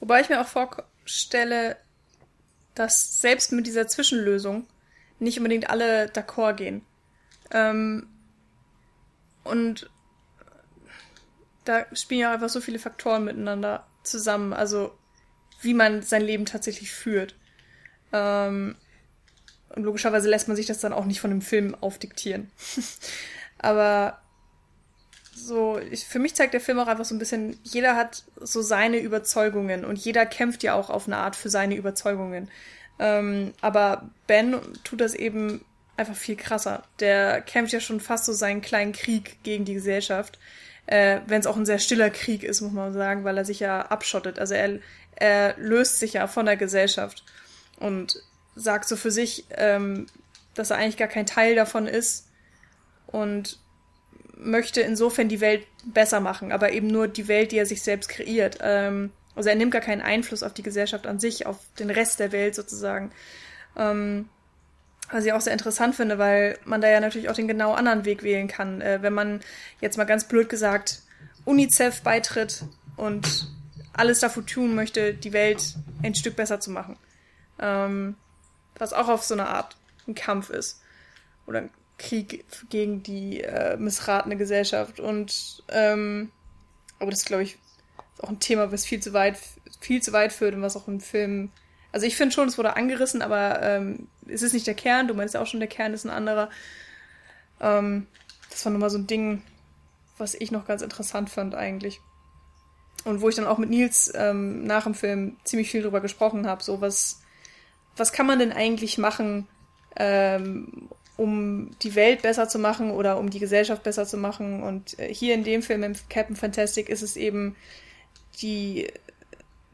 Wobei 0.00 0.20
ich 0.20 0.28
mir 0.28 0.40
auch 0.40 0.48
vorstelle, 0.48 1.76
dass 2.74 3.20
selbst 3.20 3.52
mit 3.52 3.66
dieser 3.66 3.86
Zwischenlösung 3.86 4.66
nicht 5.22 5.38
unbedingt 5.38 5.70
alle 5.70 6.06
d'accord 6.06 6.54
gehen. 6.54 6.84
Ähm, 7.50 8.06
und 9.44 9.90
da 11.64 11.86
spielen 11.92 12.20
ja 12.20 12.32
einfach 12.32 12.48
so 12.48 12.60
viele 12.60 12.78
Faktoren 12.78 13.24
miteinander 13.24 13.86
zusammen. 14.02 14.52
Also 14.52 14.92
wie 15.60 15.74
man 15.74 16.02
sein 16.02 16.22
Leben 16.22 16.44
tatsächlich 16.44 16.92
führt. 16.92 17.36
Ähm, 18.12 18.76
und 19.70 19.84
logischerweise 19.84 20.28
lässt 20.28 20.48
man 20.48 20.56
sich 20.56 20.66
das 20.66 20.80
dann 20.80 20.92
auch 20.92 21.06
nicht 21.06 21.20
von 21.20 21.30
dem 21.30 21.40
Film 21.40 21.74
aufdiktieren. 21.80 22.50
Aber 23.58 24.18
so, 25.34 25.78
ich, 25.78 26.04
für 26.04 26.18
mich 26.18 26.34
zeigt 26.34 26.52
der 26.52 26.60
Film 26.60 26.78
auch 26.78 26.88
einfach 26.88 27.04
so 27.04 27.14
ein 27.14 27.18
bisschen, 27.18 27.58
jeder 27.62 27.96
hat 27.96 28.24
so 28.40 28.60
seine 28.60 28.98
Überzeugungen 28.98 29.84
und 29.84 29.98
jeder 29.98 30.26
kämpft 30.26 30.62
ja 30.62 30.74
auch 30.74 30.90
auf 30.90 31.06
eine 31.06 31.16
Art 31.16 31.36
für 31.36 31.48
seine 31.48 31.76
Überzeugungen. 31.76 32.50
Ähm, 33.02 33.52
aber 33.60 34.08
Ben 34.28 34.54
tut 34.84 35.00
das 35.00 35.14
eben 35.14 35.64
einfach 35.96 36.14
viel 36.14 36.36
krasser. 36.36 36.84
Der 37.00 37.40
kämpft 37.40 37.72
ja 37.72 37.80
schon 37.80 37.98
fast 37.98 38.26
so 38.26 38.32
seinen 38.32 38.62
kleinen 38.62 38.92
Krieg 38.92 39.42
gegen 39.42 39.64
die 39.64 39.74
Gesellschaft. 39.74 40.38
Äh, 40.86 41.18
Wenn 41.26 41.40
es 41.40 41.48
auch 41.48 41.56
ein 41.56 41.66
sehr 41.66 41.80
stiller 41.80 42.10
Krieg 42.10 42.44
ist, 42.44 42.60
muss 42.60 42.70
man 42.70 42.92
sagen, 42.92 43.24
weil 43.24 43.36
er 43.36 43.44
sich 43.44 43.58
ja 43.58 43.82
abschottet. 43.82 44.38
Also 44.38 44.54
er, 44.54 44.78
er 45.16 45.56
löst 45.58 45.98
sich 45.98 46.12
ja 46.12 46.28
von 46.28 46.46
der 46.46 46.56
Gesellschaft 46.56 47.24
und 47.80 48.22
sagt 48.54 48.86
so 48.86 48.94
für 48.94 49.10
sich, 49.10 49.46
ähm, 49.50 50.06
dass 50.54 50.70
er 50.70 50.76
eigentlich 50.76 50.96
gar 50.96 51.08
kein 51.08 51.26
Teil 51.26 51.56
davon 51.56 51.88
ist 51.88 52.28
und 53.08 53.58
möchte 54.36 54.80
insofern 54.80 55.28
die 55.28 55.40
Welt 55.40 55.66
besser 55.84 56.20
machen, 56.20 56.52
aber 56.52 56.72
eben 56.72 56.86
nur 56.86 57.08
die 57.08 57.26
Welt, 57.26 57.50
die 57.50 57.58
er 57.58 57.66
sich 57.66 57.82
selbst 57.82 58.08
kreiert. 58.08 58.58
Ähm, 58.60 59.10
also 59.34 59.48
er 59.48 59.54
nimmt 59.54 59.72
gar 59.72 59.80
keinen 59.80 60.02
Einfluss 60.02 60.42
auf 60.42 60.54
die 60.54 60.62
Gesellschaft 60.62 61.06
an 61.06 61.18
sich, 61.18 61.46
auf 61.46 61.58
den 61.78 61.90
Rest 61.90 62.20
der 62.20 62.32
Welt 62.32 62.54
sozusagen. 62.54 63.10
Ähm, 63.76 64.28
was 65.10 65.24
ich 65.24 65.32
auch 65.32 65.40
sehr 65.40 65.52
interessant 65.52 65.94
finde, 65.94 66.18
weil 66.18 66.58
man 66.64 66.80
da 66.80 66.88
ja 66.88 67.00
natürlich 67.00 67.28
auch 67.28 67.34
den 67.34 67.48
genau 67.48 67.74
anderen 67.74 68.04
Weg 68.04 68.22
wählen 68.22 68.48
kann. 68.48 68.80
Äh, 68.80 69.02
wenn 69.02 69.12
man 69.12 69.40
jetzt 69.80 69.98
mal 69.98 70.04
ganz 70.04 70.24
blöd 70.24 70.48
gesagt 70.48 71.02
UNICEF 71.44 72.02
beitritt 72.02 72.64
und 72.96 73.48
alles 73.92 74.20
dafür 74.20 74.46
tun 74.46 74.74
möchte, 74.74 75.12
die 75.12 75.32
Welt 75.32 75.76
ein 76.02 76.14
Stück 76.14 76.36
besser 76.36 76.60
zu 76.60 76.70
machen. 76.70 76.96
Ähm, 77.58 78.16
was 78.78 78.92
auch 78.92 79.08
auf 79.08 79.22
so 79.22 79.34
eine 79.34 79.48
Art 79.48 79.76
ein 80.06 80.14
Kampf 80.14 80.50
ist. 80.50 80.80
Oder 81.46 81.58
ein 81.60 81.70
Krieg 81.98 82.44
gegen 82.70 83.02
die 83.02 83.42
äh, 83.42 83.76
missratene 83.76 84.36
Gesellschaft. 84.36 84.98
Und 84.98 85.62
ähm, 85.68 86.30
aber 86.98 87.10
das 87.10 87.24
glaube 87.24 87.42
ich 87.42 87.58
auch 88.22 88.28
ein 88.28 88.40
Thema, 88.40 88.72
was 88.72 88.84
viel 88.84 89.00
zu 89.00 89.12
weit, 89.12 89.38
viel 89.80 90.02
zu 90.02 90.12
weit 90.12 90.32
führt 90.32 90.54
und 90.54 90.62
was 90.62 90.76
auch 90.76 90.88
im 90.88 91.00
Film. 91.00 91.50
Also 91.92 92.06
ich 92.06 92.16
finde 92.16 92.34
schon, 92.34 92.48
es 92.48 92.58
wurde 92.58 92.76
angerissen, 92.76 93.22
aber 93.22 93.62
ähm, 93.62 94.08
es 94.26 94.42
ist 94.42 94.52
nicht 94.52 94.66
der 94.66 94.74
Kern. 94.74 95.08
Du 95.08 95.14
meinst 95.14 95.34
ja 95.34 95.42
auch 95.42 95.46
schon, 95.46 95.60
der 95.60 95.68
Kern 95.68 95.92
ist 95.92 96.04
ein 96.04 96.10
anderer. 96.10 96.50
Ähm, 97.60 98.06
das 98.50 98.64
war 98.64 98.72
nochmal 98.72 98.90
so 98.90 98.98
ein 98.98 99.06
Ding, 99.06 99.42
was 100.18 100.34
ich 100.34 100.50
noch 100.50 100.66
ganz 100.66 100.82
interessant 100.82 101.30
fand 101.30 101.54
eigentlich. 101.54 102.00
Und 103.04 103.20
wo 103.20 103.28
ich 103.28 103.34
dann 103.34 103.46
auch 103.46 103.58
mit 103.58 103.70
Nils 103.70 104.12
ähm, 104.14 104.64
nach 104.64 104.84
dem 104.84 104.94
Film 104.94 105.36
ziemlich 105.44 105.70
viel 105.70 105.82
drüber 105.82 106.00
gesprochen 106.00 106.46
habe, 106.46 106.62
so 106.62 106.80
was, 106.80 107.20
was 107.96 108.12
kann 108.12 108.26
man 108.26 108.38
denn 108.38 108.52
eigentlich 108.52 108.96
machen, 108.98 109.48
ähm, 109.96 110.88
um 111.16 111.70
die 111.82 111.94
Welt 111.94 112.22
besser 112.22 112.48
zu 112.48 112.58
machen 112.58 112.90
oder 112.90 113.18
um 113.18 113.30
die 113.30 113.40
Gesellschaft 113.40 113.82
besser 113.82 114.06
zu 114.06 114.16
machen. 114.16 114.62
Und 114.62 114.98
äh, 114.98 115.12
hier 115.12 115.34
in 115.34 115.44
dem 115.44 115.62
Film, 115.62 115.82
im 115.82 115.94
Captain 116.08 116.36
Fantastic, 116.36 116.88
ist 116.88 117.02
es 117.02 117.16
eben 117.16 117.56
die 118.40 118.88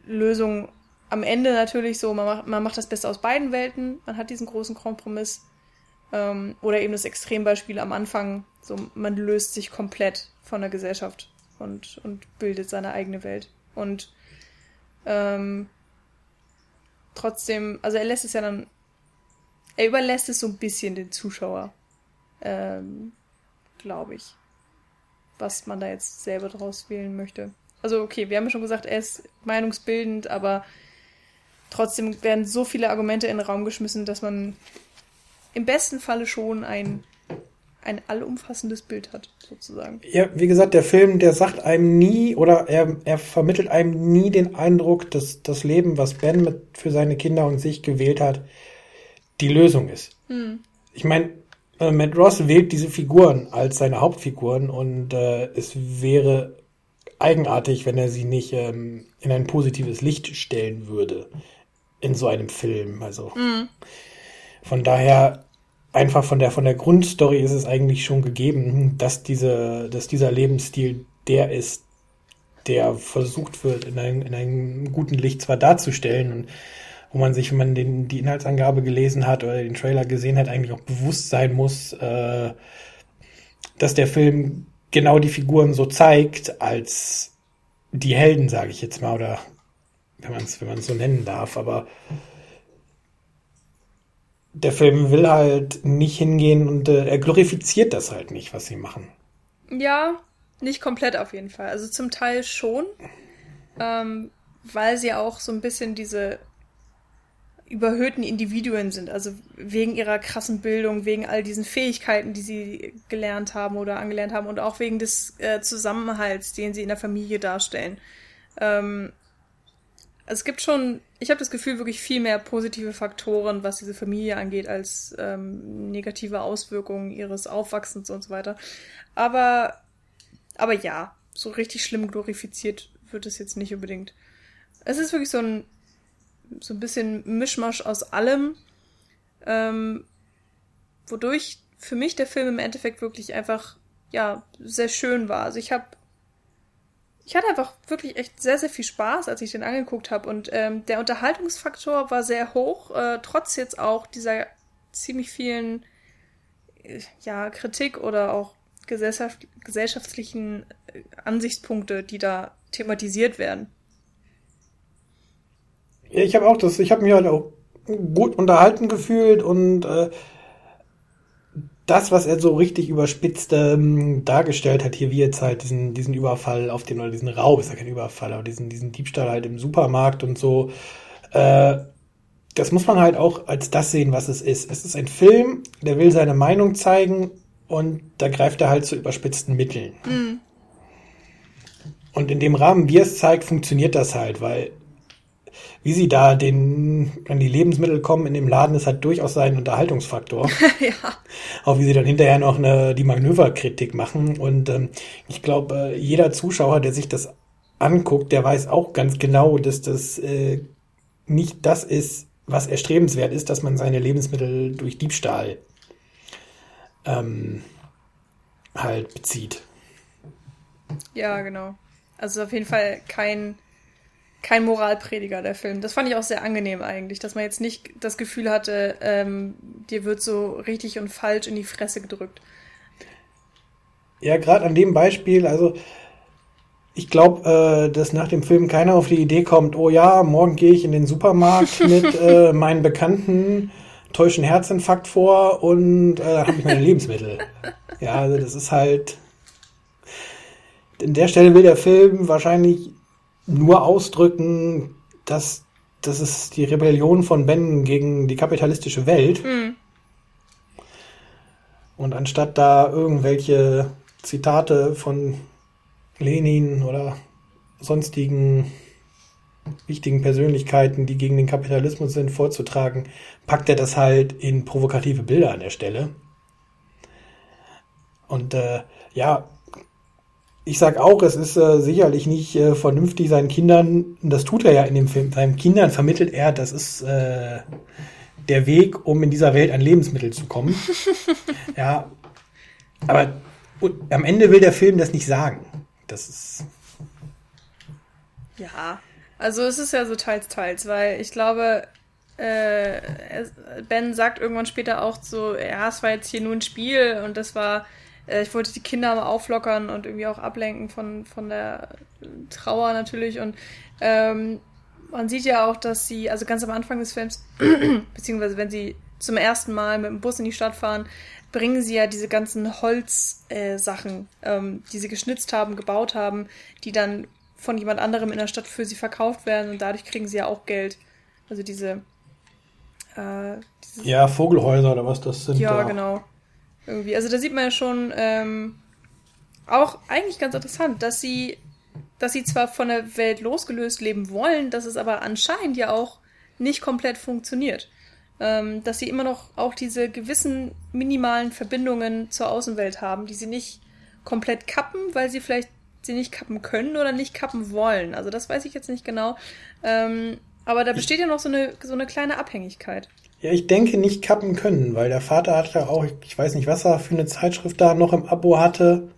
Lösung 0.06 0.68
am 1.10 1.22
Ende 1.22 1.52
natürlich 1.52 1.98
so, 1.98 2.12
man 2.12 2.26
macht, 2.26 2.46
man 2.46 2.62
macht 2.62 2.76
das 2.76 2.88
Beste 2.88 3.08
aus 3.08 3.20
beiden 3.20 3.52
Welten, 3.52 4.00
man 4.06 4.16
hat 4.16 4.30
diesen 4.30 4.46
großen 4.46 4.74
Kompromiss. 4.74 5.42
Ähm, 6.10 6.56
oder 6.62 6.80
eben 6.80 6.92
das 6.92 7.04
Extrembeispiel 7.04 7.78
am 7.78 7.92
Anfang, 7.92 8.44
so 8.62 8.76
man 8.94 9.16
löst 9.16 9.54
sich 9.54 9.70
komplett 9.70 10.28
von 10.42 10.62
der 10.62 10.70
Gesellschaft 10.70 11.30
und, 11.58 11.98
und 12.02 12.26
bildet 12.38 12.70
seine 12.70 12.92
eigene 12.92 13.24
Welt. 13.24 13.50
Und 13.74 14.10
ähm, 15.04 15.68
trotzdem, 17.14 17.78
also 17.82 17.98
er 17.98 18.04
lässt 18.04 18.24
es 18.24 18.32
ja 18.32 18.40
dann 18.40 18.66
er 19.78 19.86
überlässt 19.86 20.28
es 20.28 20.40
so 20.40 20.48
ein 20.48 20.56
bisschen 20.56 20.96
den 20.96 21.12
Zuschauer, 21.12 21.72
ähm, 22.40 23.12
glaube 23.78 24.16
ich, 24.16 24.34
was 25.38 25.68
man 25.68 25.78
da 25.78 25.86
jetzt 25.86 26.24
selber 26.24 26.48
draus 26.48 26.90
wählen 26.90 27.14
möchte. 27.14 27.52
Also 27.82 28.02
okay, 28.02 28.28
wir 28.28 28.36
haben 28.36 28.44
ja 28.44 28.50
schon 28.50 28.62
gesagt, 28.62 28.86
er 28.86 28.98
ist 28.98 29.22
meinungsbildend, 29.44 30.28
aber 30.28 30.64
trotzdem 31.70 32.22
werden 32.22 32.44
so 32.44 32.64
viele 32.64 32.90
Argumente 32.90 33.26
in 33.26 33.38
den 33.38 33.46
Raum 33.46 33.64
geschmissen, 33.64 34.04
dass 34.04 34.22
man 34.22 34.56
im 35.54 35.64
besten 35.64 36.00
Falle 36.00 36.26
schon 36.26 36.64
ein 36.64 37.04
ein 37.88 38.02
allumfassendes 38.06 38.82
Bild 38.82 39.12
hat, 39.12 39.30
sozusagen. 39.48 40.00
Ja, 40.10 40.28
wie 40.34 40.46
gesagt, 40.46 40.74
der 40.74 40.82
Film, 40.82 41.18
der 41.18 41.32
sagt 41.32 41.60
einem 41.60 41.98
nie 41.98 42.36
oder 42.36 42.68
er, 42.68 42.96
er 43.04 43.18
vermittelt 43.18 43.68
einem 43.68 44.12
nie 44.12 44.30
den 44.30 44.54
Eindruck, 44.54 45.10
dass 45.10 45.42
das 45.42 45.64
Leben, 45.64 45.96
was 45.96 46.14
Ben 46.14 46.42
mit 46.42 46.60
für 46.74 46.90
seine 46.90 47.16
Kinder 47.16 47.46
und 47.46 47.58
sich 47.58 47.82
gewählt 47.82 48.20
hat, 48.20 48.42
die 49.40 49.48
Lösung 49.48 49.88
ist. 49.88 50.16
Hm. 50.26 50.58
Ich 50.92 51.04
meine, 51.04 51.30
äh, 51.80 51.90
Matt 51.90 52.16
Ross 52.16 52.46
wählt 52.46 52.72
diese 52.72 52.88
Figuren 52.88 53.48
als 53.52 53.78
seine 53.78 54.00
Hauptfiguren 54.00 54.68
und 54.68 55.14
äh, 55.14 55.46
es 55.54 55.72
wäre 55.74 56.57
eigenartig, 57.18 57.86
wenn 57.86 57.98
er 57.98 58.08
sie 58.08 58.24
nicht 58.24 58.52
ähm, 58.52 59.06
in 59.20 59.32
ein 59.32 59.46
positives 59.46 60.00
Licht 60.00 60.36
stellen 60.36 60.86
würde 60.88 61.28
in 62.00 62.14
so 62.14 62.28
einem 62.28 62.48
Film. 62.48 63.02
Also 63.02 63.34
hm. 63.34 63.68
von 64.62 64.84
daher 64.84 65.44
einfach 65.92 66.24
von 66.24 66.38
der 66.38 66.50
von 66.50 66.64
der 66.64 66.74
Grundstory 66.74 67.40
ist 67.40 67.52
es 67.52 67.66
eigentlich 67.66 68.04
schon 68.04 68.22
gegeben, 68.22 68.96
dass 68.98 69.22
diese 69.22 69.88
dass 69.90 70.06
dieser 70.06 70.30
Lebensstil 70.30 71.06
der 71.26 71.50
ist, 71.50 71.84
der 72.66 72.94
versucht 72.94 73.64
wird 73.64 73.84
in 73.84 73.98
einem, 73.98 74.22
in 74.22 74.34
einem 74.34 74.92
guten 74.92 75.14
Licht 75.14 75.42
zwar 75.42 75.56
darzustellen 75.56 76.32
und 76.32 76.48
wo 77.10 77.18
man 77.18 77.32
sich, 77.32 77.50
wenn 77.50 77.58
man 77.58 77.74
den, 77.74 78.08
die 78.08 78.18
Inhaltsangabe 78.18 78.82
gelesen 78.82 79.26
hat 79.26 79.42
oder 79.42 79.62
den 79.62 79.74
Trailer 79.74 80.04
gesehen 80.04 80.36
hat, 80.36 80.48
eigentlich 80.48 80.72
auch 80.72 80.80
bewusst 80.80 81.30
sein 81.30 81.54
muss, 81.54 81.94
äh, 81.94 82.52
dass 83.78 83.94
der 83.94 84.06
Film 84.06 84.66
genau 84.90 85.18
die 85.18 85.28
Figuren 85.28 85.74
so 85.74 85.86
zeigt, 85.86 86.60
als 86.60 87.32
die 87.92 88.14
Helden, 88.14 88.48
sage 88.48 88.70
ich 88.70 88.82
jetzt 88.82 89.00
mal, 89.00 89.14
oder 89.14 89.38
wenn 90.18 90.32
man 90.32 90.42
es 90.42 90.60
wenn 90.60 90.68
man 90.68 90.82
so 90.82 90.94
nennen 90.94 91.24
darf, 91.24 91.56
aber 91.56 91.86
der 94.52 94.72
Film 94.72 95.10
will 95.10 95.28
halt 95.28 95.84
nicht 95.84 96.18
hingehen 96.18 96.68
und 96.68 96.88
äh, 96.88 97.06
er 97.06 97.18
glorifiziert 97.18 97.92
das 97.92 98.10
halt 98.10 98.30
nicht, 98.30 98.52
was 98.52 98.66
sie 98.66 98.76
machen. 98.76 99.08
Ja, 99.70 100.20
nicht 100.60 100.80
komplett 100.80 101.16
auf 101.16 101.32
jeden 101.32 101.50
Fall. 101.50 101.68
Also 101.68 101.88
zum 101.88 102.10
Teil 102.10 102.42
schon, 102.42 102.84
ähm, 103.78 104.30
weil 104.64 104.98
sie 104.98 105.12
auch 105.12 105.38
so 105.38 105.52
ein 105.52 105.60
bisschen 105.60 105.94
diese 105.94 106.40
überhöhten 107.68 108.22
Individuen 108.22 108.90
sind, 108.92 109.10
also 109.10 109.34
wegen 109.54 109.94
ihrer 109.94 110.18
krassen 110.18 110.60
Bildung, 110.60 111.04
wegen 111.04 111.26
all 111.26 111.42
diesen 111.42 111.64
Fähigkeiten, 111.64 112.32
die 112.32 112.40
sie 112.40 112.94
gelernt 113.08 113.54
haben 113.54 113.76
oder 113.76 113.98
angelernt 113.98 114.32
haben 114.32 114.46
und 114.46 114.58
auch 114.58 114.80
wegen 114.80 114.98
des 114.98 115.34
äh, 115.38 115.60
Zusammenhalts, 115.60 116.54
den 116.54 116.72
sie 116.72 116.82
in 116.82 116.88
der 116.88 116.96
Familie 116.96 117.38
darstellen. 117.38 117.98
Ähm, 118.58 119.12
es 120.24 120.44
gibt 120.44 120.60
schon, 120.60 121.00
ich 121.20 121.30
habe 121.30 121.38
das 121.38 121.50
Gefühl, 121.50 121.78
wirklich 121.78 122.00
viel 122.00 122.20
mehr 122.20 122.38
positive 122.38 122.92
Faktoren, 122.92 123.62
was 123.62 123.78
diese 123.78 123.94
Familie 123.94 124.36
angeht, 124.36 124.66
als 124.68 125.14
ähm, 125.18 125.90
negative 125.90 126.40
Auswirkungen 126.40 127.10
ihres 127.10 127.46
Aufwachsens 127.46 128.10
und 128.10 128.24
so 128.24 128.30
weiter. 128.30 128.56
Aber, 129.14 129.80
aber 130.56 130.74
ja, 130.74 131.14
so 131.34 131.50
richtig 131.50 131.84
schlimm 131.84 132.08
glorifiziert 132.08 132.90
wird 133.10 133.26
es 133.26 133.38
jetzt 133.38 133.56
nicht 133.56 133.72
unbedingt. 133.74 134.14
Es 134.84 134.98
ist 134.98 135.12
wirklich 135.12 135.30
so 135.30 135.38
ein 135.38 135.64
so 136.60 136.74
ein 136.74 136.80
bisschen 136.80 137.38
Mischmasch 137.38 137.80
aus 137.82 138.12
allem, 138.12 138.56
ähm, 139.46 140.06
wodurch 141.06 141.58
für 141.78 141.96
mich 141.96 142.16
der 142.16 142.26
Film 142.26 142.48
im 142.48 142.58
Endeffekt 142.58 143.00
wirklich 143.02 143.34
einfach, 143.34 143.76
ja, 144.10 144.42
sehr 144.58 144.88
schön 144.88 145.28
war. 145.28 145.44
Also 145.44 145.58
ich 145.58 145.72
habe 145.72 145.84
ich 147.28 147.36
hatte 147.36 147.48
einfach 147.48 147.74
wirklich 147.88 148.16
echt 148.16 148.40
sehr, 148.40 148.56
sehr 148.56 148.70
viel 148.70 148.86
Spaß, 148.86 149.28
als 149.28 149.42
ich 149.42 149.52
den 149.52 149.62
angeguckt 149.62 150.10
habe. 150.10 150.30
Und 150.30 150.48
ähm, 150.50 150.86
der 150.86 150.98
Unterhaltungsfaktor 150.98 152.10
war 152.10 152.22
sehr 152.22 152.54
hoch, 152.54 152.90
äh, 152.96 153.18
trotz 153.22 153.56
jetzt 153.56 153.78
auch 153.78 154.06
dieser 154.06 154.46
ziemlich 154.92 155.30
vielen 155.30 155.84
äh, 156.82 157.00
ja, 157.20 157.50
Kritik 157.50 157.98
oder 157.98 158.32
auch 158.32 158.54
gesellschaft 158.86 159.46
gesellschaftlichen 159.62 160.64
äh, 160.86 161.02
Ansichtspunkte, 161.22 162.02
die 162.02 162.16
da 162.16 162.56
thematisiert 162.72 163.38
werden. 163.38 163.70
Ja, 166.10 166.22
ich 166.22 166.34
habe 166.34 166.48
auch 166.48 166.56
das, 166.56 166.78
ich 166.78 166.90
habe 166.90 167.02
mich 167.02 167.12
halt 167.12 167.26
auch 167.26 167.52
gut 167.86 168.36
unterhalten 168.36 168.88
gefühlt 168.88 169.42
und 169.42 169.84
äh, 169.84 170.10
das, 171.86 172.12
was 172.12 172.26
er 172.26 172.38
so 172.38 172.54
richtig 172.54 172.90
überspitzt 172.90 173.52
ähm, 173.54 174.24
dargestellt 174.24 174.84
hat, 174.84 174.94
hier 174.94 175.10
wie 175.10 175.18
jetzt 175.18 175.40
halt 175.40 175.62
diesen, 175.62 175.94
diesen 175.94 176.12
Überfall 176.12 176.68
auf 176.70 176.82
den, 176.82 177.00
oder 177.00 177.10
diesen 177.10 177.28
Raub, 177.28 177.60
ist 177.60 177.70
ja 177.70 177.76
kein 177.76 177.88
Überfall, 177.88 178.34
aber 178.34 178.42
diesen, 178.42 178.68
diesen 178.68 178.92
Diebstahl 178.92 179.30
halt 179.30 179.46
im 179.46 179.58
Supermarkt 179.58 180.22
und 180.22 180.36
so, 180.36 180.70
äh, 181.32 181.78
das 182.54 182.72
muss 182.72 182.86
man 182.86 183.00
halt 183.00 183.16
auch 183.16 183.46
als 183.46 183.70
das 183.70 183.90
sehen, 183.90 184.12
was 184.12 184.28
es 184.28 184.42
ist. 184.42 184.70
Es 184.70 184.84
ist 184.84 184.96
ein 184.96 185.08
Film, 185.08 185.62
der 185.80 185.98
will 185.98 186.12
seine 186.12 186.34
Meinung 186.34 186.74
zeigen 186.74 187.30
und 187.68 188.02
da 188.18 188.28
greift 188.28 188.60
er 188.60 188.68
halt 188.68 188.84
zu 188.84 188.96
überspitzten 188.96 189.56
Mitteln. 189.56 189.92
Mhm. 190.04 190.40
Und 192.12 192.30
in 192.30 192.40
dem 192.40 192.54
Rahmen, 192.54 192.88
wie 192.88 192.98
er 192.98 193.02
es 193.02 193.16
zeigt, 193.16 193.44
funktioniert 193.44 193.94
das 193.94 194.14
halt, 194.14 194.40
weil 194.40 194.72
wie 195.82 195.92
sie 195.92 196.08
da 196.08 196.34
den, 196.34 197.12
an 197.28 197.38
die 197.38 197.48
Lebensmittel 197.48 198.00
kommen 198.00 198.26
in 198.26 198.34
dem 198.34 198.48
Laden, 198.48 198.74
ist 198.74 198.86
halt 198.86 199.04
durchaus 199.04 199.34
sein 199.34 199.56
Unterhaltungsfaktor. 199.56 200.48
ja. 200.80 200.92
Auch 201.64 201.78
wie 201.78 201.84
sie 201.84 201.92
dann 201.92 202.04
hinterher 202.04 202.38
noch 202.38 202.58
eine, 202.58 202.94
die 202.94 203.04
Manöverkritik 203.04 203.94
machen. 203.94 204.38
Und 204.38 204.68
ähm, 204.68 204.90
ich 205.28 205.42
glaube, 205.42 205.92
äh, 205.92 205.96
jeder 205.96 206.32
Zuschauer, 206.32 206.80
der 206.80 206.92
sich 206.92 207.08
das 207.08 207.32
anguckt, 207.78 208.32
der 208.32 208.44
weiß 208.44 208.68
auch 208.68 208.92
ganz 208.92 209.18
genau, 209.18 209.58
dass 209.58 209.82
das 209.82 210.18
äh, 210.18 210.60
nicht 211.26 211.64
das 211.64 211.84
ist, 211.84 212.26
was 212.46 212.66
erstrebenswert 212.66 213.32
ist, 213.32 213.50
dass 213.50 213.62
man 213.62 213.76
seine 213.76 213.98
Lebensmittel 213.98 214.74
durch 214.74 214.98
Diebstahl 214.98 215.58
ähm, 217.04 217.62
halt 218.74 219.12
bezieht. 219.14 219.62
Ja, 221.14 221.40
genau. 221.42 221.74
Also 222.16 222.42
auf 222.42 222.52
jeden 222.52 222.66
Fall 222.66 223.00
kein, 223.06 223.56
kein 224.42 224.64
Moralprediger, 224.64 225.42
der 225.42 225.54
Film. 225.54 225.80
Das 225.80 225.92
fand 225.92 226.08
ich 226.08 226.14
auch 226.14 226.22
sehr 226.22 226.42
angenehm 226.42 226.82
eigentlich, 226.82 227.18
dass 227.18 227.34
man 227.34 227.44
jetzt 227.44 227.60
nicht 227.60 227.90
das 228.00 228.16
Gefühl 228.16 228.50
hatte, 228.50 228.96
ähm, 229.00 229.54
dir 229.90 230.04
wird 230.04 230.22
so 230.22 230.52
richtig 230.52 230.98
und 230.98 231.08
falsch 231.08 231.46
in 231.46 231.56
die 231.56 231.64
Fresse 231.64 232.00
gedrückt. 232.00 232.40
Ja, 234.20 234.36
gerade 234.36 234.64
an 234.64 234.74
dem 234.74 234.94
Beispiel, 234.94 235.46
also 235.46 235.74
ich 236.94 237.08
glaube, 237.08 237.88
äh, 237.88 237.92
dass 237.92 238.12
nach 238.12 238.28
dem 238.28 238.42
Film 238.42 238.68
keiner 238.68 238.94
auf 238.94 239.08
die 239.08 239.20
Idee 239.20 239.44
kommt, 239.44 239.76
oh 239.76 239.88
ja, 239.88 240.22
morgen 240.22 240.56
gehe 240.56 240.72
ich 240.72 240.84
in 240.84 240.92
den 240.92 241.06
Supermarkt 241.06 241.80
mit 241.88 242.20
äh, 242.20 242.52
meinen 242.52 242.82
Bekannten, 242.82 243.70
täuschen 244.12 244.42
Herzinfarkt 244.44 245.06
vor 245.06 245.62
und 245.62 246.18
äh, 246.20 246.38
habe 246.38 246.54
ich 246.58 246.64
meine 246.64 246.80
Lebensmittel. 246.80 247.38
Ja, 248.00 248.14
also 248.14 248.38
das 248.38 248.54
ist 248.54 248.72
halt. 248.72 249.18
An 251.00 251.14
der 251.14 251.28
Stelle 251.28 251.54
will 251.54 251.62
der 251.62 251.76
Film 251.76 252.26
wahrscheinlich 252.26 252.90
nur 253.48 253.82
ausdrücken, 253.82 254.94
dass 255.24 255.64
das 256.02 256.20
ist 256.20 256.56
die 256.56 256.64
Rebellion 256.64 257.24
von 257.24 257.46
Ben 257.46 257.84
gegen 257.84 258.28
die 258.28 258.36
kapitalistische 258.36 259.06
Welt. 259.06 259.44
Mhm. 259.44 259.74
Und 261.96 262.14
anstatt 262.14 262.56
da 262.56 262.88
irgendwelche 262.88 263.90
Zitate 264.22 264.94
von 264.94 265.34
Lenin 266.18 266.82
oder 266.82 267.16
sonstigen 267.80 268.70
wichtigen 269.86 270.22
Persönlichkeiten, 270.22 271.06
die 271.06 271.18
gegen 271.18 271.36
den 271.36 271.46
Kapitalismus 271.46 272.12
sind, 272.12 272.30
vorzutragen, 272.30 273.04
packt 273.46 273.68
er 273.68 273.76
das 273.76 273.96
halt 273.96 274.32
in 274.32 274.64
provokative 274.64 275.22
Bilder 275.22 275.52
an 275.52 275.60
der 275.60 275.70
Stelle. 275.70 276.10
Und 278.28 278.54
äh, 278.54 278.82
ja, 279.12 279.48
ich 280.68 280.78
sag 280.78 280.98
auch, 280.98 281.22
es 281.22 281.34
ist 281.34 281.56
äh, 281.56 281.80
sicherlich 281.80 282.26
nicht 282.26 282.54
äh, 282.54 282.74
vernünftig 282.74 283.28
seinen 283.28 283.48
Kindern, 283.48 284.18
das 284.22 284.44
tut 284.44 284.64
er 284.64 284.72
ja 284.72 284.84
in 284.84 284.94
dem 284.94 285.08
Film, 285.08 285.32
seinen 285.32 285.56
Kindern 285.56 285.90
vermittelt 285.90 286.32
er, 286.32 286.52
das 286.52 286.72
ist 286.72 287.02
äh, 287.02 287.60
der 288.48 288.66
Weg, 288.66 289.06
um 289.06 289.22
in 289.22 289.30
dieser 289.30 289.54
Welt 289.54 289.72
an 289.72 289.80
Lebensmittel 289.80 290.30
zu 290.30 290.46
kommen. 290.46 290.74
ja, 291.76 292.10
aber 293.06 293.40
am 294.10 294.24
Ende 294.24 294.50
will 294.50 294.60
der 294.60 294.72
Film 294.72 294.98
das 294.98 295.12
nicht 295.12 295.26
sagen. 295.26 295.64
Das 296.06 296.28
ist. 296.28 296.64
Ja, 298.56 299.00
also 299.38 299.62
es 299.62 299.78
ist 299.78 299.92
ja 299.92 300.04
so 300.04 300.16
teils, 300.16 300.48
teils, 300.48 300.86
weil 300.86 301.20
ich 301.20 301.30
glaube, 301.30 301.86
äh, 302.36 303.00
Ben 303.88 304.14
sagt 304.14 304.38
irgendwann 304.38 304.66
später 304.66 305.02
auch 305.02 305.22
so, 305.22 305.56
ja, 305.56 305.88
es 305.88 306.02
war 306.02 306.10
jetzt 306.10 306.28
hier 306.28 306.40
nur 306.40 306.52
ein 306.52 306.62
Spiel 306.62 307.22
und 307.24 307.36
das 307.36 307.54
war, 307.54 307.86
äh, 308.28 308.42
ich 308.42 308.54
wollte 308.54 308.72
die 308.72 308.80
Kinder 308.80 309.14
mal 309.14 309.24
auflockern 309.24 309.90
und 309.90 310.06
irgendwie 310.06 310.26
auch 310.26 310.38
ablenken 310.38 310.88
von, 310.88 311.24
von 311.24 311.48
der 311.48 311.88
Trauer 312.50 312.92
natürlich 312.92 313.40
und 313.40 313.56
ähm, 314.00 314.60
man 315.10 315.28
sieht 315.28 315.44
ja 315.44 315.66
auch, 315.66 315.76
dass 315.76 316.06
sie, 316.06 316.30
also 316.30 316.44
ganz 316.44 316.62
am 316.62 316.70
Anfang 316.70 316.98
des 316.98 317.12
Films, 317.12 317.44
beziehungsweise 318.14 318.56
wenn 318.56 318.70
sie 318.70 318.94
zum 319.18 319.36
ersten 319.36 319.72
Mal 319.72 319.98
mit 319.98 320.10
dem 320.10 320.20
Bus 320.20 320.38
in 320.38 320.44
die 320.44 320.52
Stadt 320.52 320.74
fahren, 320.74 321.06
bringen 321.50 321.82
sie 321.82 321.94
ja 321.94 322.06
diese 322.06 322.28
ganzen 322.28 322.82
Holzsachen, 322.82 324.28
äh, 324.42 324.56
ähm, 324.56 324.82
die 324.92 324.98
sie 324.98 325.08
geschnitzt 325.08 325.52
haben, 325.52 325.76
gebaut 325.76 326.14
haben, 326.14 326.46
die 326.84 326.92
dann 326.92 327.26
von 327.56 327.78
jemand 327.78 328.00
anderem 328.00 328.30
in 328.30 328.38
der 328.38 328.46
Stadt 328.46 328.66
für 328.66 328.84
sie 328.84 328.94
verkauft 328.94 329.46
werden 329.46 329.70
und 329.70 329.80
dadurch 329.80 330.04
kriegen 330.04 330.28
sie 330.28 330.36
ja 330.36 330.46
auch 330.46 330.66
Geld. 330.66 330.98
Also 331.48 331.62
diese. 331.62 332.02
Äh, 333.16 333.56
diese 333.82 334.04
ja, 334.04 334.28
Vogelhäuser 334.28 334.92
oder 334.92 335.06
was 335.06 335.20
das 335.20 335.46
sind. 335.46 335.58
Ja, 335.58 335.78
da. 335.78 335.82
genau. 335.84 336.22
Irgendwie. 336.88 337.14
Also 337.14 337.28
da 337.28 337.38
sieht 337.38 337.52
man 337.52 337.64
ja 337.64 337.70
schon 337.70 338.12
ähm, 338.16 338.74
auch 339.66 339.98
eigentlich 340.08 340.38
ganz 340.38 340.54
interessant, 340.54 341.02
dass 341.02 341.20
sie, 341.20 341.58
dass 342.18 342.32
sie 342.32 342.44
zwar 342.44 342.66
von 342.66 342.88
der 342.88 343.16
Welt 343.16 343.40
losgelöst 343.40 344.00
leben 344.00 344.30
wollen, 344.30 344.70
dass 344.70 344.86
es 344.86 344.96
aber 344.96 345.22
anscheinend 345.22 345.76
ja 345.76 345.90
auch 345.90 346.18
nicht 346.58 346.80
komplett 346.80 347.18
funktioniert 347.18 347.88
ähm, 348.40 348.84
dass 348.84 348.98
sie 348.98 349.08
immer 349.08 349.24
noch 349.24 349.50
auch 349.56 349.74
diese 349.74 350.08
gewissen 350.08 350.72
minimalen 350.92 351.52
Verbindungen 351.52 352.30
zur 352.30 352.50
Außenwelt 352.50 353.00
haben, 353.00 353.26
die 353.26 353.34
sie 353.34 353.46
nicht 353.46 353.80
komplett 354.24 354.66
kappen, 354.66 355.00
weil 355.12 355.30
sie 355.30 355.40
vielleicht 355.40 355.68
sie 356.02 356.14
nicht 356.14 356.32
kappen 356.32 356.62
können 356.62 356.96
oder 356.96 357.12
nicht 357.12 357.34
kappen 357.34 357.70
wollen. 357.72 358.14
Also 358.14 358.30
das 358.30 358.48
weiß 358.48 358.64
ich 358.64 358.74
jetzt 358.74 358.88
nicht 358.88 359.04
genau. 359.04 359.36
Ähm, 359.82 360.38
aber 360.64 360.84
da 360.84 360.92
besteht 360.92 361.18
ja 361.18 361.26
noch 361.26 361.40
so 361.40 361.48
eine, 361.48 361.72
so 361.82 361.94
eine 361.94 362.06
kleine 362.06 362.38
Abhängigkeit. 362.38 363.08
Ja, 363.40 363.52
ich 363.52 363.68
denke 363.68 363.98
nicht 363.98 364.22
kappen 364.22 364.56
können, 364.56 364.94
weil 364.94 365.08
der 365.08 365.20
Vater 365.20 365.56
hat 365.56 365.72
ja 365.72 365.86
auch, 365.86 366.04
ich 366.24 366.36
weiß 366.36 366.54
nicht, 366.56 366.66
was 366.66 366.84
er 366.84 366.98
für 366.98 367.14
eine 367.14 367.26
Zeitschrift 367.26 367.80
da 367.80 367.94
noch 367.94 368.12
im 368.12 368.26
Abo 368.26 368.58
hatte, 368.58 369.08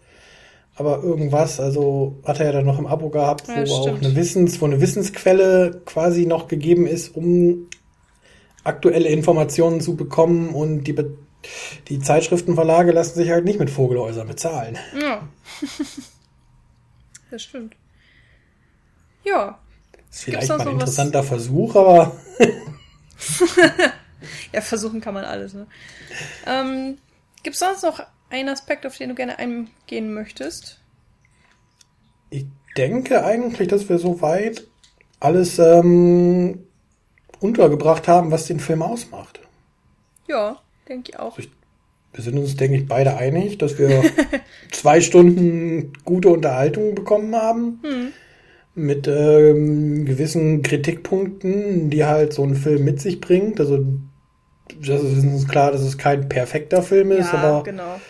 aber 0.77 1.03
irgendwas, 1.03 1.59
also 1.59 2.19
hat 2.25 2.39
er 2.39 2.47
ja 2.47 2.53
dann 2.53 2.67
noch 2.67 2.79
im 2.79 2.87
Abo 2.87 3.09
gehabt, 3.09 3.49
wo 3.49 3.53
ja, 3.53 3.65
auch 3.65 3.97
eine 3.97 4.15
Wissens, 4.17 4.61
wo 4.61 4.67
eine 4.67 4.81
Wissensquelle 4.81 5.81
quasi 5.87 6.27
noch 6.27 6.49
gegeben 6.49 6.87
ist, 6.87 7.17
um 7.17 7.69
aktuelle 8.63 9.09
Informationen 9.09 9.81
zu 9.81 9.97
bekommen 9.97 10.51
und 10.51 10.85
die, 10.85 10.95
die 11.89 11.99
Zeitschriftenverlage 11.99 12.93
lassen 12.93 13.15
sich 13.15 13.31
halt 13.31 13.47
nicht 13.47 13.59
mit 13.59 13.71
Vogelhäusern 13.71 14.29
bezahlen. 14.29 14.79
Ja. 15.01 15.27
das 17.31 17.43
stimmt. 17.43 17.75
Ja. 19.25 19.59
Ist 20.11 20.25
vielleicht 20.25 20.49
mal 20.51 20.61
ein 20.61 20.69
interessanter 20.69 21.21
was? 21.21 21.29
Versuch, 21.29 21.75
aber. 21.75 22.17
ja, 24.53 24.61
versuchen 24.61 25.01
kann 25.01 25.15
man 25.15 25.25
alles. 25.25 25.55
Ne? 25.55 25.67
Ähm, 26.47 26.99
Gibt 27.43 27.55
es 27.55 27.61
sonst 27.61 27.83
noch 27.83 28.01
einen 28.31 28.49
Aspekt, 28.49 28.87
auf 28.87 28.97
den 28.97 29.11
du 29.11 29.15
gerne 29.15 29.39
eingehen 29.39 30.15
möchtest? 30.15 30.81
Ich 32.31 32.47
denke 32.77 33.25
eigentlich, 33.25 33.69
dass 33.69 33.89
wir 33.89 33.99
soweit 33.99 34.67
alles 35.19 35.59
ähm, 35.59 36.61
untergebracht 37.41 38.09
haben, 38.09 38.31
was 38.31 38.47
den 38.47 38.61
Film 38.61 38.83
ausmacht. 38.83 39.41
Ja, 40.29 40.61
denke 40.89 41.13
ich 41.13 41.19
auch. 41.19 41.39
Ich, 41.39 41.51
wir 42.13 42.23
sind 42.23 42.39
uns, 42.39 42.57
denke 42.57 42.77
ich, 42.77 42.87
beide 42.87 43.17
einig, 43.17 43.59
dass 43.59 43.79
wir 43.79 44.03
zwei 44.71 45.01
Stunden 45.01 45.93
gute 46.05 46.29
Unterhaltung 46.29 46.95
bekommen 46.95 47.35
haben. 47.35 47.81
Hm. 47.83 48.13
Mit 48.77 49.09
ähm, 49.09 50.05
gewissen 50.05 50.63
Kritikpunkten, 50.63 51.91
die 51.91 52.05
halt 52.05 52.33
so 52.33 52.45
ein 52.45 52.55
Film 52.55 52.85
mit 52.85 53.01
sich 53.01 53.21
bringt. 53.21 53.59
Also, 53.59 53.85
das 54.81 55.03
ist 55.03 55.25
uns 55.25 55.49
klar, 55.49 55.73
dass 55.73 55.81
es 55.81 55.99
kein 55.99 56.29
perfekter 56.29 56.83
Film 56.83 57.13
ist, 57.13 57.33
ja, 57.33 57.39
aber 57.39 57.63
genau. 57.65 58.01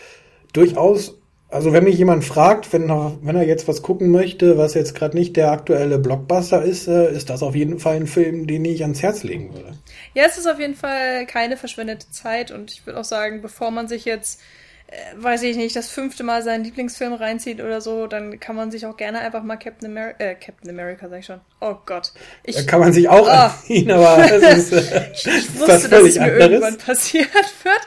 durchaus 0.53 1.21
also 1.51 1.73
wenn 1.73 1.85
mich 1.85 1.99
jemand 1.99 2.25
fragt, 2.25 2.73
wenn 2.73 2.89
er, 2.89 3.19
wenn 3.23 3.35
er 3.35 3.43
jetzt 3.43 3.67
was 3.67 3.83
gucken 3.83 4.11
möchte, 4.11 4.57
was 4.57 4.75
jetzt 4.75 4.95
gerade 4.95 5.17
nicht 5.17 5.37
der 5.37 5.51
aktuelle 5.51 5.99
Blockbuster 5.99 6.63
ist, 6.63 6.87
äh, 6.87 7.13
ist 7.13 7.29
das 7.29 7.43
auf 7.43 7.57
jeden 7.57 7.81
Fall 7.81 7.97
ein 7.97 8.07
Film, 8.07 8.47
den 8.47 8.65
ich 8.65 8.83
ans 8.83 9.03
Herz 9.03 9.25
legen 9.25 9.53
würde. 9.53 9.77
Ja, 10.15 10.25
es 10.27 10.39
ist 10.39 10.47
auf 10.47 10.61
jeden 10.61 10.77
Fall 10.77 11.27
keine 11.27 11.57
verschwendete 11.57 12.11
Zeit 12.11 12.53
und 12.53 12.71
ich 12.71 12.87
würde 12.87 13.01
auch 13.01 13.05
sagen, 13.05 13.43
bevor 13.43 13.73
man 13.73 13.89
sich 13.89 14.05
jetzt, 14.05 14.41
weiß 15.17 15.43
ich 15.43 15.57
nicht, 15.57 15.77
das 15.77 15.89
fünfte 15.89 16.25
Mal 16.25 16.43
seinen 16.43 16.65
Lieblingsfilm 16.65 17.13
reinzieht 17.13 17.61
oder 17.61 17.81
so, 17.81 18.07
dann 18.07 18.41
kann 18.41 18.57
man 18.57 18.71
sich 18.71 18.87
auch 18.87 18.97
gerne 18.97 19.21
einfach 19.21 19.43
mal 19.43 19.57
Captain 19.57 19.91
America, 19.91 20.25
äh, 20.25 20.35
Captain 20.35 20.69
America 20.69 21.09
sag 21.09 21.21
ich 21.21 21.27
schon. 21.27 21.41
Oh 21.61 21.77
Gott. 21.87 22.13
Ich, 22.43 22.57
da 22.57 22.63
kann 22.65 22.81
man 22.81 22.93
sich 22.93 23.09
auch 23.09 23.27
oh. 23.27 23.31
anziehen, 23.31 23.91
aber 23.91 24.19
es 24.31 24.71
ist, 24.71 24.73
äh, 24.93 25.13
ich, 25.13 25.27
ich 25.27 25.61
wusste, 25.61 25.89
dass 25.89 26.03
es 26.03 26.17
mir 26.17 26.23
anderes. 26.23 26.51
irgendwann 26.51 26.79
passiert 26.79 27.29
wird. 27.33 27.81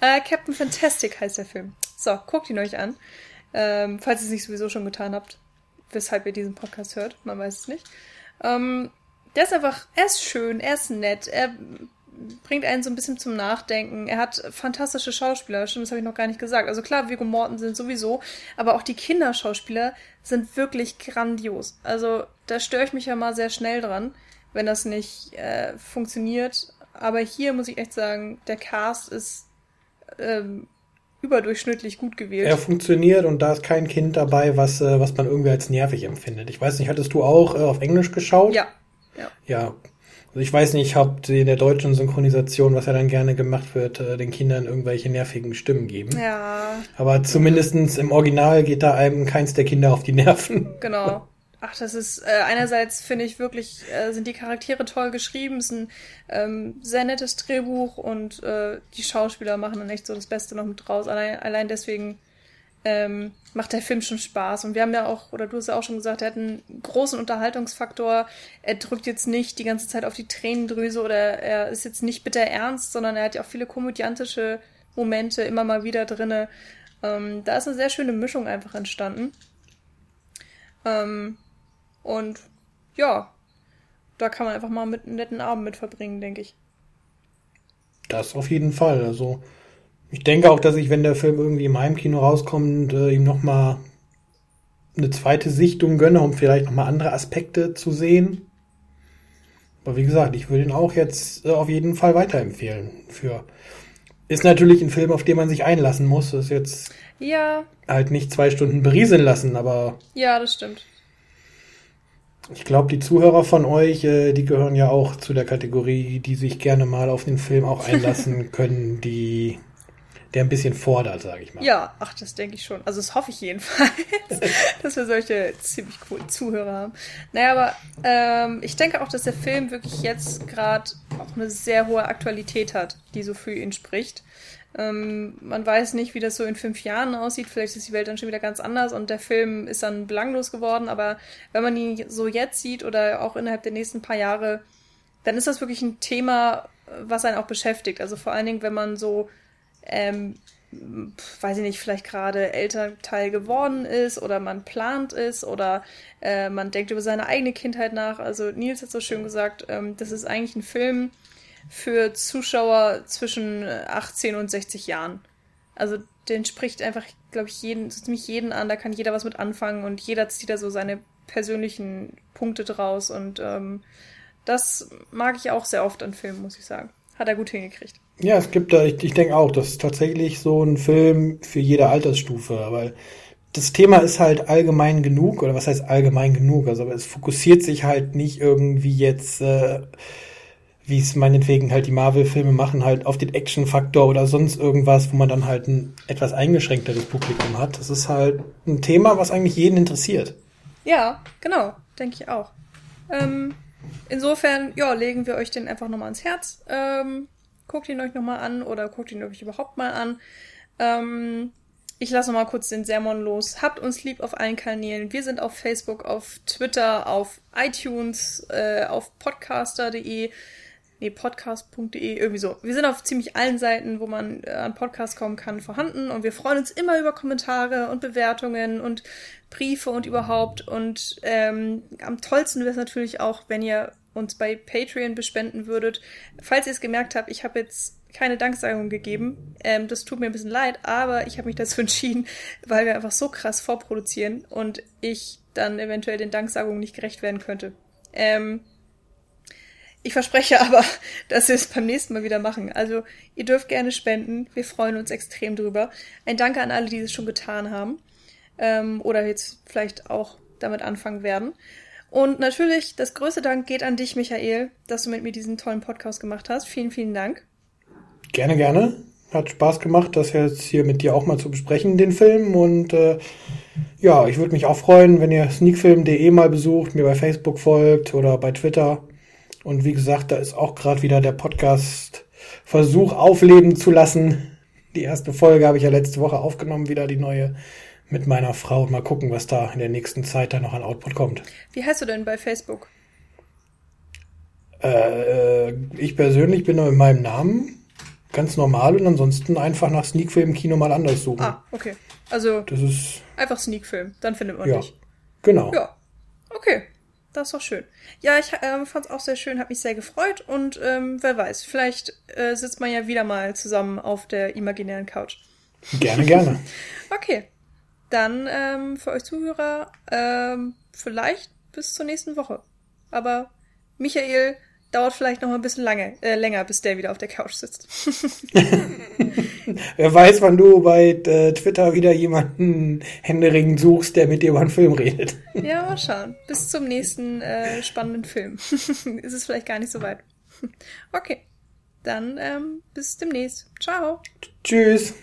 Äh, 0.00 0.20
Captain 0.20 0.54
Fantastic 0.54 1.20
heißt 1.20 1.38
der 1.38 1.46
Film. 1.46 1.74
So, 1.96 2.18
guckt 2.26 2.50
ihn 2.50 2.58
euch 2.58 2.78
an. 2.78 2.96
Ähm, 3.52 3.98
falls 3.98 4.20
ihr 4.20 4.26
es 4.26 4.32
nicht 4.32 4.44
sowieso 4.44 4.68
schon 4.68 4.84
getan 4.84 5.14
habt, 5.14 5.38
weshalb 5.90 6.26
ihr 6.26 6.32
diesen 6.32 6.54
Podcast 6.54 6.94
hört, 6.96 7.16
man 7.24 7.38
weiß 7.38 7.60
es 7.60 7.68
nicht. 7.68 7.84
Ähm, 8.42 8.90
der 9.34 9.44
ist 9.44 9.52
einfach, 9.52 9.86
er 9.96 10.06
ist 10.06 10.22
schön, 10.22 10.60
er 10.60 10.74
ist 10.74 10.90
nett, 10.90 11.26
er 11.26 11.50
bringt 12.44 12.64
einen 12.64 12.82
so 12.82 12.90
ein 12.90 12.94
bisschen 12.94 13.18
zum 13.18 13.36
Nachdenken. 13.36 14.06
Er 14.08 14.18
hat 14.18 14.42
fantastische 14.50 15.12
Schauspieler, 15.12 15.66
stimmt, 15.66 15.84
das 15.84 15.90
habe 15.90 15.98
ich 15.98 16.04
noch 16.04 16.14
gar 16.14 16.26
nicht 16.26 16.38
gesagt. 16.38 16.68
Also 16.68 16.82
klar, 16.82 17.08
Viggo 17.08 17.24
Mortensen 17.24 17.74
sowieso, 17.74 18.20
aber 18.56 18.74
auch 18.74 18.82
die 18.82 18.94
Kinderschauspieler 18.94 19.94
sind 20.22 20.56
wirklich 20.56 20.98
grandios. 20.98 21.78
Also 21.82 22.24
da 22.46 22.60
störe 22.60 22.84
ich 22.84 22.92
mich 22.92 23.06
ja 23.06 23.16
mal 23.16 23.34
sehr 23.34 23.50
schnell 23.50 23.80
dran, 23.80 24.14
wenn 24.52 24.66
das 24.66 24.84
nicht 24.84 25.34
äh, 25.34 25.76
funktioniert. 25.78 26.72
Aber 26.92 27.18
hier 27.18 27.52
muss 27.52 27.68
ich 27.68 27.78
echt 27.78 27.92
sagen, 27.92 28.40
der 28.46 28.56
Cast 28.56 29.08
ist 29.10 29.46
ähm, 30.18 30.68
überdurchschnittlich 31.22 31.98
gut 31.98 32.16
gewählt. 32.16 32.46
Er 32.46 32.58
funktioniert 32.58 33.24
und 33.24 33.40
da 33.40 33.52
ist 33.52 33.62
kein 33.62 33.88
Kind 33.88 34.16
dabei, 34.16 34.56
was, 34.56 34.80
äh, 34.80 35.00
was 35.00 35.16
man 35.16 35.26
irgendwie 35.26 35.50
als 35.50 35.70
nervig 35.70 36.04
empfindet. 36.04 36.50
Ich 36.50 36.60
weiß 36.60 36.78
nicht, 36.78 36.88
hattest 36.88 37.14
du 37.14 37.24
auch 37.24 37.54
äh, 37.54 37.58
auf 37.58 37.80
Englisch 37.80 38.12
geschaut? 38.12 38.54
Ja. 38.54 38.68
Ja. 39.16 39.30
ja. 39.46 39.74
Also 40.34 40.40
ich 40.40 40.52
weiß 40.52 40.72
nicht, 40.72 40.96
ob 40.96 41.24
sie 41.24 41.40
in 41.40 41.46
der 41.46 41.54
deutschen 41.54 41.94
Synchronisation, 41.94 42.74
was 42.74 42.86
ja 42.86 42.92
dann 42.92 43.06
gerne 43.06 43.36
gemacht 43.36 43.76
wird, 43.76 44.00
äh, 44.00 44.16
den 44.16 44.32
Kindern 44.32 44.66
irgendwelche 44.66 45.08
nervigen 45.08 45.54
Stimmen 45.54 45.86
geben. 45.86 46.18
Ja. 46.18 46.82
Aber 46.96 47.22
zumindestens 47.22 47.98
im 47.98 48.10
Original 48.10 48.64
geht 48.64 48.82
da 48.82 48.94
einem 48.94 49.26
keins 49.26 49.54
der 49.54 49.64
Kinder 49.64 49.92
auf 49.92 50.02
die 50.02 50.12
Nerven. 50.12 50.74
Genau. 50.80 51.26
Ach, 51.60 51.74
das 51.78 51.94
ist 51.94 52.18
äh, 52.18 52.42
einerseits 52.44 53.00
finde 53.00 53.24
ich 53.24 53.38
wirklich 53.38 53.84
äh, 53.90 54.12
sind 54.12 54.26
die 54.26 54.34
Charaktere 54.34 54.84
toll 54.84 55.10
geschrieben, 55.10 55.56
es 55.56 55.66
ist 55.66 55.72
ein 55.72 55.88
ähm, 56.28 56.74
sehr 56.82 57.04
nettes 57.04 57.36
Drehbuch 57.36 57.96
und 57.96 58.42
äh, 58.42 58.80
die 58.96 59.02
Schauspieler 59.02 59.56
machen 59.56 59.78
dann 59.78 59.88
echt 59.88 60.06
so 60.06 60.14
das 60.14 60.26
Beste 60.26 60.54
noch 60.56 60.66
mit 60.66 60.88
raus. 60.88 61.08
Allein, 61.08 61.38
allein 61.38 61.68
deswegen 61.68 62.18
ähm, 62.84 63.32
macht 63.54 63.72
der 63.72 63.82
Film 63.82 64.02
schon 64.02 64.18
Spaß. 64.18 64.64
Und 64.64 64.74
wir 64.74 64.82
haben 64.82 64.92
ja 64.92 65.06
auch, 65.06 65.32
oder 65.32 65.46
du 65.46 65.56
hast 65.56 65.68
ja 65.68 65.76
auch 65.76 65.82
schon 65.82 65.96
gesagt, 65.96 66.22
er 66.22 66.28
hat 66.28 66.36
einen 66.36 66.62
großen 66.82 67.18
Unterhaltungsfaktor. 67.18 68.26
Er 68.62 68.74
drückt 68.74 69.06
jetzt 69.06 69.26
nicht 69.26 69.58
die 69.58 69.64
ganze 69.64 69.88
Zeit 69.88 70.04
auf 70.04 70.14
die 70.14 70.28
Tränendrüse 70.28 71.02
oder 71.02 71.14
er 71.14 71.68
ist 71.68 71.84
jetzt 71.84 72.02
nicht 72.02 72.24
bitter 72.24 72.42
ernst, 72.42 72.92
sondern 72.92 73.16
er 73.16 73.24
hat 73.24 73.34
ja 73.34 73.42
auch 73.42 73.46
viele 73.46 73.66
komödiantische 73.66 74.60
Momente 74.96 75.42
immer 75.42 75.64
mal 75.64 75.82
wieder 75.82 76.04
drinne. 76.04 76.48
Ähm, 77.02 77.42
da 77.44 77.56
ist 77.56 77.66
eine 77.66 77.76
sehr 77.76 77.90
schöne 77.90 78.12
Mischung 78.12 78.46
einfach 78.46 78.74
entstanden. 78.74 79.32
Ähm, 80.84 81.38
und 82.02 82.40
ja, 82.96 83.32
da 84.18 84.28
kann 84.28 84.46
man 84.46 84.54
einfach 84.54 84.68
mal 84.68 84.86
mit 84.86 85.06
einem 85.06 85.16
netten 85.16 85.40
Abend 85.40 85.64
mit 85.64 85.76
verbringen, 85.76 86.20
denke 86.20 86.42
ich. 86.42 86.54
Das 88.08 88.34
auf 88.34 88.50
jeden 88.50 88.72
Fall. 88.72 89.04
Also 89.04 89.42
ich 90.14 90.22
denke 90.22 90.48
auch, 90.48 90.60
dass 90.60 90.76
ich, 90.76 90.90
wenn 90.90 91.02
der 91.02 91.16
Film 91.16 91.38
irgendwie 91.38 91.64
im 91.64 91.76
Heimkino 91.76 92.20
rauskommt, 92.20 92.92
äh, 92.92 93.10
ihm 93.10 93.24
nochmal 93.24 93.78
eine 94.96 95.10
zweite 95.10 95.50
Sichtung 95.50 95.98
gönne, 95.98 96.20
um 96.20 96.32
vielleicht 96.34 96.66
nochmal 96.66 96.86
andere 96.86 97.12
Aspekte 97.12 97.74
zu 97.74 97.90
sehen. 97.90 98.42
Aber 99.84 99.96
wie 99.96 100.04
gesagt, 100.04 100.36
ich 100.36 100.48
würde 100.48 100.62
ihn 100.62 100.70
auch 100.70 100.92
jetzt 100.92 101.44
äh, 101.44 101.50
auf 101.50 101.68
jeden 101.68 101.96
Fall 101.96 102.14
weiterempfehlen. 102.14 102.92
Für 103.08 103.42
ist 104.28 104.44
natürlich 104.44 104.82
ein 104.82 104.90
Film, 104.90 105.10
auf 105.10 105.24
den 105.24 105.36
man 105.36 105.48
sich 105.48 105.64
einlassen 105.64 106.06
muss. 106.06 106.30
Das 106.30 106.44
ist 106.44 106.50
jetzt 106.50 106.94
ja. 107.18 107.64
halt 107.88 108.12
nicht 108.12 108.30
zwei 108.32 108.50
Stunden 108.50 108.84
berieseln 108.84 109.22
lassen, 109.22 109.56
aber. 109.56 109.98
Ja, 110.14 110.38
das 110.38 110.54
stimmt. 110.54 110.86
Ich 112.54 112.64
glaube, 112.64 112.88
die 112.88 113.00
Zuhörer 113.00 113.42
von 113.42 113.64
euch, 113.64 114.04
äh, 114.04 114.32
die 114.32 114.44
gehören 114.44 114.76
ja 114.76 114.90
auch 114.90 115.16
zu 115.16 115.34
der 115.34 115.44
Kategorie, 115.44 116.20
die 116.20 116.36
sich 116.36 116.60
gerne 116.60 116.86
mal 116.86 117.10
auf 117.10 117.24
den 117.24 117.38
Film 117.38 117.64
auch 117.64 117.88
einlassen 117.88 118.52
können, 118.52 119.00
die 119.00 119.58
der 120.34 120.42
ein 120.42 120.48
bisschen 120.48 120.74
fordert, 120.74 121.22
sage 121.22 121.42
ich 121.44 121.54
mal. 121.54 121.62
Ja, 121.64 121.94
ach, 122.00 122.12
das 122.14 122.34
denke 122.34 122.56
ich 122.56 122.64
schon. 122.64 122.80
Also 122.84 122.98
das 122.98 123.14
hoffe 123.14 123.30
ich 123.30 123.40
jedenfalls, 123.40 123.92
dass 124.82 124.96
wir 124.96 125.06
solche 125.06 125.54
ziemlich 125.60 126.00
coolen 126.00 126.28
Zuhörer 126.28 126.72
haben. 126.72 126.92
Naja, 127.32 127.52
aber 127.52 127.76
ähm, 128.02 128.60
ich 128.62 128.74
denke 128.74 129.00
auch, 129.00 129.08
dass 129.08 129.22
der 129.22 129.32
Film 129.32 129.70
wirklich 129.70 130.02
jetzt 130.02 130.48
gerade 130.48 130.90
auch 131.18 131.36
eine 131.36 131.48
sehr 131.50 131.86
hohe 131.86 132.04
Aktualität 132.04 132.74
hat, 132.74 132.98
die 133.14 133.22
so 133.22 133.32
für 133.32 133.54
ihn 133.54 133.70
spricht. 133.70 134.24
Ähm, 134.76 135.34
man 135.40 135.64
weiß 135.64 135.94
nicht, 135.94 136.14
wie 136.14 136.20
das 136.20 136.34
so 136.34 136.44
in 136.44 136.56
fünf 136.56 136.82
Jahren 136.82 137.14
aussieht. 137.14 137.46
Vielleicht 137.46 137.76
ist 137.76 137.86
die 137.86 137.92
Welt 137.92 138.08
dann 138.08 138.18
schon 138.18 138.26
wieder 138.26 138.40
ganz 138.40 138.58
anders 138.58 138.92
und 138.92 139.10
der 139.10 139.20
Film 139.20 139.68
ist 139.68 139.84
dann 139.84 140.08
belanglos 140.08 140.50
geworden. 140.50 140.88
Aber 140.88 141.16
wenn 141.52 141.62
man 141.62 141.76
ihn 141.76 142.04
so 142.08 142.26
jetzt 142.26 142.60
sieht 142.60 142.82
oder 142.82 143.22
auch 143.22 143.36
innerhalb 143.36 143.62
der 143.62 143.72
nächsten 143.72 144.02
paar 144.02 144.16
Jahre, 144.16 144.62
dann 145.22 145.36
ist 145.36 145.46
das 145.46 145.60
wirklich 145.60 145.80
ein 145.80 146.00
Thema, 146.00 146.68
was 147.02 147.24
einen 147.24 147.38
auch 147.38 147.46
beschäftigt. 147.46 148.00
Also 148.00 148.16
vor 148.16 148.32
allen 148.32 148.46
Dingen, 148.46 148.62
wenn 148.62 148.74
man 148.74 148.96
so 148.96 149.30
ähm, 149.86 150.36
weiß 151.40 151.58
ich 151.58 151.62
nicht, 151.62 151.78
vielleicht 151.78 152.04
gerade 152.04 152.52
Elternteil 152.52 153.30
geworden 153.30 153.84
ist 153.84 154.20
oder 154.20 154.40
man 154.40 154.64
plant 154.64 155.12
ist 155.12 155.44
oder 155.44 155.84
äh, 156.20 156.50
man 156.50 156.70
denkt 156.70 156.90
über 156.90 157.00
seine 157.00 157.26
eigene 157.26 157.52
Kindheit 157.52 157.92
nach. 157.92 158.18
Also 158.18 158.50
Nils 158.50 158.82
hat 158.82 158.90
so 158.90 159.00
schön 159.00 159.22
gesagt, 159.22 159.66
ähm, 159.68 159.96
das 159.96 160.10
ist 160.10 160.24
eigentlich 160.24 160.56
ein 160.56 160.62
Film 160.62 161.10
für 161.68 162.12
Zuschauer 162.12 163.04
zwischen 163.06 163.66
18 163.66 164.34
und 164.34 164.50
60 164.50 164.86
Jahren. 164.86 165.20
Also 165.74 165.98
den 166.28 166.44
spricht 166.44 166.82
einfach, 166.82 167.04
glaube 167.30 167.48
ich, 167.48 167.62
jeden, 167.62 167.90
so 167.90 168.02
ziemlich 168.02 168.26
jeden 168.26 168.52
an, 168.52 168.68
da 168.68 168.76
kann 168.76 168.92
jeder 168.92 169.12
was 169.12 169.24
mit 169.24 169.38
anfangen 169.38 169.84
und 169.84 170.00
jeder 170.00 170.28
zieht 170.28 170.50
da 170.50 170.58
so 170.58 170.70
seine 170.70 171.00
persönlichen 171.26 172.16
Punkte 172.34 172.64
draus 172.64 173.10
und 173.10 173.40
ähm, 173.40 173.82
das 174.44 174.90
mag 175.10 175.36
ich 175.36 175.50
auch 175.50 175.64
sehr 175.64 175.84
oft 175.84 176.02
an 176.02 176.14
Filmen, 176.14 176.42
muss 176.42 176.58
ich 176.58 176.66
sagen. 176.66 176.90
Hat 177.18 177.28
er 177.28 177.34
gut 177.34 177.50
hingekriegt. 177.50 177.98
Ja, 178.20 178.36
es 178.36 178.50
gibt 178.50 178.72
da, 178.72 178.84
ich, 178.84 179.02
ich 179.02 179.14
denke 179.14 179.36
auch, 179.36 179.50
das 179.50 179.68
ist 179.68 179.80
tatsächlich 179.80 180.38
so 180.38 180.62
ein 180.62 180.76
Film 180.76 181.40
für 181.42 181.60
jede 181.60 181.88
Altersstufe, 181.88 182.66
weil 182.70 182.94
das 183.52 183.72
Thema 183.72 183.98
ist 183.98 184.20
halt 184.20 184.48
allgemein 184.48 185.02
genug, 185.02 185.42
oder 185.42 185.54
was 185.54 185.66
heißt 185.66 185.84
allgemein 185.84 186.34
genug? 186.34 186.68
Also 186.68 186.84
es 186.90 187.06
fokussiert 187.06 187.62
sich 187.62 187.84
halt 187.84 188.14
nicht 188.14 188.40
irgendwie 188.40 188.96
jetzt, 188.96 189.40
äh, 189.40 189.82
wie 190.86 190.98
es 190.98 191.14
meinetwegen 191.16 191.72
halt 191.72 191.86
die 191.86 191.92
Marvel-Filme 191.92 192.52
machen, 192.52 192.84
halt 192.84 193.06
auf 193.06 193.16
den 193.16 193.32
Action-Faktor 193.32 194.06
oder 194.06 194.26
sonst 194.26 194.58
irgendwas, 194.58 195.12
wo 195.12 195.16
man 195.16 195.28
dann 195.28 195.46
halt 195.46 195.68
ein 195.68 195.94
etwas 196.08 196.32
eingeschränkteres 196.32 197.04
Publikum 197.04 197.58
hat. 197.58 197.78
Das 197.78 197.90
ist 197.90 198.08
halt 198.08 198.42
ein 198.66 198.82
Thema, 198.82 199.18
was 199.18 199.30
eigentlich 199.30 199.56
jeden 199.56 199.76
interessiert. 199.76 200.34
Ja, 200.84 201.22
genau, 201.40 201.72
denke 201.98 202.16
ich 202.20 202.28
auch. 202.28 202.50
Ähm, 203.10 203.54
insofern, 204.08 204.72
ja, 204.76 204.92
legen 204.92 205.26
wir 205.26 205.36
euch 205.36 205.50
den 205.50 205.68
einfach 205.68 205.88
nochmal 205.88 206.06
ans 206.06 206.24
Herz. 206.24 206.62
Ähm, 206.68 207.28
guckt 207.74 207.88
ihn 207.88 208.00
euch 208.00 208.14
nochmal 208.14 208.38
an 208.38 208.62
oder 208.62 208.88
guckt 208.88 209.10
ihn 209.10 209.24
euch 209.24 209.42
überhaupt 209.42 209.76
mal 209.76 209.90
an. 209.90 210.20
Ähm, 210.78 211.50
ich 211.98 212.10
lasse 212.10 212.30
noch 212.30 212.38
mal 212.38 212.44
kurz 212.44 212.68
den 212.68 212.84
Sermon 212.84 213.20
los. 213.20 213.62
Habt 213.62 213.80
uns 213.80 214.04
lieb 214.04 214.20
auf 214.20 214.38
allen 214.38 214.54
Kanälen. 214.54 215.12
Wir 215.12 215.24
sind 215.24 215.42
auf 215.42 215.56
Facebook, 215.58 216.04
auf 216.04 216.38
Twitter, 216.46 217.08
auf 217.08 217.40
iTunes, 217.52 218.46
äh, 218.48 218.84
auf 218.88 219.18
podcaster.de, 219.18 220.30
nee, 221.00 221.10
podcast.de, 221.10 222.16
irgendwie 222.16 222.38
so. 222.38 222.58
Wir 222.62 222.74
sind 222.74 222.84
auf 222.84 223.02
ziemlich 223.02 223.34
allen 223.34 223.58
Seiten, 223.58 223.98
wo 223.98 224.06
man 224.06 224.44
äh, 224.44 224.50
an 224.50 224.76
Podcasts 224.76 225.16
kommen 225.16 225.34
kann, 225.34 225.60
vorhanden 225.60 226.12
und 226.12 226.22
wir 226.22 226.32
freuen 226.32 226.58
uns 226.58 226.70
immer 226.70 227.00
über 227.00 227.12
Kommentare 227.12 227.88
und 227.90 228.00
Bewertungen 228.00 228.80
und 228.80 229.02
Briefe 229.50 229.90
und 229.90 230.06
überhaupt. 230.06 230.68
Und 230.68 231.16
ähm, 231.22 231.82
am 232.00 232.20
tollsten 232.20 232.60
wäre 232.60 232.70
es 232.70 232.76
natürlich 232.76 233.18
auch, 233.18 233.42
wenn 233.48 233.62
ihr 233.62 233.90
uns 234.14 234.36
bei 234.36 234.56
Patreon 234.56 235.14
bespenden 235.14 235.66
würdet. 235.66 236.00
Falls 236.42 236.66
ihr 236.66 236.72
es 236.72 236.80
gemerkt 236.80 237.14
habt, 237.14 237.30
ich 237.30 237.44
habe 237.44 237.58
jetzt 237.58 237.96
keine 238.14 238.38
Danksagung 238.38 238.88
gegeben. 238.88 239.56
Ähm, 239.62 239.88
das 239.88 240.04
tut 240.04 240.20
mir 240.20 240.26
ein 240.26 240.32
bisschen 240.32 240.50
leid, 240.50 240.78
aber 240.84 241.26
ich 241.26 241.36
habe 241.36 241.46
mich 241.46 241.56
dazu 241.56 241.80
entschieden, 241.82 242.26
weil 242.66 242.86
wir 242.86 242.94
einfach 242.94 243.12
so 243.12 243.28
krass 243.28 243.60
vorproduzieren 243.60 244.44
und 244.48 244.82
ich 245.00 245.40
dann 245.52 245.78
eventuell 245.78 246.16
den 246.16 246.30
Danksagungen 246.30 246.80
nicht 246.80 246.94
gerecht 246.94 247.22
werden 247.22 247.40
könnte. 247.40 247.72
Ähm, 248.12 248.60
ich 250.02 250.12
verspreche 250.12 250.60
aber, 250.62 250.84
dass 251.28 251.48
wir 251.48 251.56
es 251.56 251.66
beim 251.66 251.86
nächsten 251.86 252.14
Mal 252.14 252.22
wieder 252.22 252.38
machen. 252.38 252.72
Also 252.72 253.02
ihr 253.34 253.44
dürft 253.44 253.68
gerne 253.68 253.90
spenden. 253.90 254.48
Wir 254.54 254.64
freuen 254.64 254.96
uns 254.96 255.10
extrem 255.10 255.56
drüber. 255.56 255.90
Ein 256.24 256.36
Danke 256.36 256.62
an 256.62 256.70
alle, 256.70 256.88
die 256.88 256.98
es 256.98 257.12
schon 257.12 257.26
getan 257.26 257.70
haben. 257.70 257.98
Ähm, 258.56 259.00
oder 259.02 259.26
jetzt 259.26 259.62
vielleicht 259.66 260.08
auch 260.10 260.38
damit 260.60 260.82
anfangen 260.82 261.24
werden. 261.24 261.54
Und 262.14 262.38
natürlich, 262.38 262.94
das 262.94 263.12
größte 263.14 263.42
Dank 263.42 263.66
geht 263.66 263.82
an 263.82 263.96
dich, 263.96 264.14
Michael, 264.14 264.70
dass 264.86 265.02
du 265.02 265.10
mit 265.10 265.24
mir 265.24 265.32
diesen 265.32 265.56
tollen 265.56 265.80
Podcast 265.80 266.20
gemacht 266.20 266.48
hast. 266.48 266.68
Vielen, 266.68 266.92
vielen 266.92 267.12
Dank. 267.12 267.44
Gerne, 268.32 268.56
gerne. 268.56 268.94
Hat 269.32 269.50
Spaß 269.50 269.80
gemacht, 269.80 270.14
das 270.14 270.32
jetzt 270.32 270.62
hier 270.62 270.84
mit 270.84 271.02
dir 271.02 271.16
auch 271.16 271.26
mal 271.26 271.38
zu 271.38 271.50
besprechen, 271.50 271.98
den 271.98 272.12
Film. 272.12 272.54
Und 272.54 272.92
äh, 272.92 273.18
ja, 273.98 274.28
ich 274.28 274.38
würde 274.38 274.52
mich 274.52 274.64
auch 274.64 274.76
freuen, 274.76 275.18
wenn 275.18 275.32
ihr 275.32 275.50
sneakfilm.de 275.50 276.30
mal 276.30 276.48
besucht, 276.48 276.94
mir 276.94 277.02
bei 277.02 277.16
Facebook 277.16 277.58
folgt 277.58 278.14
oder 278.14 278.38
bei 278.38 278.52
Twitter. 278.52 279.02
Und 279.64 279.84
wie 279.84 279.92
gesagt, 279.92 280.30
da 280.30 280.36
ist 280.36 280.56
auch 280.56 280.76
gerade 280.76 281.02
wieder 281.02 281.20
der 281.20 281.32
Podcast 281.32 282.26
Versuch 282.64 283.12
aufleben 283.12 283.74
zu 283.74 283.90
lassen. 283.90 284.56
Die 284.94 285.02
erste 285.02 285.32
Folge 285.32 285.66
habe 285.66 285.78
ich 285.78 285.82
ja 285.82 285.90
letzte 285.90 286.20
Woche 286.20 286.38
aufgenommen, 286.38 286.88
wieder 286.88 287.08
die 287.08 287.16
neue 287.16 287.56
mit 288.10 288.26
meiner 288.26 288.54
Frau 288.54 288.86
mal 288.86 289.02
gucken, 289.02 289.30
was 289.30 289.46
da 289.46 289.72
in 289.72 289.78
der 289.78 289.88
nächsten 289.88 290.24
Zeit 290.24 290.52
dann 290.52 290.62
noch 290.62 290.72
an 290.72 290.82
Output 290.82 291.14
kommt. 291.14 291.42
Wie 291.72 291.84
heißt 291.84 292.02
du 292.02 292.06
denn 292.06 292.24
bei 292.24 292.38
Facebook? 292.38 292.88
Äh, 294.82 295.72
ich 295.96 296.16
persönlich 296.16 296.64
bin 296.64 296.76
nur 296.76 296.88
in 296.88 296.96
meinem 296.96 297.22
Namen 297.22 297.84
ganz 298.32 298.56
normal 298.56 298.96
und 298.96 299.06
ansonsten 299.06 299.56
einfach 299.56 299.90
nach 299.90 300.04
Sneakfilm 300.04 300.50
im 300.50 300.54
Kino 300.54 300.76
mal 300.76 300.92
anders 300.92 301.22
suchen. 301.22 301.42
Ah, 301.42 301.64
okay. 301.70 301.96
Also 302.30 302.60
das 302.62 302.80
ist 302.80 303.22
einfach 303.36 303.58
Sneakfilm, 303.58 304.14
dann 304.20 304.34
findet 304.34 304.58
man 304.58 304.68
ja, 304.68 304.78
dich. 304.78 304.94
Genau. 305.42 305.72
Ja. 305.72 305.96
Okay. 306.50 306.82
Das 307.32 307.48
ist 307.48 307.54
doch 307.54 307.60
schön. 307.60 307.84
Ja, 308.20 308.38
ich 308.38 308.52
ähm, 308.62 308.86
fand 308.86 309.06
es 309.06 309.10
auch 309.10 309.18
sehr 309.18 309.34
schön, 309.34 309.58
habe 309.58 309.70
mich 309.70 309.80
sehr 309.80 309.96
gefreut 309.96 310.44
und 310.46 310.78
ähm, 310.80 311.20
wer 311.20 311.36
weiß, 311.36 311.64
vielleicht 311.64 312.12
äh, 312.28 312.54
sitzt 312.54 312.78
man 312.78 312.92
ja 312.92 313.08
wieder 313.08 313.24
mal 313.24 313.56
zusammen 313.56 313.98
auf 313.98 314.28
der 314.28 314.54
imaginären 314.54 315.04
Couch. 315.04 315.38
Gerne, 315.98 316.24
gerne. 316.24 316.60
okay 317.10 317.48
dann 318.14 318.48
ähm, 318.48 318.96
für 318.96 319.10
euch 319.10 319.24
Zuhörer 319.24 319.90
ähm, 320.10 320.74
vielleicht 320.92 321.50
bis 321.72 321.94
zur 321.94 322.06
nächsten 322.06 322.36
Woche. 322.36 322.62
Aber 323.10 323.50
Michael 323.98 324.56
dauert 324.92 325.14
vielleicht 325.14 325.42
noch 325.42 325.50
ein 325.50 325.60
bisschen 325.62 325.82
lange, 325.82 326.14
äh, 326.22 326.36
länger, 326.36 326.64
bis 326.64 326.80
der 326.80 326.96
wieder 326.96 327.10
auf 327.10 327.18
der 327.18 327.28
Couch 327.28 327.54
sitzt. 327.54 327.88
Wer 329.96 330.14
weiß, 330.14 330.40
wann 330.40 330.56
du 330.56 330.80
bei 330.82 331.08
äh, 331.08 331.52
Twitter 331.52 331.94
wieder 331.94 332.12
jemanden 332.12 333.02
händeringend 333.22 333.80
suchst, 333.80 334.14
der 334.14 334.28
mit 334.28 334.42
dir 334.42 334.50
über 334.50 334.60
einen 334.60 334.70
Film 334.70 334.92
redet. 334.92 335.36
Ja, 335.54 335.82
mal 335.82 335.96
schauen. 335.96 336.36
Bis 336.46 336.68
zum 336.68 336.84
nächsten 336.84 337.40
äh, 337.40 337.82
spannenden 337.82 338.24
Film. 338.24 338.54
Ist 339.22 339.32
es 339.32 339.46
vielleicht 339.46 339.66
gar 339.66 339.78
nicht 339.78 339.90
so 339.90 340.02
weit. 340.02 340.18
Okay. 341.12 341.42
Dann 342.02 342.38
ähm, 342.38 342.82
bis 342.92 343.16
demnächst. 343.16 343.70
Ciao. 343.80 344.20
Tschüss. 344.62 345.14